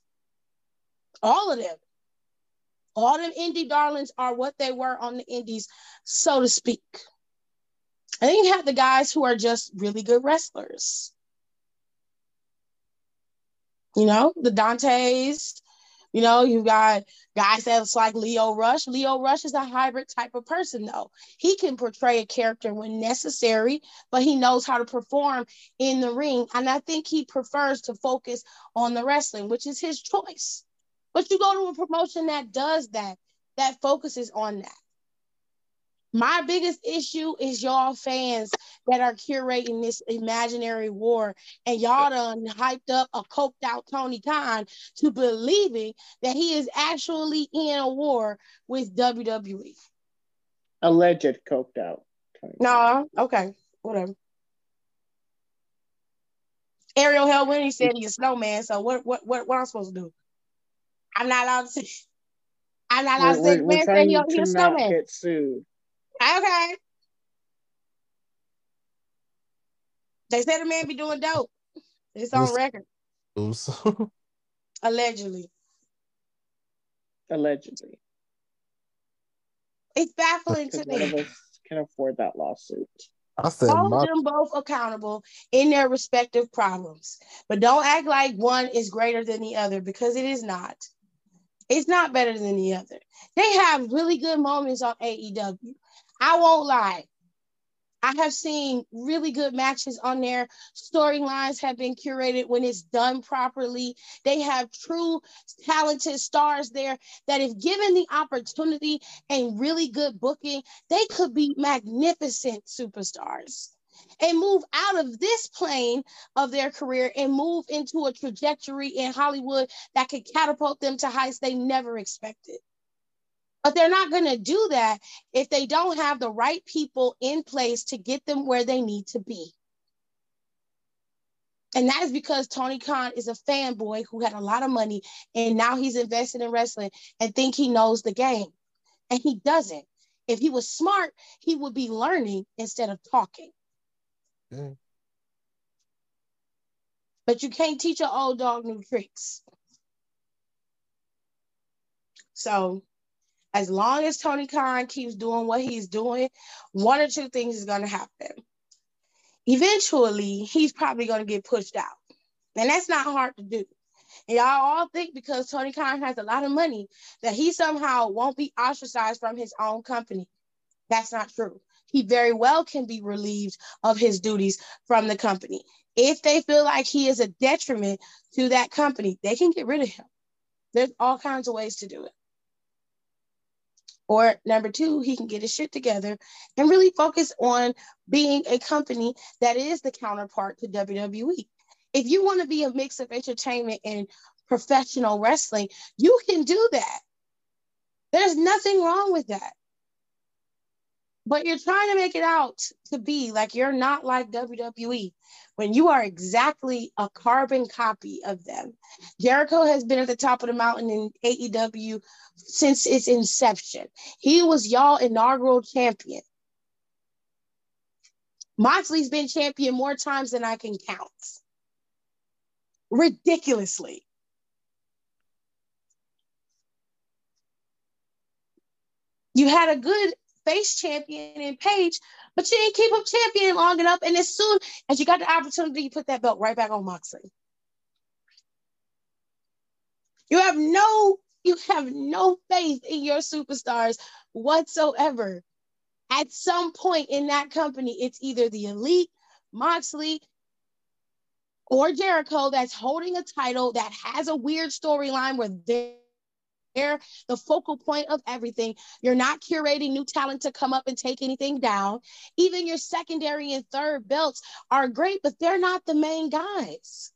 All 1.21 1.51
of 1.51 1.59
them. 1.59 1.75
All 2.95 3.17
them 3.17 3.31
indie 3.37 3.69
darlings 3.69 4.11
are 4.17 4.33
what 4.33 4.57
they 4.57 4.71
were 4.71 4.97
on 4.97 5.17
the 5.17 5.25
indies, 5.25 5.67
so 6.05 6.39
to 6.39 6.47
speak. 6.47 6.81
And 8.21 8.29
then 8.29 8.43
you 8.43 8.53
have 8.53 8.65
the 8.65 8.73
guys 8.73 9.11
who 9.11 9.25
are 9.25 9.35
just 9.35 9.71
really 9.75 10.03
good 10.03 10.23
wrestlers. 10.23 11.11
You 13.95 14.05
know, 14.05 14.33
the 14.35 14.51
Dantes, 14.51 15.61
you 16.11 16.21
know, 16.21 16.43
you've 16.43 16.65
got 16.65 17.03
guys 17.35 17.65
that's 17.65 17.95
like 17.95 18.15
Lio 18.15 18.55
Rush. 18.55 18.87
Lio 18.87 19.21
Rush 19.21 19.43
is 19.43 19.53
a 19.53 19.65
hybrid 19.65 20.07
type 20.07 20.31
of 20.33 20.45
person, 20.45 20.85
though. 20.85 21.11
He 21.37 21.57
can 21.57 21.75
portray 21.75 22.19
a 22.19 22.25
character 22.25 22.73
when 22.73 23.01
necessary, 23.01 23.81
but 24.11 24.23
he 24.23 24.37
knows 24.37 24.65
how 24.65 24.77
to 24.77 24.85
perform 24.85 25.45
in 25.77 25.99
the 25.99 26.11
ring. 26.11 26.47
And 26.53 26.69
I 26.69 26.79
think 26.79 27.07
he 27.07 27.25
prefers 27.25 27.81
to 27.81 27.95
focus 27.95 28.43
on 28.75 28.93
the 28.93 29.03
wrestling, 29.03 29.49
which 29.49 29.67
is 29.67 29.79
his 29.79 30.01
choice. 30.01 30.63
But 31.13 31.29
you 31.29 31.37
go 31.37 31.53
to 31.53 31.81
a 31.81 31.85
promotion 31.85 32.27
that 32.27 32.51
does 32.51 32.87
that, 32.89 33.17
that 33.57 33.81
focuses 33.81 34.31
on 34.33 34.59
that. 34.59 34.84
My 36.15 36.43
biggest 36.47 36.79
issue 36.87 37.35
is 37.41 37.61
y'all 37.61 37.93
fans 37.93 38.49
that 38.87 39.01
are 39.01 39.15
curating 39.15 39.81
this 39.81 40.01
imaginary 40.07 40.89
war, 40.89 41.35
and 41.65 41.77
y'all 41.77 42.09
done 42.09 42.47
hyped 42.47 42.89
up 42.89 43.09
a 43.13 43.21
coked 43.23 43.51
out 43.65 43.85
Tony 43.91 44.21
Khan 44.21 44.65
to 44.99 45.11
believing 45.11 45.91
that 46.21 46.37
he 46.37 46.53
is 46.53 46.69
actually 46.73 47.49
in 47.53 47.79
a 47.79 47.89
war 47.89 48.39
with 48.65 48.95
WWE. 48.95 49.75
Alleged 50.81 51.39
coked 51.51 51.77
out. 51.77 52.03
No, 52.61 53.09
okay, 53.17 53.53
whatever. 53.81 54.13
Ariel 56.95 57.27
Helwani 57.27 57.73
said 57.73 57.91
he's 57.93 58.11
a 58.11 58.11
snowman, 58.11 58.63
so 58.63 58.79
what 58.79 59.05
what 59.05 59.27
what 59.27 59.49
what 59.49 59.55
am 59.55 59.61
I 59.63 59.65
supposed 59.65 59.93
to 59.93 59.99
do? 59.99 60.13
I'm 61.13 61.27
not 61.27 61.43
allowed 61.43 61.61
to 61.63 61.67
say. 61.67 61.87
I'm 62.89 63.03
not 63.03 63.19
allowed 63.19 63.41
we're, 63.41 63.57
to 63.57 63.59
say. 63.59 63.65
Man, 63.65 63.85
say 63.85 64.07
he's 64.07 64.39
a 64.39 64.45
snowman. 64.45 64.91
Get 64.91 65.09
sued. 65.09 65.65
Okay. 66.21 66.75
They 70.29 70.41
said 70.41 70.59
the 70.59 70.65
man 70.65 70.87
be 70.87 70.95
doing 70.95 71.19
dope. 71.19 71.49
It's 72.13 72.33
on 72.33 72.53
record. 72.55 72.83
Oops. 73.37 73.69
Allegedly. 74.83 75.49
Allegedly. 77.29 77.99
It's 79.95 80.13
baffling 80.13 80.69
to 80.71 80.85
me. 80.85 80.97
None 80.99 81.01
of 81.13 81.13
us 81.13 81.59
can 81.67 81.77
afford 81.79 82.17
that 82.17 82.35
lawsuit. 82.37 82.87
I 83.37 83.49
said 83.49 83.69
hold 83.69 83.91
my- 83.91 84.05
them 84.05 84.23
both 84.23 84.51
accountable 84.53 85.23
in 85.51 85.69
their 85.69 85.89
respective 85.89 86.51
problems, 86.51 87.19
but 87.49 87.59
don't 87.59 87.85
act 87.85 88.07
like 88.07 88.35
one 88.35 88.67
is 88.67 88.89
greater 88.89 89.23
than 89.25 89.41
the 89.41 89.57
other 89.57 89.81
because 89.81 90.15
it 90.15 90.25
is 90.25 90.43
not. 90.43 90.77
It's 91.67 91.87
not 91.87 92.13
better 92.13 92.37
than 92.37 92.55
the 92.55 92.75
other. 92.75 92.99
They 93.35 93.53
have 93.53 93.91
really 93.91 94.17
good 94.17 94.39
moments 94.39 94.81
on 94.81 94.95
AEW. 95.01 95.75
I 96.21 96.39
won't 96.39 96.67
lie. 96.67 97.05
I 98.03 98.13
have 98.17 98.33
seen 98.33 98.85
really 98.91 99.31
good 99.31 99.53
matches 99.53 99.99
on 99.99 100.21
there. 100.21 100.47
Storylines 100.75 101.61
have 101.61 101.75
been 101.77 101.95
curated 101.95 102.47
when 102.47 102.63
it's 102.63 102.83
done 102.83 103.23
properly. 103.23 103.95
They 104.23 104.41
have 104.41 104.71
true 104.71 105.21
talented 105.65 106.19
stars 106.19 106.69
there 106.69 106.97
that, 107.27 107.41
if 107.41 107.57
given 107.59 107.95
the 107.95 108.07
opportunity 108.11 108.99
and 109.29 109.59
really 109.59 109.89
good 109.89 110.19
booking, 110.19 110.61
they 110.89 111.05
could 111.07 111.33
be 111.33 111.55
magnificent 111.57 112.65
superstars 112.65 113.69
and 114.21 114.39
move 114.39 114.63
out 114.71 114.99
of 115.03 115.19
this 115.19 115.47
plane 115.47 116.03
of 116.35 116.51
their 116.51 116.69
career 116.69 117.11
and 117.15 117.33
move 117.33 117.65
into 117.69 118.05
a 118.05 118.13
trajectory 118.13 118.89
in 118.89 119.13
Hollywood 119.13 119.69
that 119.95 120.09
could 120.09 120.27
catapult 120.31 120.79
them 120.79 120.97
to 120.97 121.09
heights 121.09 121.39
they 121.39 121.55
never 121.55 121.97
expected. 121.97 122.57
But 123.65 123.73
they're 123.73 123.89
not 123.89 124.11
going 124.11 124.25
to 124.25 124.37
do 124.37 124.67
that 124.69 124.99
if 125.33 125.49
they 125.49 125.65
don't 125.65 125.97
have 125.97 126.19
the 126.19 126.29
right 126.29 126.63
people 126.67 127.15
in 127.19 127.41
place 127.41 127.85
to 127.85 127.97
get 127.97 128.23
them 128.27 128.45
where 128.45 128.63
they 128.63 128.79
need 128.79 129.07
to 129.07 129.19
be. 129.19 129.51
And 131.75 131.89
that 131.89 132.03
is 132.03 132.11
because 132.11 132.47
Tony 132.47 132.77
Khan 132.77 133.13
is 133.17 133.27
a 133.27 133.33
fanboy 133.33 134.05
who 134.07 134.23
had 134.23 134.33
a 134.33 134.39
lot 134.39 134.61
of 134.61 134.69
money 134.69 135.01
and 135.33 135.57
now 135.57 135.77
he's 135.77 135.95
invested 135.95 136.41
in 136.41 136.51
wrestling 136.51 136.91
and 137.19 137.33
think 137.33 137.55
he 137.55 137.67
knows 137.67 138.03
the 138.03 138.13
game. 138.13 138.45
And 139.09 139.19
he 139.19 139.33
doesn't. 139.43 139.85
If 140.27 140.37
he 140.37 140.51
was 140.51 140.69
smart, 140.69 141.15
he 141.39 141.55
would 141.55 141.73
be 141.73 141.89
learning 141.89 142.45
instead 142.59 142.91
of 142.91 142.99
talking. 143.09 143.49
Mm. 144.53 144.77
But 147.25 147.41
you 147.41 147.49
can't 147.49 147.81
teach 147.81 147.99
an 147.99 148.09
old 148.11 148.37
dog 148.37 148.63
new 148.63 148.83
tricks. 148.83 149.41
So 152.35 152.83
as 153.55 153.69
long 153.69 154.03
as 154.03 154.17
Tony 154.17 154.47
Khan 154.47 154.85
keeps 154.85 155.15
doing 155.15 155.47
what 155.47 155.61
he's 155.61 155.87
doing, 155.87 156.27
one 156.73 156.99
or 156.99 157.07
two 157.07 157.29
things 157.29 157.55
is 157.55 157.63
going 157.63 157.83
to 157.83 157.87
happen. 157.87 158.43
Eventually, 159.47 160.39
he's 160.39 160.73
probably 160.73 161.05
going 161.05 161.21
to 161.21 161.25
get 161.25 161.45
pushed 161.45 161.77
out. 161.77 161.95
And 162.57 162.69
that's 162.69 162.89
not 162.89 163.05
hard 163.05 163.33
to 163.37 163.43
do. 163.43 163.63
And 164.27 164.37
y'all 164.37 164.45
all 164.45 164.89
think 164.89 165.15
because 165.15 165.49
Tony 165.49 165.71
Khan 165.71 166.01
has 166.01 166.17
a 166.17 166.23
lot 166.23 166.43
of 166.43 166.51
money 166.51 166.89
that 167.21 167.33
he 167.33 167.53
somehow 167.53 168.09
won't 168.09 168.35
be 168.35 168.51
ostracized 168.59 169.21
from 169.21 169.37
his 169.37 169.53
own 169.57 169.83
company. 169.83 170.27
That's 170.89 171.13
not 171.13 171.29
true. 171.33 171.61
He 171.89 172.01
very 172.01 172.33
well 172.33 172.65
can 172.65 172.85
be 172.85 173.01
relieved 173.01 173.57
of 173.83 173.97
his 173.97 174.19
duties 174.19 174.59
from 174.85 175.07
the 175.07 175.15
company. 175.15 175.63
If 175.95 176.21
they 176.21 176.41
feel 176.41 176.65
like 176.65 176.87
he 176.87 177.07
is 177.07 177.21
a 177.21 177.29
detriment 177.29 178.01
to 178.33 178.49
that 178.49 178.69
company, 178.69 179.17
they 179.23 179.37
can 179.37 179.51
get 179.51 179.65
rid 179.65 179.81
of 179.81 179.87
him. 179.87 180.05
There's 180.73 180.91
all 180.99 181.17
kinds 181.17 181.47
of 181.47 181.53
ways 181.53 181.77
to 181.77 181.87
do 181.87 182.03
it. 182.03 182.11
Or 184.07 184.35
number 184.45 184.69
two, 184.69 185.01
he 185.01 185.15
can 185.15 185.27
get 185.27 185.41
his 185.41 185.53
shit 185.53 185.71
together 185.71 186.17
and 186.57 186.69
really 186.69 186.91
focus 186.95 187.33
on 187.39 187.73
being 188.07 188.43
a 188.47 188.59
company 188.59 189.15
that 189.41 189.57
is 189.57 189.81
the 189.81 189.91
counterpart 189.91 190.59
to 190.59 190.67
WWE. 190.67 191.45
If 191.93 192.05
you 192.05 192.23
want 192.23 192.41
to 192.41 192.47
be 192.47 192.63
a 192.63 192.73
mix 192.73 192.99
of 192.99 193.11
entertainment 193.11 193.81
and 193.83 194.07
professional 194.47 195.19
wrestling, 195.19 195.69
you 195.97 196.19
can 196.29 196.43
do 196.43 196.69
that. 196.73 196.99
There's 198.11 198.35
nothing 198.35 198.83
wrong 198.83 199.11
with 199.11 199.27
that. 199.27 199.53
But 201.27 201.45
you're 201.45 201.57
trying 201.57 201.89
to 201.89 201.95
make 201.95 202.15
it 202.15 202.23
out 202.23 202.59
to 202.91 202.99
be 202.99 203.31
like 203.31 203.55
you're 203.55 203.71
not 203.71 204.05
like 204.05 204.31
WWE 204.31 205.11
when 205.55 205.73
you 205.73 205.87
are 205.87 206.03
exactly 206.03 206.91
a 206.97 207.09
carbon 207.09 207.67
copy 207.67 208.21
of 208.25 208.43
them. 208.43 208.73
Jericho 209.19 209.65
has 209.65 209.83
been 209.83 209.99
at 209.99 210.07
the 210.07 210.15
top 210.15 210.43
of 210.43 210.47
the 210.47 210.53
mountain 210.53 210.89
in 210.89 211.09
AEW 211.23 211.99
since 212.35 212.85
its 212.85 213.07
inception. 213.07 213.87
He 214.19 214.43
was 214.43 214.67
y'all 214.71 214.97
inaugural 214.97 215.63
champion. 215.63 216.21
Moxley's 218.57 219.09
been 219.09 219.27
champion 219.27 219.73
more 219.73 219.95
times 219.95 220.31
than 220.31 220.43
I 220.43 220.57
can 220.57 220.77
count. 220.87 221.09
Ridiculously. 222.91 224.05
You 229.33 229.49
had 229.49 229.75
a 229.75 229.81
good 229.81 230.13
face 230.45 230.75
champion 230.75 231.41
in 231.41 231.57
Page, 231.57 231.99
but 232.35 232.49
you 232.49 232.57
didn't 232.57 232.75
keep 232.75 232.91
him 232.91 233.03
champion 233.05 233.55
long 233.55 233.79
enough. 233.79 233.99
And 234.05 234.15
as 234.17 234.35
soon 234.35 234.59
as 234.89 234.99
you 234.99 235.05
got 235.05 235.19
the 235.19 235.31
opportunity, 235.31 235.83
you 235.83 235.89
put 235.89 236.07
that 236.07 236.21
belt 236.21 236.39
right 236.39 236.55
back 236.55 236.71
on 236.71 236.85
Moxley. 236.85 237.31
You 240.29 240.39
have 240.39 240.57
no, 240.57 241.17
you 241.43 241.57
have 241.69 241.91
no 241.91 242.37
faith 242.49 242.83
in 242.87 243.03
your 243.03 243.19
superstars 243.19 243.97
whatsoever. 244.33 245.43
At 246.11 246.31
some 246.31 246.71
point 246.71 247.07
in 247.09 247.27
that 247.27 247.51
company, 247.51 247.97
it's 248.01 248.19
either 248.21 248.49
the 248.49 248.65
elite, 248.65 249.09
Moxley, 249.51 250.21
or 251.67 251.91
Jericho 251.91 252.51
that's 252.51 252.73
holding 252.73 253.17
a 253.17 253.23
title 253.23 253.73
that 253.73 253.91
has 254.03 254.27
a 254.27 254.35
weird 254.35 254.69
storyline 254.69 255.37
where 255.37 255.49
they're 255.65 255.95
they're 256.75 256.99
the 257.27 257.37
focal 257.37 257.77
point 257.77 258.07
of 258.09 258.21
everything. 258.27 258.75
You're 259.01 259.15
not 259.15 259.41
curating 259.41 259.93
new 259.93 260.05
talent 260.05 260.43
to 260.43 260.51
come 260.51 260.73
up 260.73 260.83
and 260.87 260.97
take 260.97 261.21
anything 261.21 261.59
down. 261.59 261.99
Even 262.37 262.67
your 262.67 262.77
secondary 262.77 263.53
and 263.53 263.65
third 263.71 264.07
belts 264.07 264.41
are 264.69 264.87
great, 264.87 265.21
but 265.23 265.39
they're 265.39 265.59
not 265.59 265.85
the 265.85 265.95
main 265.95 266.29
guys. 266.29 267.11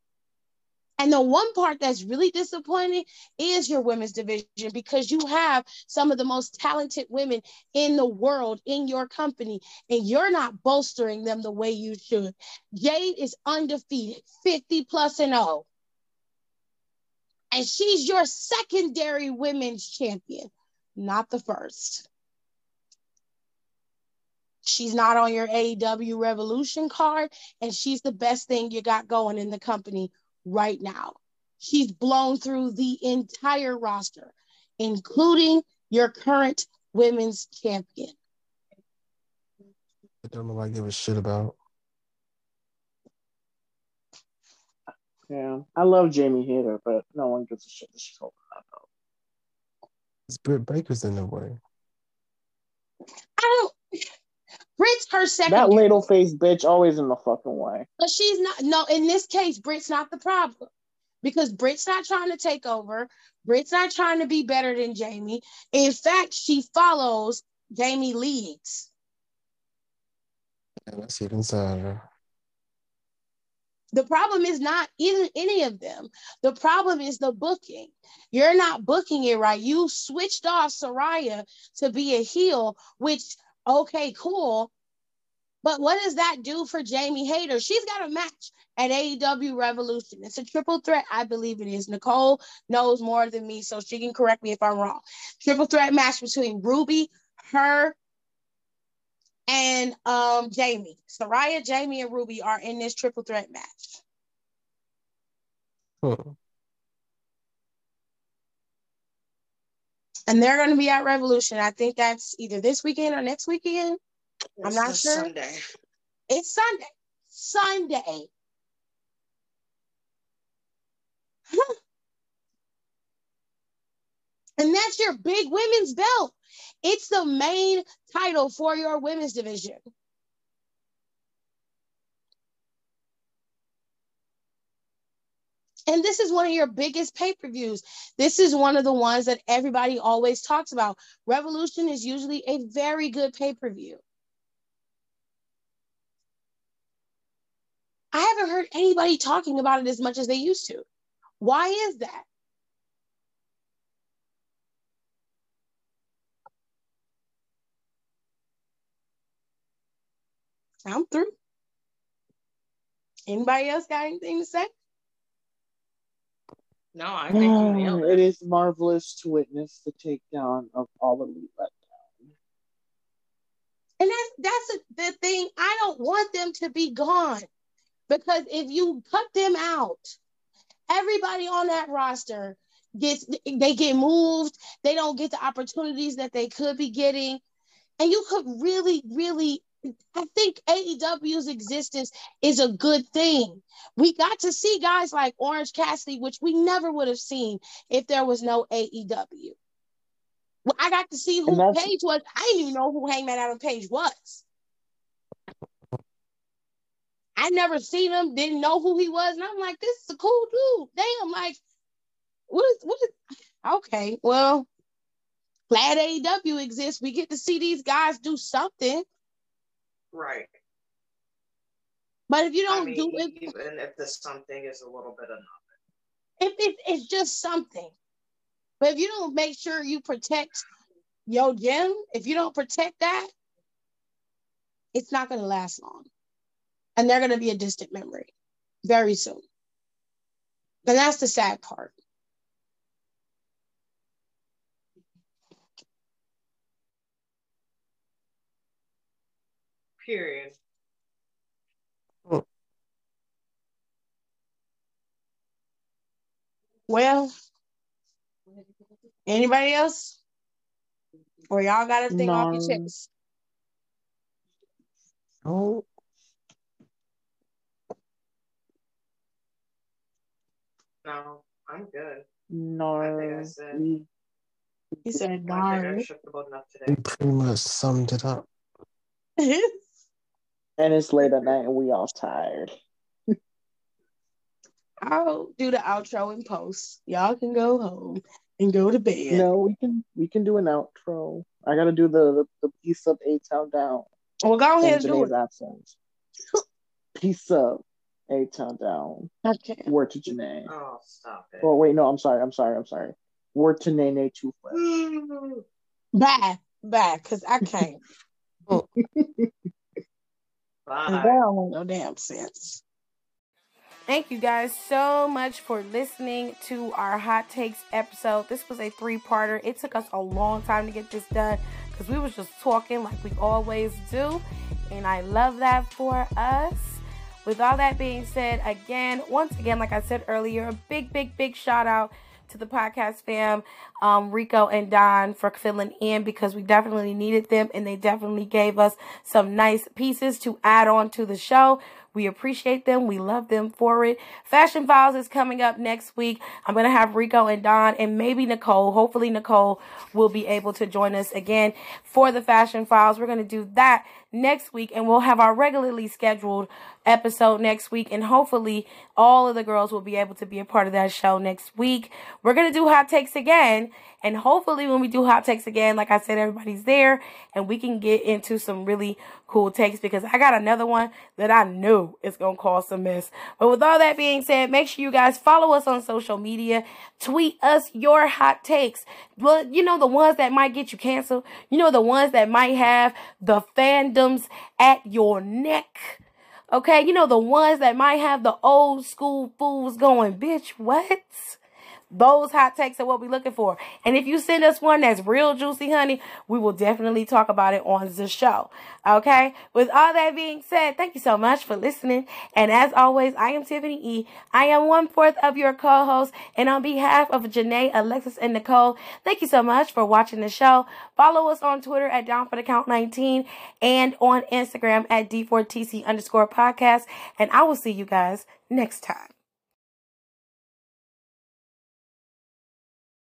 And 0.99 1.13
the 1.13 1.21
one 1.21 1.53
part 1.53 1.79
that's 1.79 2.03
really 2.03 2.29
disappointing 2.29 3.05
is 3.37 3.69
your 3.69 3.79
women's 3.79 4.11
division 4.11 4.71
because 4.73 5.09
you 5.09 5.25
have 5.27 5.63
some 5.87 6.11
of 6.11 6.17
the 6.17 6.25
most 6.25 6.55
talented 6.55 7.05
women 7.09 7.41
in 7.73 7.95
the 7.95 8.05
world 8.05 8.59
in 8.65 8.89
your 8.89 9.07
company, 9.07 9.61
and 9.89 10.05
you're 10.05 10.29
not 10.29 10.61
bolstering 10.61 11.23
them 11.23 11.41
the 11.41 11.51
way 11.51 11.71
you 11.71 11.95
should. 11.95 12.35
Jade 12.73 13.15
is 13.17 13.33
undefeated, 13.45 14.23
50 14.43 14.83
plus 14.85 15.19
and 15.19 15.31
0 15.31 15.65
and 17.51 17.65
she's 17.65 18.07
your 18.07 18.25
secondary 18.25 19.29
women's 19.29 19.87
champion, 19.87 20.49
not 20.95 21.29
the 21.29 21.39
first. 21.39 22.07
She's 24.63 24.93
not 24.93 25.17
on 25.17 25.33
your 25.33 25.47
AEW 25.47 26.19
Revolution 26.19 26.89
card, 26.89 27.31
and 27.59 27.73
she's 27.73 28.01
the 28.01 28.11
best 28.11 28.47
thing 28.47 28.69
you 28.69 28.81
got 28.81 29.07
going 29.07 29.37
in 29.37 29.49
the 29.49 29.59
company 29.59 30.11
right 30.45 30.79
now. 30.79 31.13
She's 31.57 31.91
blown 31.91 32.37
through 32.37 32.73
the 32.73 32.97
entire 33.01 33.77
roster, 33.77 34.31
including 34.77 35.63
your 35.89 36.09
current 36.09 36.65
women's 36.93 37.47
champion. 37.47 38.09
I 40.23 40.27
don't 40.29 40.47
know 40.47 40.59
I 40.59 40.69
give 40.69 40.85
a 40.85 40.91
shit 40.91 41.17
about. 41.17 41.55
Yeah, 45.29 45.59
I 45.75 45.83
love 45.83 46.11
Jamie 46.11 46.45
Hayter, 46.45 46.79
but 46.83 47.05
no 47.13 47.27
one 47.27 47.45
gives 47.45 47.65
a 47.65 47.69
shit 47.69 47.91
that 47.93 48.01
she's 48.01 48.17
holding 48.17 48.35
that 48.55 48.63
belt. 48.71 48.89
It's 50.27 50.37
Britt 50.37 50.65
Baker's 50.65 51.03
in 51.03 51.15
the 51.15 51.25
way. 51.25 51.59
Oh, 53.01 53.05
I 53.37 53.61
don't. 53.61 54.03
Britt's 54.77 55.07
her 55.11 55.27
second. 55.27 55.53
That 55.53 55.69
little 55.69 56.01
face 56.01 56.33
bitch 56.33 56.65
always 56.65 56.97
in 56.97 57.09
the 57.09 57.15
fucking 57.15 57.57
way. 57.57 57.85
But 57.99 58.09
she's 58.09 58.39
not. 58.39 58.55
No, 58.61 58.85
in 58.85 59.05
this 59.05 59.27
case, 59.27 59.59
Britt's 59.59 59.89
not 59.89 60.09
the 60.09 60.17
problem 60.17 60.69
because 61.21 61.51
Britt's 61.51 61.85
not 61.85 62.05
trying 62.05 62.31
to 62.31 62.37
take 62.37 62.65
over. 62.65 63.07
Britt's 63.45 63.71
not 63.71 63.91
trying 63.91 64.19
to 64.19 64.27
be 64.27 64.43
better 64.43 64.75
than 64.75 64.95
Jamie. 64.95 65.41
In 65.71 65.91
fact, 65.91 66.33
she 66.33 66.63
follows 66.73 67.43
Jamie 67.71 68.13
leads. 68.13 68.89
Yeah, 70.87 71.03
I 71.03 71.07
see 71.07 71.25
it 71.25 71.33
inside 71.33 71.81
her. 71.81 72.01
The 73.93 74.03
problem 74.03 74.45
is 74.45 74.59
not 74.59 74.87
either 74.97 75.29
any 75.35 75.63
of 75.63 75.79
them. 75.79 76.09
The 76.43 76.53
problem 76.53 77.01
is 77.01 77.17
the 77.17 77.31
booking. 77.31 77.87
You're 78.31 78.55
not 78.55 78.85
booking 78.85 79.23
it 79.23 79.37
right. 79.37 79.59
You 79.59 79.89
switched 79.89 80.45
off 80.45 80.71
Saraya 80.71 81.45
to 81.77 81.91
be 81.91 82.15
a 82.15 82.23
heel, 82.23 82.77
which 82.97 83.23
okay, 83.65 84.13
cool. 84.13 84.71
But 85.63 85.81
what 85.81 86.01
does 86.01 86.15
that 86.15 86.37
do 86.41 86.65
for 86.65 86.83
Jamie 86.83 87.27
Hayter? 87.27 87.59
She's 87.59 87.83
got 87.85 88.07
a 88.07 88.11
match 88.11 88.51
at 88.77 88.91
AEW 88.91 89.57
Revolution. 89.57 90.19
It's 90.23 90.37
a 90.37 90.45
triple 90.45 90.79
threat, 90.79 91.03
I 91.11 91.25
believe 91.25 91.59
it 91.59 91.67
is. 91.67 91.89
Nicole 91.89 92.39
knows 92.69 93.01
more 93.01 93.29
than 93.29 93.45
me, 93.45 93.61
so 93.61 93.81
she 93.81 93.99
can 93.99 94.13
correct 94.13 94.41
me 94.41 94.51
if 94.51 94.63
I'm 94.63 94.77
wrong. 94.77 95.01
Triple 95.41 95.65
threat 95.65 95.93
match 95.93 96.21
between 96.21 96.61
Ruby, 96.61 97.09
her, 97.51 97.93
and 99.49 99.95
um, 100.05 100.51
Jamie. 100.51 100.99
Saraya, 101.07 101.65
Jamie, 101.65 102.01
and 102.01 102.13
Ruby 102.13 102.43
are 102.43 102.59
in 102.59 102.77
this 102.77 102.93
triple 102.93 103.23
threat 103.23 103.47
match. 103.51 104.01
Huh. 106.03 106.15
And 110.27 110.43
they're 110.43 110.57
going 110.57 110.69
to 110.69 110.75
be 110.75 110.89
at 110.89 111.03
Revolution. 111.03 111.57
I 111.57 111.71
think 111.71 111.95
that's 111.95 112.35
either 112.37 112.61
this 112.61 112.83
weekend 112.83 113.15
or 113.15 113.23
next 113.23 113.47
weekend. 113.47 113.97
I'm 114.63 114.75
not 114.75 114.95
sure. 114.95 115.15
Sunday. 115.15 115.57
It's 116.29 116.53
Sunday. 116.53 116.85
Sunday. 117.29 118.27
and 124.59 124.75
that's 124.75 124.99
your 124.99 125.17
big 125.17 125.47
women's 125.49 125.95
belt. 125.95 126.33
It's 126.83 127.09
the 127.09 127.25
main 127.25 127.83
title 128.13 128.49
for 128.49 128.75
your 128.75 128.99
women's 128.99 129.33
division. 129.33 129.77
And 135.87 136.03
this 136.03 136.19
is 136.19 136.31
one 136.31 136.45
of 136.45 136.53
your 136.53 136.67
biggest 136.67 137.15
pay 137.15 137.33
per 137.33 137.49
views. 137.49 137.81
This 138.17 138.39
is 138.39 138.55
one 138.55 138.77
of 138.77 138.83
the 138.83 138.93
ones 138.93 139.25
that 139.25 139.41
everybody 139.47 139.99
always 139.99 140.41
talks 140.41 140.71
about. 140.71 140.97
Revolution 141.25 141.89
is 141.89 142.05
usually 142.05 142.43
a 142.47 142.59
very 142.67 143.09
good 143.09 143.33
pay 143.33 143.55
per 143.55 143.71
view. 143.71 143.97
I 148.13 148.19
haven't 148.19 148.53
heard 148.53 148.67
anybody 148.73 149.17
talking 149.17 149.59
about 149.59 149.81
it 149.81 149.87
as 149.87 150.01
much 150.01 150.17
as 150.17 150.27
they 150.27 150.35
used 150.35 150.67
to. 150.67 150.83
Why 151.39 151.67
is 151.69 151.97
that? 151.99 152.23
I'm 160.85 161.05
through. 161.05 161.31
Anybody 163.27 163.69
else 163.69 163.85
got 163.87 164.05
anything 164.05 164.39
to 164.39 164.45
say? 164.45 164.65
No, 166.95 167.05
I 167.05 167.31
think 167.31 167.43
you 167.43 167.73
nailed 167.73 168.03
it 168.03 168.13
it. 168.13 168.19
is 168.19 168.43
marvelous 168.43 169.15
to 169.21 169.29
witness 169.29 169.81
the 169.85 169.91
takedown 169.91 170.67
of 170.73 170.87
all 170.99 171.21
of 171.21 171.29
elite 171.29 171.51
letdown. 171.59 171.69
And 174.01 174.09
that's 174.09 174.31
that's 174.39 175.11
the 175.11 175.17
thing. 175.19 175.49
I 175.57 175.77
don't 175.81 175.99
want 175.99 176.33
them 176.33 176.53
to 176.53 176.69
be 176.69 176.91
gone 176.91 177.41
because 178.07 178.43
if 178.49 178.69
you 178.69 179.03
cut 179.11 179.25
them 179.33 179.55
out, 179.57 179.99
everybody 180.89 181.47
on 181.47 181.67
that 181.67 181.89
roster 181.89 182.57
gets 182.97 183.25
they 183.45 183.75
get 183.75 183.95
moved. 183.95 184.57
They 184.83 184.95
don't 184.95 185.17
get 185.17 185.31
the 185.31 185.45
opportunities 185.45 186.15
that 186.15 186.31
they 186.33 186.47
could 186.47 186.77
be 186.77 186.89
getting, 186.89 187.39
and 187.99 188.09
you 188.09 188.25
could 188.29 188.45
really, 188.61 189.03
really. 189.09 189.61
I 190.15 190.25
think 190.35 190.59
AEW's 190.67 191.47
existence 191.47 192.11
is 192.41 192.59
a 192.59 192.69
good 192.69 193.07
thing. 193.09 193.61
We 193.95 194.13
got 194.13 194.39
to 194.39 194.51
see 194.51 194.79
guys 194.81 195.13
like 195.13 195.35
Orange 195.37 195.73
Cassidy, 195.73 196.19
which 196.19 196.39
we 196.41 196.53
never 196.53 196.91
would 196.91 197.07
have 197.07 197.19
seen 197.19 197.59
if 197.89 198.07
there 198.07 198.25
was 198.25 198.41
no 198.41 198.65
AEW. 198.71 199.53
Well, 200.65 200.75
I 200.77 200.89
got 200.89 201.09
to 201.11 201.17
see 201.17 201.39
who 201.39 201.73
Page 201.73 202.01
was. 202.03 202.21
I 202.35 202.41
didn't 202.41 202.61
even 202.61 202.73
know 202.73 202.91
who 202.91 203.09
Hangman 203.09 203.39
Adam 203.39 203.59
Page 203.59 203.89
was. 203.89 204.43
I 207.37 207.51
never 207.51 207.79
seen 207.79 208.11
him, 208.11 208.35
didn't 208.35 208.59
know 208.59 208.81
who 208.81 208.99
he 208.99 209.07
was, 209.07 209.35
and 209.35 209.43
I'm 209.43 209.57
like, 209.57 209.79
this 209.79 209.95
is 210.03 210.09
a 210.09 210.17
cool 210.17 210.47
dude. 210.51 210.89
Damn, 210.97 211.31
like, 211.31 211.55
what 212.47 212.65
is 212.65 212.77
what 212.81 212.99
is 213.01 213.37
okay? 213.77 214.17
Well, 214.21 214.67
glad 215.69 215.97
AEW 215.97 216.61
exists. 216.61 217.01
We 217.01 217.13
get 217.13 217.29
to 217.29 217.37
see 217.37 217.59
these 217.59 217.81
guys 217.83 218.19
do 218.19 218.35
something. 218.35 219.03
Right. 220.11 220.47
But 222.29 222.45
if 222.45 222.53
you 222.53 222.63
don't 222.63 222.85
mean, 222.85 222.95
do 222.95 223.11
it, 223.13 223.31
even 223.41 223.79
if 223.79 223.95
the 223.95 224.05
something 224.05 224.65
is 224.65 224.81
a 224.81 224.85
little 224.85 225.15
bit 225.19 225.29
of 225.31 225.39
if 226.41 226.53
it, 226.57 226.75
it's 226.87 227.07
just 227.07 227.41
something. 227.41 227.89
But 228.79 228.93
if 228.93 228.99
you 228.99 229.07
don't 229.07 229.35
make 229.35 229.57
sure 229.57 229.83
you 229.83 229.99
protect 229.99 230.63
your 231.25 231.53
gym, 231.53 231.93
if 232.13 232.25
you 232.27 232.35
don't 232.35 232.55
protect 232.55 232.99
that, 233.01 233.27
it's 234.93 235.11
not 235.11 235.29
going 235.29 235.41
to 235.41 235.47
last 235.47 235.81
long. 235.81 236.03
And 236.95 237.09
they're 237.09 237.19
going 237.19 237.31
to 237.31 237.37
be 237.37 237.49
a 237.49 237.57
distant 237.57 237.93
memory 237.93 238.27
very 238.85 239.15
soon. 239.15 239.41
And 240.87 240.97
that's 240.97 241.17
the 241.17 241.27
sad 241.27 241.61
part. 241.61 241.93
Period. 250.09 250.53
Well, 256.87 257.31
anybody 259.27 259.73
else? 259.73 260.19
Or 261.51 261.61
y'all 261.61 261.85
got 261.85 262.11
a 262.11 262.15
thing 262.15 262.27
off 262.27 262.55
your 262.55 262.61
No. 262.61 262.67
chest? 262.67 263.11
Oh, 265.45 265.85
No, 271.05 271.43
I'm 271.67 271.85
good. 271.91 272.25
No. 272.49 272.95
I 272.95 273.15
think 273.15 273.33
I 273.33 273.43
said- 273.43 273.79
we- 273.79 274.07
He 275.03 275.11
said, 275.11 275.29
I 275.29 275.35
think 275.35 275.47
"Darn." 275.47 275.99
I 275.99 276.01
shook 276.01 276.23
the 276.23 276.31
boat 276.31 276.47
enough 276.47 276.65
we 276.73 276.79
today. 276.79 277.01
pretty 277.03 277.31
much 277.31 277.59
summed 277.59 278.11
it 278.11 278.25
up. 278.25 278.49
And 280.79 280.93
it's 280.93 281.11
late 281.11 281.33
at 281.33 281.43
night 281.43 281.65
and 281.65 281.75
we 281.75 281.91
all 281.91 282.07
tired. 282.07 282.71
I'll 285.01 285.49
do 285.57 285.71
the 285.71 285.77
outro 285.77 286.33
and 286.33 286.45
post. 286.45 287.01
Y'all 287.05 287.35
can 287.35 287.53
go 287.53 287.79
home 287.79 288.21
and 288.59 288.71
go 288.71 288.89
to 288.89 288.97
bed. 288.99 289.33
No, 289.33 289.57
we 289.57 289.75
can 289.75 290.03
we 290.15 290.29
can 290.29 290.45
do 290.45 290.55
an 290.57 290.65
outro. 290.65 291.43
I 291.67 291.75
gotta 291.75 291.91
do 291.91 292.07
the 292.07 292.31
the, 292.33 292.45
the 292.63 292.69
piece 292.83 293.07
of 293.07 293.17
A 293.27 293.39
Town 293.51 293.69
Down. 293.71 294.03
Well, 294.41 294.57
go 294.57 294.79
ahead 294.79 294.93
and 294.93 295.05
in 295.05 295.11
do 295.11 295.17
Janae's 295.17 295.31
it. 295.31 295.35
absence. 295.35 295.97
Piece 297.15 297.51
of 297.51 297.81
A 298.31 298.45
Town 298.45 298.77
Down. 298.77 299.29
Okay. 299.45 299.83
Word 299.85 300.11
to 300.11 300.19
Janae. 300.19 300.65
Oh, 300.69 300.99
stop 301.05 301.47
it. 301.51 301.59
Oh 301.61 301.75
wait, 301.75 301.93
no, 301.93 302.07
I'm 302.07 302.17
sorry, 302.17 302.41
I'm 302.41 302.53
sorry, 302.53 302.77
I'm 302.77 302.85
sorry. 302.85 303.13
Word 303.53 303.81
to 303.81 303.91
Nene 303.91 304.31
Two 304.33 304.53
Flesh. 304.61 304.75
Bye. 306.13 306.59
Bye. 306.83 307.19
Because 307.21 307.43
I 307.43 307.59
can't. 307.59 307.97
Oh. 308.71 308.87
Bye. 310.89 311.11
That 311.11 311.23
don't 311.23 311.55
make 311.55 311.71
no 311.71 311.83
damn 311.83 312.17
sense. 312.17 312.83
Thank 314.07 314.31
you 314.31 314.39
guys 314.39 314.75
so 314.75 315.27
much 315.27 315.59
for 315.59 315.83
listening 315.83 316.55
to 316.63 316.91
our 316.93 317.19
hot 317.19 317.47
takes 317.47 317.77
episode. 317.93 318.49
This 318.49 318.67
was 318.67 318.79
a 318.79 318.89
three-parter. 318.89 319.61
It 319.63 319.77
took 319.77 319.95
us 319.95 320.05
a 320.11 320.19
long 320.19 320.63
time 320.63 320.87
to 320.87 320.91
get 320.91 321.11
this 321.11 321.27
done 321.31 321.59
because 321.91 322.09
we 322.09 322.17
was 322.17 322.35
just 322.35 322.49
talking 322.59 323.03
like 323.03 323.23
we 323.23 323.31
always 323.39 323.93
do, 324.09 324.41
and 324.89 325.05
I 325.05 325.21
love 325.21 325.57
that 325.57 325.93
for 325.93 326.27
us. 326.35 326.73
With 327.45 327.61
all 327.61 327.77
that 327.77 327.99
being 327.99 328.25
said, 328.25 328.61
again, 328.65 329.21
once 329.29 329.57
again, 329.59 329.77
like 329.77 329.91
I 329.91 330.01
said 330.01 330.23
earlier, 330.27 330.69
a 330.69 330.73
big, 330.89 331.13
big, 331.13 331.37
big 331.37 331.55
shout 331.55 331.85
out 331.85 332.11
to 332.49 332.57
the 332.57 332.65
podcast 332.65 333.21
fam, 333.21 333.63
um, 334.01 334.31
Rico 334.31 334.67
and 334.67 334.89
Don 334.89 335.33
for 335.33 335.51
filling 335.51 335.91
in 336.01 336.23
because 336.23 336.55
we 336.55 336.61
definitely 336.61 337.13
needed 337.13 337.49
them 337.49 337.69
and 337.73 337.85
they 337.85 337.95
definitely 337.95 338.45
gave 338.45 338.77
us 338.79 338.95
some 339.23 339.55
nice 339.55 339.87
pieces 339.95 340.39
to 340.39 340.59
add 340.63 340.87
on 340.87 341.09
to 341.11 341.25
the 341.25 341.37
show. 341.37 341.79
We 342.13 342.25
appreciate 342.25 342.85
them. 342.85 343.05
We 343.05 343.19
love 343.19 343.49
them 343.49 343.69
for 343.69 344.03
it. 344.03 344.17
Fashion 344.43 344.87
Files 344.87 345.15
is 345.15 345.27
coming 345.27 345.61
up 345.61 345.77
next 345.77 346.17
week. 346.17 346.41
I'm 346.65 346.73
going 346.73 346.85
to 346.85 346.91
have 346.91 347.15
Rico 347.15 347.45
and 347.45 347.61
Don 347.61 347.93
and 347.95 348.17
maybe 348.17 348.47
Nicole. 348.47 348.93
Hopefully, 348.93 349.29
Nicole 349.29 349.79
will 350.11 350.29
be 350.29 350.47
able 350.47 350.73
to 350.73 350.87
join 350.87 351.13
us 351.13 351.31
again 351.31 351.73
for 352.03 352.31
the 352.31 352.41
Fashion 352.41 352.85
Files. 352.85 353.19
We're 353.19 353.27
going 353.27 353.37
to 353.37 353.43
do 353.43 353.69
that 353.75 354.05
next 354.31 354.73
week 354.73 354.91
and 354.93 355.07
we'll 355.07 355.21
have 355.21 355.39
our 355.39 355.53
regularly 355.53 356.07
scheduled 356.07 356.67
episode 357.05 357.61
next 357.61 357.91
week. 357.91 358.07
And 358.11 358.25
hopefully, 358.25 358.85
all 359.17 359.47
of 359.47 359.55
the 359.55 359.63
girls 359.63 359.91
will 359.91 360.01
be 360.01 360.15
able 360.15 360.35
to 360.35 360.45
be 360.45 360.59
a 360.59 360.65
part 360.65 360.87
of 360.87 360.93
that 360.93 361.11
show 361.11 361.37
next 361.37 361.77
week. 361.77 362.11
We're 362.43 362.53
going 362.53 362.71
to 362.71 362.77
do 362.77 362.87
hot 362.87 363.09
takes 363.09 363.35
again. 363.35 363.91
And 364.21 364.35
hopefully, 364.35 364.85
when 364.85 364.99
we 364.99 365.07
do 365.07 365.25
hot 365.25 365.45
takes 365.45 365.65
again, 365.65 365.95
like 365.95 366.11
I 366.11 366.19
said, 366.19 366.37
everybody's 366.37 366.83
there 366.83 367.21
and 367.55 367.67
we 367.67 367.77
can 367.77 367.99
get 367.99 368.21
into 368.23 368.59
some 368.59 368.85
really 368.85 369.17
cool 369.47 369.71
takes 369.71 369.99
because 369.99 370.23
I 370.23 370.37
got 370.37 370.53
another 370.53 370.85
one 370.85 371.09
that 371.37 371.49
I 371.49 371.63
know 371.63 372.17
is 372.21 372.37
going 372.37 372.55
to 372.55 372.61
cause 372.61 372.89
some 372.89 373.03
mess. 373.03 373.31
But 373.57 373.69
with 373.69 373.81
all 373.81 373.97
that 373.97 374.17
being 374.17 374.43
said, 374.43 374.69
make 374.69 374.87
sure 374.87 375.03
you 375.03 375.11
guys 375.11 375.37
follow 375.37 375.73
us 375.73 375.87
on 375.87 376.01
social 376.01 376.37
media, 376.37 376.83
tweet 377.19 377.57
us 377.63 377.89
your 377.93 378.27
hot 378.27 378.63
takes. 378.63 379.05
Well, 379.37 379.65
you 379.65 379.83
know, 379.83 379.97
the 379.97 380.05
ones 380.05 380.37
that 380.37 380.51
might 380.51 380.73
get 380.73 380.91
you 380.91 380.97
canceled, 380.97 381.45
you 381.69 381.77
know, 381.77 381.89
the 381.89 382.01
ones 382.01 382.31
that 382.33 382.49
might 382.49 382.75
have 382.75 383.13
the 383.41 383.61
at 384.77 385.05
your 385.05 385.41
neck. 385.41 386.21
Okay, 386.71 387.01
you 387.01 387.13
know, 387.13 387.25
the 387.25 387.37
ones 387.37 387.79
that 387.79 387.95
might 387.95 388.17
have 388.17 388.43
the 388.43 388.55
old 388.61 389.05
school 389.05 389.53
fools 389.57 389.97
going, 389.97 390.37
bitch, 390.37 390.69
what? 390.77 391.57
Those 392.11 392.51
hot 392.51 392.75
takes 392.75 392.99
are 392.99 393.05
what 393.05 393.21
we're 393.21 393.29
looking 393.29 393.51
for. 393.51 393.77
And 394.03 394.17
if 394.17 394.25
you 394.25 394.39
send 394.39 394.63
us 394.63 394.81
one 394.81 395.01
that's 395.01 395.25
real 395.25 395.53
juicy, 395.53 395.91
honey, 395.91 396.21
we 396.47 396.57
will 396.57 396.73
definitely 396.73 397.23
talk 397.23 397.49
about 397.49 397.75
it 397.75 397.83
on 397.85 398.11
the 398.15 398.27
show. 398.27 398.71
Okay? 399.05 399.53
With 399.73 399.89
all 399.89 400.13
that 400.13 400.35
being 400.35 400.63
said, 400.67 400.97
thank 400.97 401.13
you 401.13 401.21
so 401.21 401.37
much 401.37 401.63
for 401.63 401.75
listening. 401.75 402.27
And 402.55 402.71
as 402.71 402.91
always, 402.93 403.35
I 403.35 403.49
am 403.49 403.63
Tiffany 403.63 403.99
E. 404.03 404.27
I 404.51 404.65
am 404.65 404.87
one 404.87 405.07
fourth 405.07 405.35
of 405.43 405.55
your 405.55 405.73
co 405.73 406.05
host. 406.05 406.33
And 406.55 406.67
on 406.67 406.81
behalf 406.81 407.29
of 407.29 407.43
Janae, 407.43 407.91
Alexis, 407.93 408.37
and 408.37 408.53
Nicole, 408.53 408.97
thank 409.23 409.41
you 409.41 409.47
so 409.47 409.61
much 409.61 409.91
for 409.91 410.03
watching 410.03 410.41
the 410.41 410.49
show. 410.49 410.87
Follow 411.15 411.49
us 411.49 411.61
on 411.61 411.81
Twitter 411.81 412.07
at 412.07 412.25
Down 412.25 412.49
for 412.49 412.55
the 412.55 412.63
Count 412.63 412.87
19 412.87 413.45
and 413.81 414.15
on 414.19 414.41
Instagram 414.51 415.05
at 415.09 415.29
D4TC 415.29 416.05
underscore 416.05 416.47
podcast. 416.47 417.03
And 417.37 417.51
I 417.51 417.63
will 417.63 417.75
see 417.75 417.91
you 417.91 418.05
guys 418.05 418.47
next 418.69 419.03
time. 419.03 419.29